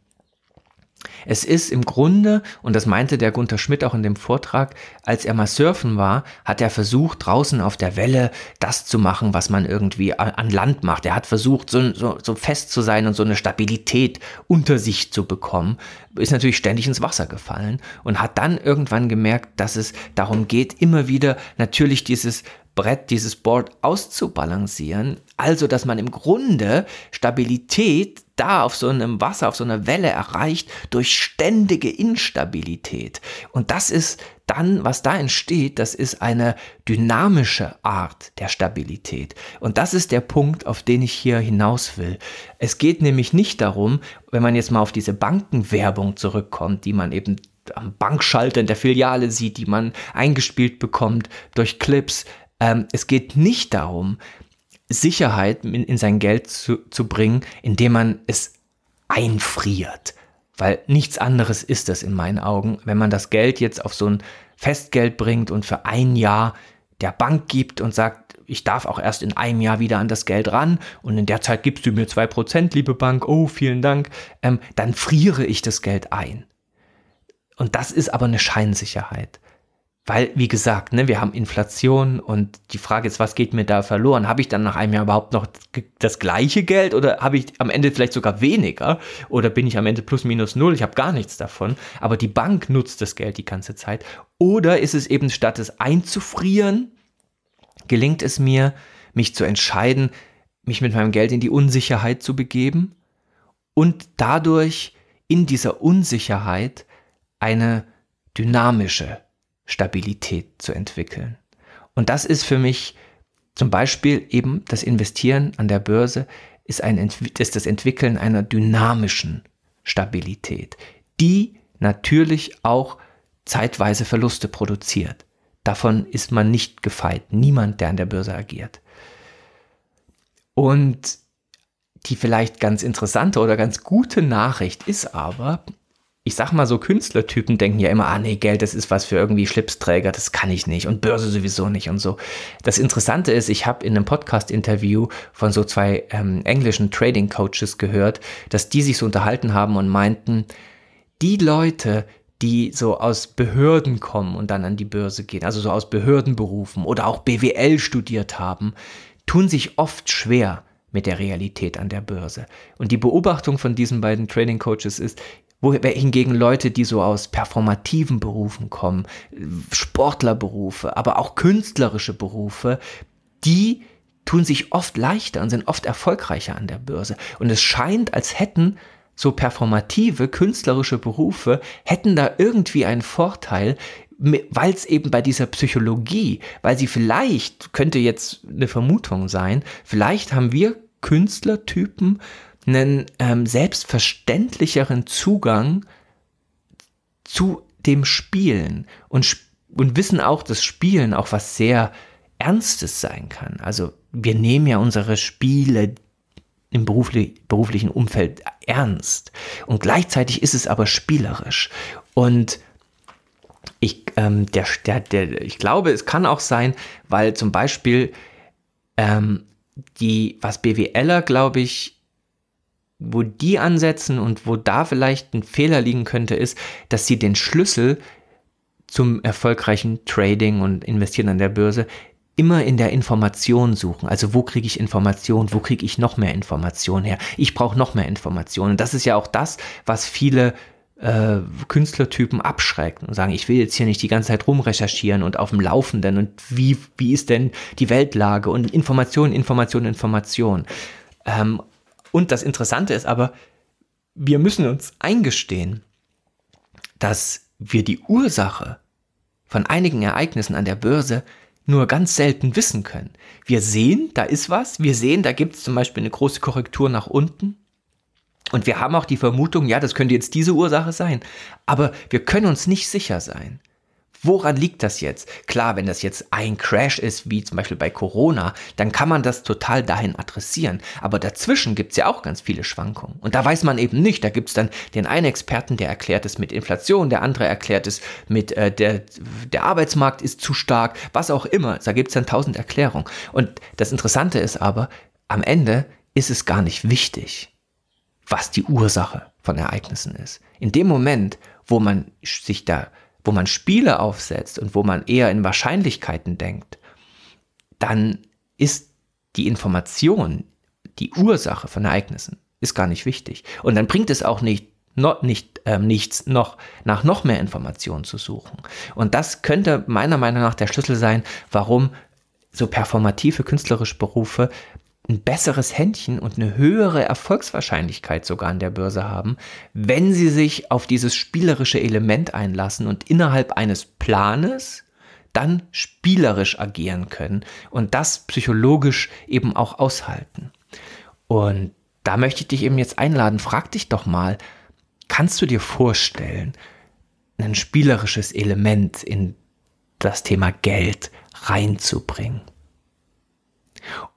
es 1.26 1.44
ist 1.44 1.72
im 1.72 1.84
Grunde, 1.84 2.44
und 2.62 2.76
das 2.76 2.86
meinte 2.86 3.18
der 3.18 3.32
Gunther 3.32 3.58
Schmidt 3.58 3.84
auch 3.84 3.94
in 3.94 4.04
dem 4.04 4.16
Vortrag, 4.16 4.76
als 5.04 5.26
er 5.26 5.34
mal 5.34 5.48
surfen 5.48 5.98
war, 5.98 6.24
hat 6.44 6.62
er 6.62 6.70
versucht, 6.70 7.26
draußen 7.26 7.62
auf 7.62 7.78
der 7.78 7.96
Welle 7.96 8.32
das 8.60 8.86
zu 8.86 9.00
machen, 9.00 9.34
was 9.34 9.50
man 9.50 9.66
irgendwie 9.66 10.18
an 10.18 10.50
Land 10.50 10.84
macht. 10.84 11.06
Er 11.06 11.16
hat 11.16 11.26
versucht, 11.26 11.70
so, 11.70 11.94
so, 11.94 12.18
so 12.22 12.36
fest 12.36 12.72
zu 12.72 12.82
sein 12.82 13.08
und 13.08 13.16
so 13.16 13.24
eine 13.24 13.36
Stabilität 13.36 14.20
unter 14.48 14.80
sich 14.80 15.12
zu 15.12 15.26
bekommen, 15.26 15.78
ist 16.18 16.32
natürlich 16.32 16.58
ständig 16.58 16.88
ins 16.88 17.02
Wasser 17.02 17.26
gefallen 17.26 17.82
und 18.04 18.22
hat 18.22 18.38
dann 18.38 18.58
irgendwann 18.58 19.10
gemerkt, 19.10 19.60
dass 19.60 19.76
es 19.76 19.94
darum 20.16 20.48
geht, 20.48 20.82
immer 20.82 21.08
wieder 21.08 21.38
natürlich 21.58 22.04
dieses 22.04 22.44
Brett, 22.76 23.10
dieses 23.10 23.38
Board 23.38 23.72
auszubalancieren. 23.82 25.22
Also, 25.38 25.68
dass 25.68 25.86
man 25.86 25.98
im 25.98 26.12
Grunde 26.12 26.86
Stabilität 27.12 28.25
da 28.36 28.64
auf 28.64 28.76
so 28.76 28.90
einem 28.90 29.22
Wasser, 29.22 29.48
auf 29.48 29.56
so 29.56 29.64
einer 29.64 29.88
Welle 29.88 30.10
erreicht 30.10 30.70
durch 30.90 31.18
ständige 31.18 31.90
Instabilität. 31.90 33.22
Und 33.52 33.72
das 33.72 33.90
ist 33.90 34.22
dann, 34.48 34.84
was 34.84 35.02
da 35.02 35.18
entsteht, 35.18 35.80
das 35.80 35.96
ist 35.96 36.22
eine 36.22 36.56
dynamische 36.88 37.76
Art 37.84 38.38
der 38.40 38.48
Stabilität. 38.48 39.36
Und 39.60 39.78
das 39.78 39.94
ist 39.94 40.12
der 40.12 40.22
Punkt, 40.22 40.68
auf 40.68 40.84
den 40.84 41.02
ich 41.02 41.14
hier 41.14 41.40
hinaus 41.40 41.98
will. 41.98 42.20
Es 42.60 42.78
geht 42.78 43.02
nämlich 43.02 43.34
nicht 43.34 43.62
darum, 43.62 44.02
wenn 44.32 44.44
man 44.44 44.56
jetzt 44.56 44.72
mal 44.72 44.82
auf 44.82 44.92
diese 44.92 45.14
Bankenwerbung 45.14 46.16
zurückkommt, 46.18 46.86
die 46.86 46.94
man 46.94 47.12
eben 47.12 47.38
am 47.74 47.96
Bankschalter 47.98 48.62
in 48.62 48.68
der 48.68 48.76
Filiale 48.76 49.32
sieht, 49.32 49.58
die 49.58 49.66
man 49.66 49.94
eingespielt 50.14 50.78
bekommt 50.78 51.30
durch 51.56 51.80
Clips, 51.80 52.26
ähm, 52.60 52.88
es 52.92 53.08
geht 53.08 53.36
nicht 53.36 53.74
darum, 53.74 54.18
Sicherheit 54.90 55.66
in, 55.66 55.84
in 55.84 55.98
sein 55.98 56.20
Geld 56.20 56.48
zu, 56.50 56.78
zu 56.90 57.08
bringen, 57.08 57.42
indem 57.62 57.94
man 57.94 58.20
es 58.28 58.54
einfriert. 59.08 60.14
Weil 60.58 60.80
nichts 60.88 61.18
anderes 61.18 61.64
ist 61.64 61.90
das 61.90 62.04
in 62.04 62.14
meinen 62.14 62.40
Augen, 62.40 62.80
wenn 62.86 62.98
man 62.98 63.10
das 63.10 63.30
Geld 63.30 63.60
jetzt 63.60 63.84
auf 63.84 63.94
so 63.94 64.08
ein 64.08 64.24
Festgeld 64.56 65.18
bringt 65.18 65.52
und 65.52 65.66
für 65.66 65.86
ein 65.86 66.16
Jahr 66.16 66.54
der 67.02 67.12
Bank 67.12 67.48
gibt 67.48 67.82
und 67.82 67.94
sagt, 67.94 68.38
ich 68.48 68.64
darf 68.64 68.86
auch 68.86 69.00
erst 69.00 69.24
in 69.24 69.36
einem 69.36 69.60
Jahr 69.60 69.80
wieder 69.80 69.98
an 69.98 70.08
das 70.08 70.26
Geld 70.26 70.52
ran 70.52 70.80
und 71.02 71.18
in 71.18 71.26
der 71.26 71.42
Zeit 71.42 71.64
gibst 71.64 71.86
du 71.86 71.92
mir 71.92 72.08
zwei 72.08 72.28
Prozent, 72.28 72.74
liebe 72.74 72.94
Bank, 72.94 73.28
oh, 73.28 73.48
vielen 73.48 73.82
Dank, 73.82 74.10
ähm, 74.42 74.60
dann 74.76 74.94
friere 74.94 75.46
ich 75.46 75.62
das 75.62 75.82
Geld 75.82 76.14
ein. 76.14 76.46
Und 77.58 77.76
das 77.76 77.92
ist 77.92 78.14
aber 78.14 78.26
eine 78.26 78.40
Scheinsicherheit. 78.40 79.40
Weil, 80.08 80.30
wie 80.36 80.48
gesagt, 80.48 80.94
ne, 80.94 81.08
wir 81.08 81.20
haben 81.20 81.34
Inflation 81.34 82.20
und 82.20 82.60
die 82.72 82.78
Frage 82.78 83.08
ist, 83.08 83.20
was 83.20 83.34
geht 83.34 83.56
mir 83.56 83.66
da 83.66 83.82
verloren? 83.82 84.28
Habe 84.28 84.42
ich 84.42 84.48
dann 84.48 84.62
nach 84.62 84.76
einem 84.76 84.94
Jahr 84.94 85.04
überhaupt 85.04 85.34
noch 85.34 85.48
das 85.98 86.20
gleiche 86.20 86.62
Geld 86.62 86.94
oder 86.94 87.18
habe 87.22 87.38
ich 87.38 87.48
am 87.58 87.72
Ende 87.72 87.90
vielleicht 87.90 88.14
sogar 88.14 88.40
weniger? 88.40 89.00
Oder 89.30 89.50
bin 89.50 89.66
ich 89.66 89.80
am 89.80 89.88
Ende 89.88 90.04
plus 90.04 90.24
minus 90.24 90.56
null? 90.56 90.76
Ich 90.76 90.84
habe 90.84 90.94
gar 90.94 91.12
nichts 91.12 91.38
davon. 91.38 91.76
Aber 92.00 92.18
die 92.18 92.28
Bank 92.28 92.70
nutzt 92.70 93.02
das 93.02 93.16
Geld 93.16 93.40
die 93.40 93.46
ganze 93.46 93.74
Zeit. 93.74 94.06
Oder 94.38 94.80
ist 94.80 94.94
es 94.94 95.08
eben, 95.08 95.32
statt 95.32 95.58
es 95.58 95.80
einzufrieren, 95.80 96.92
gelingt 97.88 98.22
es 98.22 98.38
mir, 98.38 98.76
mich 99.14 99.34
zu 99.34 99.44
entscheiden, 99.44 100.12
mich 100.62 100.82
mit 100.82 100.94
meinem 100.94 101.12
Geld 101.12 101.32
in 101.32 101.40
die 101.40 101.50
Unsicherheit 101.50 102.22
zu 102.22 102.36
begeben 102.36 102.94
und 103.74 104.08
dadurch 104.18 104.94
in 105.28 105.48
dieser 105.48 105.82
Unsicherheit 105.82 106.86
eine 107.40 107.86
dynamische 108.38 109.25
Stabilität 109.66 110.48
zu 110.58 110.74
entwickeln. 110.74 111.38
Und 111.94 112.10
das 112.10 112.26
ist 112.26 112.44
für 112.44 112.60
mich 112.60 112.96
zum 113.56 113.70
Beispiel 113.70 114.26
eben 114.30 114.64
das 114.68 114.84
Investieren 114.84 115.54
an 115.58 115.68
der 115.68 115.80
Börse 115.80 116.28
ist, 116.66 116.84
ein, 116.84 116.98
ist 117.40 117.56
das 117.56 117.66
Entwickeln 117.66 118.18
einer 118.18 118.44
dynamischen 118.44 119.44
Stabilität, 119.84 120.78
die 121.20 121.56
natürlich 121.80 122.64
auch 122.64 122.98
zeitweise 123.46 124.06
Verluste 124.06 124.48
produziert. 124.48 125.26
Davon 125.64 126.06
ist 126.06 126.32
man 126.32 126.52
nicht 126.52 126.84
gefeit. 126.84 127.32
Niemand, 127.32 127.82
der 127.82 127.90
an 127.90 127.98
der 127.98 128.06
Börse 128.06 128.34
agiert. 128.34 128.82
Und 130.54 131.18
die 132.06 132.16
vielleicht 132.16 132.60
ganz 132.60 132.84
interessante 132.84 133.40
oder 133.40 133.58
ganz 133.58 133.84
gute 133.84 134.22
Nachricht 134.22 134.88
ist 134.88 135.16
aber, 135.16 135.64
ich 136.28 136.34
sag 136.34 136.52
mal 136.52 136.66
so, 136.66 136.80
Künstlertypen 136.80 137.60
denken 137.60 137.78
ja 137.78 137.90
immer, 137.90 138.08
ah 138.08 138.18
nee, 138.18 138.36
Geld, 138.36 138.64
das 138.64 138.74
ist 138.74 138.90
was 138.90 139.06
für 139.06 139.16
irgendwie 139.16 139.46
Schlipsträger, 139.46 140.12
das 140.12 140.32
kann 140.32 140.50
ich 140.50 140.66
nicht 140.66 140.88
und 140.88 141.00
Börse 141.00 141.30
sowieso 141.30 141.70
nicht 141.70 141.88
und 141.88 142.00
so. 142.00 142.18
Das 142.64 142.80
Interessante 142.80 143.32
ist, 143.32 143.48
ich 143.48 143.68
habe 143.68 143.86
in 143.86 143.96
einem 143.96 144.06
Podcast-Interview 144.06 145.08
von 145.34 145.52
so 145.52 145.64
zwei 145.64 146.04
ähm, 146.10 146.42
englischen 146.44 146.90
Trading-Coaches 146.90 147.78
gehört, 147.78 148.22
dass 148.50 148.70
die 148.70 148.82
sich 148.82 148.98
so 148.98 149.06
unterhalten 149.06 149.54
haben 149.54 149.78
und 149.78 149.88
meinten, 149.88 150.46
die 151.22 151.38
Leute, 151.38 152.08
die 152.42 152.72
so 152.74 153.00
aus 153.00 153.28
Behörden 153.28 154.00
kommen 154.00 154.36
und 154.36 154.50
dann 154.50 154.66
an 154.66 154.78
die 154.78 154.84
Börse 154.84 155.26
gehen, 155.26 155.44
also 155.44 155.62
so 155.62 155.70
aus 155.70 155.92
Behördenberufen 155.92 156.86
oder 156.86 157.06
auch 157.06 157.20
BWL 157.20 157.78
studiert 157.78 158.40
haben, 158.40 158.74
tun 159.28 159.48
sich 159.48 159.78
oft 159.78 160.10
schwer 160.10 160.64
mit 160.92 161.06
der 161.06 161.20
Realität 161.20 161.78
an 161.78 161.90
der 161.90 162.02
Börse. 162.02 162.48
Und 162.80 162.92
die 162.92 162.98
Beobachtung 162.98 163.60
von 163.60 163.76
diesen 163.76 164.02
beiden 164.02 164.28
Trading 164.28 164.58
Coaches 164.58 164.98
ist, 164.98 165.22
wo 165.66 165.74
hingegen 165.74 166.36
Leute, 166.36 166.70
die 166.70 166.86
so 166.86 167.02
aus 167.02 167.28
performativen 167.28 168.20
Berufen 168.20 168.70
kommen, 168.70 169.08
Sportlerberufe, 169.72 170.96
aber 170.96 171.18
auch 171.18 171.34
künstlerische 171.36 172.14
Berufe, 172.14 172.80
die 173.44 173.82
tun 174.26 174.46
sich 174.46 174.72
oft 174.72 174.96
leichter 174.98 175.42
und 175.42 175.50
sind 175.50 175.68
oft 175.68 175.86
erfolgreicher 175.86 176.56
an 176.56 176.68
der 176.68 176.78
Börse. 176.78 177.18
Und 177.40 177.50
es 177.50 177.62
scheint, 177.62 178.14
als 178.14 178.40
hätten 178.40 178.78
so 179.16 179.32
performative, 179.32 180.28
künstlerische 180.28 181.00
Berufe, 181.00 181.62
hätten 181.84 182.16
da 182.16 182.32
irgendwie 182.38 182.86
einen 182.86 183.02
Vorteil, 183.02 183.78
weil 184.18 184.74
es 184.74 184.86
eben 184.86 185.10
bei 185.10 185.22
dieser 185.22 185.48
Psychologie, 185.48 186.42
weil 186.62 186.78
sie 186.78 186.88
vielleicht, 186.88 187.74
könnte 187.74 188.00
jetzt 188.00 188.42
eine 188.48 188.68
Vermutung 188.68 189.30
sein, 189.30 189.64
vielleicht 189.84 190.34
haben 190.34 190.52
wir 190.52 190.76
Künstlertypen 191.02 192.22
einen 192.66 193.06
ähm, 193.20 193.46
selbstverständlicheren 193.46 195.08
Zugang 195.08 195.86
zu 197.24 197.62
dem 197.86 198.06
Spielen 198.06 198.88
und, 199.08 199.38
und 199.70 199.98
wissen 199.98 200.20
auch, 200.20 200.44
dass 200.44 200.64
Spielen 200.64 201.14
auch 201.14 201.32
was 201.32 201.58
sehr 201.58 201.92
Ernstes 202.40 203.02
sein 203.02 203.30
kann. 203.30 203.60
Also 203.62 203.94
wir 204.12 204.36
nehmen 204.36 204.68
ja 204.68 204.78
unsere 204.78 205.18
Spiele 205.18 205.96
im 206.72 206.86
berufli 206.86 207.36
beruflichen 207.48 207.90
Umfeld 207.90 208.42
ernst 208.66 209.32
und 209.66 209.82
gleichzeitig 209.82 210.44
ist 210.44 210.54
es 210.54 210.68
aber 210.68 210.88
spielerisch 210.88 211.70
und 212.14 212.60
ich, 213.80 214.04
ähm, 214.16 214.46
der, 214.48 214.66
der, 214.86 215.00
der, 215.00 215.42
ich 215.42 215.58
glaube, 215.58 215.92
es 215.92 216.06
kann 216.06 216.26
auch 216.26 216.40
sein, 216.40 216.76
weil 217.08 217.34
zum 217.34 217.52
Beispiel 217.52 218.12
ähm, 218.98 219.44
die, 220.00 220.38
was 220.42 220.62
BWLer, 220.62 221.22
glaube 221.22 221.60
ich, 221.60 221.95
wo 223.00 223.24
die 223.24 223.60
ansetzen 223.60 224.20
und 224.20 224.48
wo 224.48 224.56
da 224.56 224.86
vielleicht 224.86 225.34
ein 225.34 225.44
Fehler 225.44 225.82
liegen 225.82 226.06
könnte, 226.06 226.36
ist, 226.36 226.58
dass 226.90 227.08
sie 227.08 227.20
den 227.20 227.36
Schlüssel 227.36 228.00
zum 228.88 229.24
erfolgreichen 229.24 230.06
Trading 230.06 230.62
und 230.62 230.84
Investieren 230.84 231.30
an 231.30 231.38
der 231.38 231.50
Börse 231.50 231.88
immer 232.38 232.64
in 232.64 232.78
der 232.78 232.92
Information 232.92 233.76
suchen. 233.76 234.10
Also 234.10 234.34
wo 234.34 234.44
kriege 234.44 234.68
ich 234.68 234.80
Information, 234.80 235.54
wo 235.54 235.60
kriege 235.60 235.86
ich 235.86 235.98
noch 235.98 236.18
mehr 236.18 236.34
Information 236.34 237.04
her? 237.04 237.18
Ich 237.38 237.54
brauche 237.54 237.78
noch 237.78 237.96
mehr 237.96 238.08
Informationen. 238.08 238.78
Das 238.78 238.94
ist 238.94 239.06
ja 239.06 239.16
auch 239.16 239.28
das, 239.28 239.58
was 239.86 240.06
viele 240.06 240.54
äh, 241.00 241.38
Künstlertypen 241.68 242.42
abschreckt 242.42 243.04
und 243.04 243.14
sagen, 243.14 243.32
ich 243.32 243.48
will 243.48 243.58
jetzt 243.58 243.76
hier 243.76 243.86
nicht 243.86 244.02
die 244.02 244.08
ganze 244.08 244.28
Zeit 244.28 244.48
rumrecherchieren 244.48 245.24
und 245.24 245.40
auf 245.40 245.50
dem 245.50 245.62
Laufenden 245.62 246.18
und 246.18 246.30
wie, 246.50 246.78
wie 246.98 247.14
ist 247.14 247.30
denn 247.30 247.52
die 247.80 247.90
Weltlage 247.90 248.50
und 248.50 248.72
Information, 248.72 249.32
Information, 249.32 249.86
Information. 249.86 250.66
Ähm, 251.26 251.62
und 252.16 252.32
das 252.32 252.44
Interessante 252.44 252.94
ist 252.94 253.06
aber, 253.06 253.34
wir 254.14 254.40
müssen 254.40 254.70
uns 254.70 254.94
eingestehen, 255.00 255.84
dass 256.98 257.48
wir 257.60 257.84
die 257.84 258.00
Ursache 258.08 258.80
von 259.44 259.66
einigen 259.66 260.02
Ereignissen 260.02 260.56
an 260.56 260.64
der 260.64 260.78
Börse 260.78 261.24
nur 261.66 261.88
ganz 261.88 262.16
selten 262.16 262.56
wissen 262.56 262.84
können. 262.84 263.10
Wir 263.46 263.60
sehen, 263.62 264.12
da 264.14 264.24
ist 264.24 264.50
was, 264.50 264.80
wir 264.80 264.96
sehen, 264.96 265.24
da 265.24 265.34
gibt 265.34 265.56
es 265.56 265.66
zum 265.66 265.76
Beispiel 265.76 266.04
eine 266.04 266.10
große 266.10 266.40
Korrektur 266.40 266.90
nach 266.90 267.08
unten. 267.08 267.58
Und 268.54 268.66
wir 268.66 268.80
haben 268.80 268.96
auch 268.96 269.04
die 269.04 269.18
Vermutung, 269.18 269.66
ja, 269.68 269.82
das 269.82 269.94
könnte 269.94 270.14
jetzt 270.14 270.36
diese 270.36 270.54
Ursache 270.54 270.94
sein. 270.94 271.20
Aber 271.66 271.92
wir 272.10 272.24
können 272.24 272.46
uns 272.46 272.66
nicht 272.66 272.88
sicher 272.88 273.20
sein. 273.20 273.60
Woran 274.26 274.56
liegt 274.56 274.82
das 274.82 275.02
jetzt? 275.02 275.30
Klar, 275.46 275.76
wenn 275.76 275.86
das 275.86 276.02
jetzt 276.02 276.28
ein 276.32 276.58
Crash 276.58 276.98
ist, 276.98 277.30
wie 277.30 277.44
zum 277.44 277.58
Beispiel 277.58 277.78
bei 277.78 277.92
Corona, 277.92 278.56
dann 278.76 278.92
kann 278.92 279.08
man 279.08 279.22
das 279.22 279.44
total 279.44 279.84
dahin 279.84 280.16
adressieren. 280.16 280.82
Aber 281.00 281.20
dazwischen 281.20 281.76
gibt 281.76 281.92
es 281.92 281.98
ja 281.98 282.08
auch 282.08 282.24
ganz 282.24 282.42
viele 282.42 282.64
Schwankungen. 282.64 283.18
Und 283.20 283.36
da 283.36 283.46
weiß 283.46 283.64
man 283.64 283.78
eben 283.78 284.02
nicht. 284.02 284.24
Da 284.24 284.30
gibt 284.30 284.50
es 284.50 284.56
dann 284.56 284.72
den 284.96 285.06
einen 285.06 285.28
Experten, 285.28 285.78
der 285.78 285.90
erklärt 285.90 286.26
es 286.26 286.40
mit 286.40 286.52
Inflation, 286.52 287.12
der 287.12 287.22
andere 287.22 287.46
erklärt 287.46 287.86
es 287.86 288.02
mit 288.28 288.52
äh, 288.54 288.72
der, 288.72 289.04
der 289.54 289.64
Arbeitsmarkt 289.64 290.24
ist 290.24 290.42
zu 290.42 290.56
stark, 290.56 290.98
was 291.14 291.30
auch 291.30 291.46
immer. 291.46 291.78
Da 291.78 291.92
gibt 291.92 292.08
es 292.10 292.16
dann 292.16 292.26
tausend 292.26 292.56
Erklärungen. 292.56 293.06
Und 293.32 293.62
das 293.78 293.92
Interessante 293.92 294.40
ist 294.40 294.58
aber, 294.58 294.90
am 295.28 295.44
Ende 295.44 295.86
ist 296.16 296.32
es 296.32 296.46
gar 296.46 296.64
nicht 296.64 296.90
wichtig, 296.90 297.56
was 298.28 298.50
die 298.50 298.64
Ursache 298.64 299.32
von 299.44 299.58
Ereignissen 299.58 300.16
ist. 300.16 300.40
In 300.60 300.72
dem 300.72 300.88
Moment, 300.88 301.38
wo 301.68 301.80
man 301.80 302.12
sich 302.24 302.66
da 302.66 302.88
wo 303.26 303.32
man 303.32 303.48
Spiele 303.48 304.00
aufsetzt 304.00 304.60
und 304.60 304.76
wo 304.76 304.84
man 304.84 305.04
eher 305.08 305.32
in 305.32 305.44
Wahrscheinlichkeiten 305.44 306.38
denkt, 306.38 306.78
dann 307.80 308.20
ist 308.58 308.92
die 309.36 309.48
Information, 309.48 310.46
die 311.00 311.12
Ursache 311.14 311.68
von 311.68 311.86
Ereignissen, 311.86 312.38
ist 312.62 312.76
gar 312.76 312.88
nicht 312.88 313.06
wichtig. 313.06 313.44
Und 313.64 313.76
dann 313.76 313.88
bringt 313.88 314.10
es 314.10 314.24
auch 314.24 314.42
nicht, 314.42 314.70
noch, 314.96 315.24
nicht 315.24 315.62
ähm, 315.66 315.88
nichts, 315.88 316.26
noch 316.26 316.58
nach 316.86 317.04
noch 317.04 317.24
mehr 317.24 317.40
Informationen 317.40 318.06
zu 318.06 318.18
suchen. 318.18 318.58
Und 318.94 319.14
das 319.14 319.42
könnte 319.42 319.84
meiner 319.88 320.18
Meinung 320.18 320.42
nach 320.42 320.56
der 320.56 320.68
Schlüssel 320.68 320.96
sein, 320.96 321.24
warum 321.52 321.90
so 322.52 322.68
performative 322.68 323.44
künstlerische 323.44 323.98
Berufe 323.98 324.50
ein 325.08 325.22
besseres 325.22 325.78
Händchen 325.78 326.20
und 326.20 326.38
eine 326.38 326.58
höhere 326.58 327.04
Erfolgswahrscheinlichkeit 327.04 328.26
sogar 328.26 328.50
an 328.50 328.60
der 328.60 328.72
Börse 328.72 329.04
haben, 329.04 329.38
wenn 329.74 330.14
sie 330.14 330.30
sich 330.30 330.72
auf 330.72 330.88
dieses 330.88 331.16
spielerische 331.16 331.80
Element 331.80 332.34
einlassen 332.34 332.88
und 332.88 333.10
innerhalb 333.10 333.54
eines 333.54 333.86
Planes 333.86 334.84
dann 335.34 335.64
spielerisch 335.72 336.60
agieren 336.60 337.10
können 337.10 337.46
und 337.70 337.94
das 337.94 338.20
psychologisch 338.20 339.10
eben 339.28 339.56
auch 339.56 339.80
aushalten. 339.80 340.52
Und 341.28 341.72
da 342.04 342.18
möchte 342.18 342.42
ich 342.42 342.48
dich 342.48 342.64
eben 342.64 342.78
jetzt 342.78 342.98
einladen, 343.00 343.40
frag 343.40 343.72
dich 343.72 343.90
doch 343.90 344.06
mal, 344.06 344.38
kannst 345.08 345.42
du 345.42 345.46
dir 345.46 345.60
vorstellen, 345.60 346.54
ein 347.38 347.56
spielerisches 347.56 348.32
Element 348.32 349.04
in 349.04 349.36
das 350.00 350.24
Thema 350.24 350.52
Geld 350.52 351.12
reinzubringen? 351.34 352.42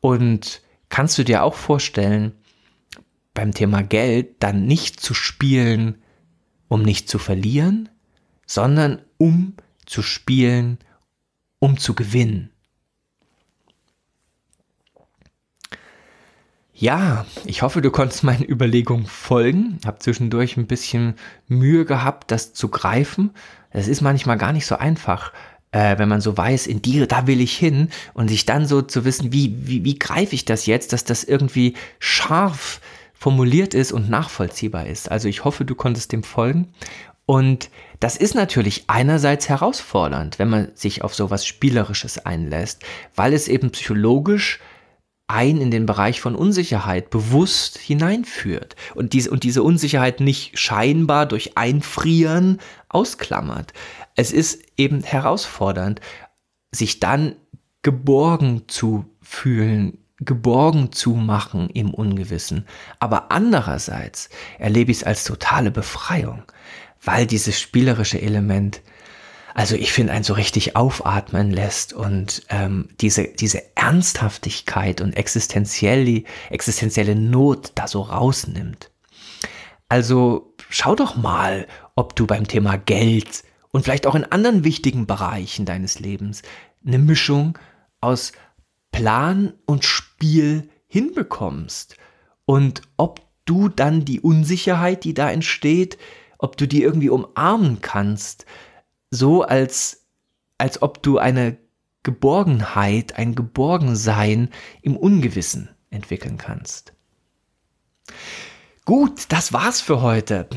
Und 0.01 0.63
kannst 0.89 1.19
du 1.19 1.25
dir 1.25 1.43
auch 1.43 1.55
vorstellen, 1.55 2.33
beim 3.35 3.53
Thema 3.53 3.83
Geld 3.83 4.43
dann 4.43 4.67
nicht 4.67 5.01
zu 5.01 5.15
spielen, 5.15 6.03
um 6.69 6.83
nicht 6.83 7.09
zu 7.09 7.19
verlieren, 7.19 7.89
sondern 8.47 9.03
um 9.17 9.55
zu 9.87 10.03
spielen, 10.03 10.79
um 11.59 11.79
zu 11.79 11.95
gewinnen. 11.95 12.51
Ja, 16.81 17.27
ich 17.45 17.63
hoffe, 17.63 17.83
du 17.83 17.91
konntest 17.91 18.23
meinen 18.23 18.45
Überlegungen 18.45 19.07
folgen. 19.07 19.79
Ich 19.81 19.87
habe 19.87 19.99
zwischendurch 19.99 20.57
ein 20.57 20.69
bisschen 20.69 21.15
Mühe 21.49 21.85
gehabt, 21.85 22.31
das 22.31 22.55
zu 22.55 22.69
greifen. 22.69 23.33
Das 23.73 23.89
ist 23.89 24.01
manchmal 24.01 24.39
gar 24.39 24.53
nicht 24.53 24.67
so 24.67 24.77
einfach, 24.77 25.33
äh, 25.73 25.99
wenn 25.99 26.09
man 26.09 26.21
so 26.21 26.37
weiß, 26.37 26.67
in 26.67 26.83
die, 26.83 27.07
da 27.07 27.27
will 27.27 27.41
ich 27.41 27.57
hin 27.57 27.91
und 28.15 28.29
sich 28.29 28.47
dann 28.47 28.67
so 28.67 28.83
zu 28.83 29.05
wissen, 29.05 29.33
wie, 29.33 29.55
wie, 29.67 29.85
wie 29.85 29.99
greife 29.99 30.35
ich 30.35 30.45
das 30.45 30.67
jetzt, 30.67 30.93
dass 30.93 31.05
das 31.05 31.25
irgendwie 31.25 31.75
scharf 31.99 32.81
formuliert 33.15 33.75
ist 33.75 33.93
und 33.93 34.09
nachvollziehbar 34.09 34.87
ist. 34.87 35.11
Also 35.11 35.29
ich 35.29 35.45
hoffe, 35.45 35.65
du 35.65 35.75
konntest 35.75 36.13
dem 36.13 36.23
folgen. 36.23 36.73
Und 37.27 37.69
das 38.01 38.17
ist 38.17 38.35
natürlich 38.35 38.85
einerseits 38.87 39.49
herausfordernd, 39.49 40.39
wenn 40.39 40.49
man 40.49 40.69
sich 40.75 41.03
auf 41.03 41.15
sowas 41.15 41.45
Spielerisches 41.45 42.25
einlässt, 42.25 42.85
weil 43.15 43.35
es 43.35 43.49
eben 43.49 43.71
psychologisch 43.71 44.61
ein 45.27 45.61
in 45.61 45.71
den 45.71 45.85
Bereich 45.85 46.23
von 46.23 46.35
Unsicherheit 46.35 47.11
bewusst 47.11 47.77
hineinführt 47.77 48.77
und 48.95 49.13
diese, 49.13 49.31
und 49.31 49.43
diese 49.43 49.63
Unsicherheit 49.63 50.21
nicht 50.21 50.59
scheinbar 50.59 51.27
durch 51.27 51.59
Einfrieren 51.59 52.61
ausklammert. 52.89 53.75
Es 54.19 54.33
ist 54.33 54.61
eben 54.77 55.05
herausfordernd, 55.05 56.01
sich 56.73 56.99
dann 56.99 57.37
geborgen 57.83 58.65
zu 58.67 59.05
fühlen, 59.23 59.99
geborgen 60.19 60.91
zu 60.91 61.15
machen 61.15 61.71
im 61.71 61.95
Ungewissen. 61.95 62.67
Aber 62.99 63.31
andererseits 63.31 64.29
erlebe 64.59 64.91
ich 64.91 64.99
es 64.99 65.05
als 65.05 65.23
totale 65.23 65.71
Befreiung, 65.71 66.43
weil 67.01 67.27
dieses 67.27 67.61
spielerische 67.61 68.21
Element 68.21 68.83
also 69.55 69.77
ich 69.77 69.93
finde, 69.93 70.13
einen 70.13 70.25
so 70.25 70.35
richtig 70.35 70.77
aufatmen 70.77 71.51
lässt 71.51 71.93
und 71.93 72.43
ähm, 72.49 72.91
diese, 73.01 73.25
diese 73.25 73.77
Ernsthaftigkeit 73.77 75.01
und 75.01 75.17
existenzielle, 75.17 76.23
existenzielle 76.51 77.17
Not 77.17 77.73
da 77.75 77.89
so 77.89 78.03
rausnimmt. 78.03 78.93
Also 79.89 80.55
schau 80.69 80.95
doch 80.95 81.17
mal, 81.17 81.67
ob 81.97 82.15
du 82.15 82.27
beim 82.27 82.47
Thema 82.47 82.77
Geld 82.77 83.43
und 83.73 83.85
vielleicht 83.85 84.07
auch 84.07 84.15
in 84.15 84.25
anderen 84.25 84.65
wichtigen 84.65 85.07
Bereichen 85.07 85.67
deines 85.67 86.01
Lebens 86.01 86.43
eine 86.87 86.99
Mischung 86.99 87.59
aus 88.01 88.33
Plan 88.93 89.53
und 89.67 89.85
Spiel 89.85 90.69
hinbekommst 90.87 91.97
und 92.45 92.83
ob 92.97 93.21
du 93.45 93.69
dann 93.69 94.05
die 94.05 94.21
Unsicherheit, 94.21 95.05
die 95.05 95.15
da 95.15 95.31
entsteht, 95.31 95.99
ob 96.39 96.57
du 96.57 96.67
die 96.67 96.83
irgendwie 96.83 97.11
umarmen 97.11 97.81
kannst, 97.81 98.47
so, 99.11 99.43
als, 99.43 100.07
als 100.59 100.83
ob 100.83 101.03
du 101.03 101.19
eine 101.19 101.57
Geborgenheit, 102.03 103.17
ein 103.17 103.35
Geborgensein 103.35 104.51
im 104.83 104.97
Ungewissen 104.97 105.71
entwickeln 105.91 106.39
kannst. 106.39 106.93
Gut, 108.85 109.27
das 109.29 109.53
war's 109.53 109.81
für 109.81 110.01
heute. 110.01 110.49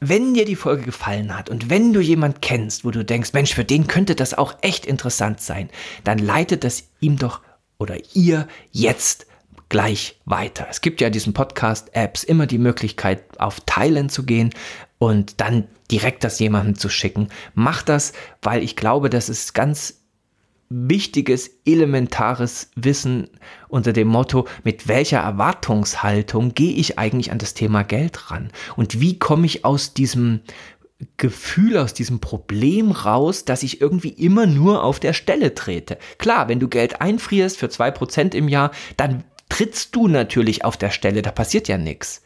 Wenn 0.00 0.34
dir 0.34 0.44
die 0.44 0.56
Folge 0.56 0.82
gefallen 0.82 1.36
hat 1.36 1.50
und 1.50 1.70
wenn 1.70 1.92
du 1.92 2.00
jemand 2.00 2.40
kennst, 2.40 2.84
wo 2.84 2.90
du 2.90 3.04
denkst, 3.04 3.32
Mensch, 3.32 3.54
für 3.54 3.64
den 3.64 3.86
könnte 3.86 4.14
das 4.14 4.34
auch 4.34 4.54
echt 4.60 4.86
interessant 4.86 5.40
sein, 5.40 5.70
dann 6.04 6.18
leitet 6.18 6.64
das 6.64 6.84
ihm 7.00 7.16
doch 7.16 7.40
oder 7.78 7.96
ihr 8.14 8.46
jetzt 8.70 9.26
gleich 9.68 10.20
weiter. 10.24 10.66
Es 10.70 10.80
gibt 10.80 11.00
ja 11.00 11.10
diesen 11.10 11.34
Podcast-Apps 11.34 12.24
immer 12.24 12.46
die 12.46 12.58
Möglichkeit, 12.58 13.22
auf 13.38 13.60
Teilen 13.66 14.08
zu 14.08 14.24
gehen 14.24 14.54
und 14.98 15.40
dann 15.40 15.66
direkt 15.90 16.24
das 16.24 16.38
jemandem 16.38 16.76
zu 16.76 16.88
schicken. 16.88 17.28
Mach 17.54 17.82
das, 17.82 18.12
weil 18.42 18.62
ich 18.62 18.76
glaube, 18.76 19.10
das 19.10 19.28
ist 19.28 19.54
ganz 19.54 19.97
wichtiges, 20.70 21.50
elementares 21.64 22.70
Wissen 22.76 23.30
unter 23.68 23.92
dem 23.92 24.08
Motto, 24.08 24.46
mit 24.64 24.88
welcher 24.88 25.18
Erwartungshaltung 25.18 26.54
gehe 26.54 26.74
ich 26.74 26.98
eigentlich 26.98 27.32
an 27.32 27.38
das 27.38 27.54
Thema 27.54 27.84
Geld 27.84 28.30
ran? 28.30 28.50
Und 28.76 29.00
wie 29.00 29.18
komme 29.18 29.46
ich 29.46 29.64
aus 29.64 29.94
diesem 29.94 30.40
Gefühl, 31.16 31.78
aus 31.78 31.94
diesem 31.94 32.20
Problem 32.20 32.90
raus, 32.90 33.44
dass 33.44 33.62
ich 33.62 33.80
irgendwie 33.80 34.10
immer 34.10 34.46
nur 34.46 34.84
auf 34.84 35.00
der 35.00 35.12
Stelle 35.12 35.54
trete? 35.54 35.98
Klar, 36.18 36.48
wenn 36.48 36.60
du 36.60 36.68
Geld 36.68 37.00
einfrierst 37.00 37.56
für 37.56 37.68
zwei 37.68 37.90
Prozent 37.90 38.34
im 38.34 38.48
Jahr, 38.48 38.72
dann 38.96 39.24
trittst 39.48 39.94
du 39.96 40.08
natürlich 40.08 40.64
auf 40.64 40.76
der 40.76 40.90
Stelle, 40.90 41.22
da 41.22 41.30
passiert 41.30 41.68
ja 41.68 41.78
nichts. 41.78 42.22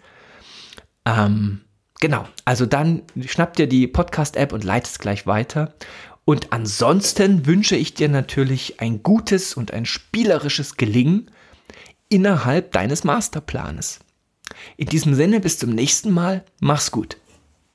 Ähm, 1.04 1.60
Genau, 2.02 2.24
also 2.44 2.66
dann 2.66 3.02
schnapp 3.26 3.54
dir 3.54 3.68
die 3.68 3.86
Podcast-App 3.86 4.52
und 4.52 4.64
leitest 4.64 4.98
gleich 4.98 5.24
weiter. 5.24 5.72
Und 6.24 6.52
ansonsten 6.52 7.46
wünsche 7.46 7.76
ich 7.76 7.94
dir 7.94 8.08
natürlich 8.08 8.80
ein 8.80 9.02
gutes 9.02 9.54
und 9.54 9.72
ein 9.72 9.86
spielerisches 9.86 10.76
Gelingen 10.76 11.30
innerhalb 12.08 12.72
deines 12.72 13.04
Masterplanes. 13.04 14.00
In 14.76 14.86
diesem 14.86 15.14
Sinne, 15.14 15.40
bis 15.40 15.58
zum 15.58 15.70
nächsten 15.70 16.10
Mal, 16.10 16.44
mach's 16.60 16.90
gut. 16.90 17.16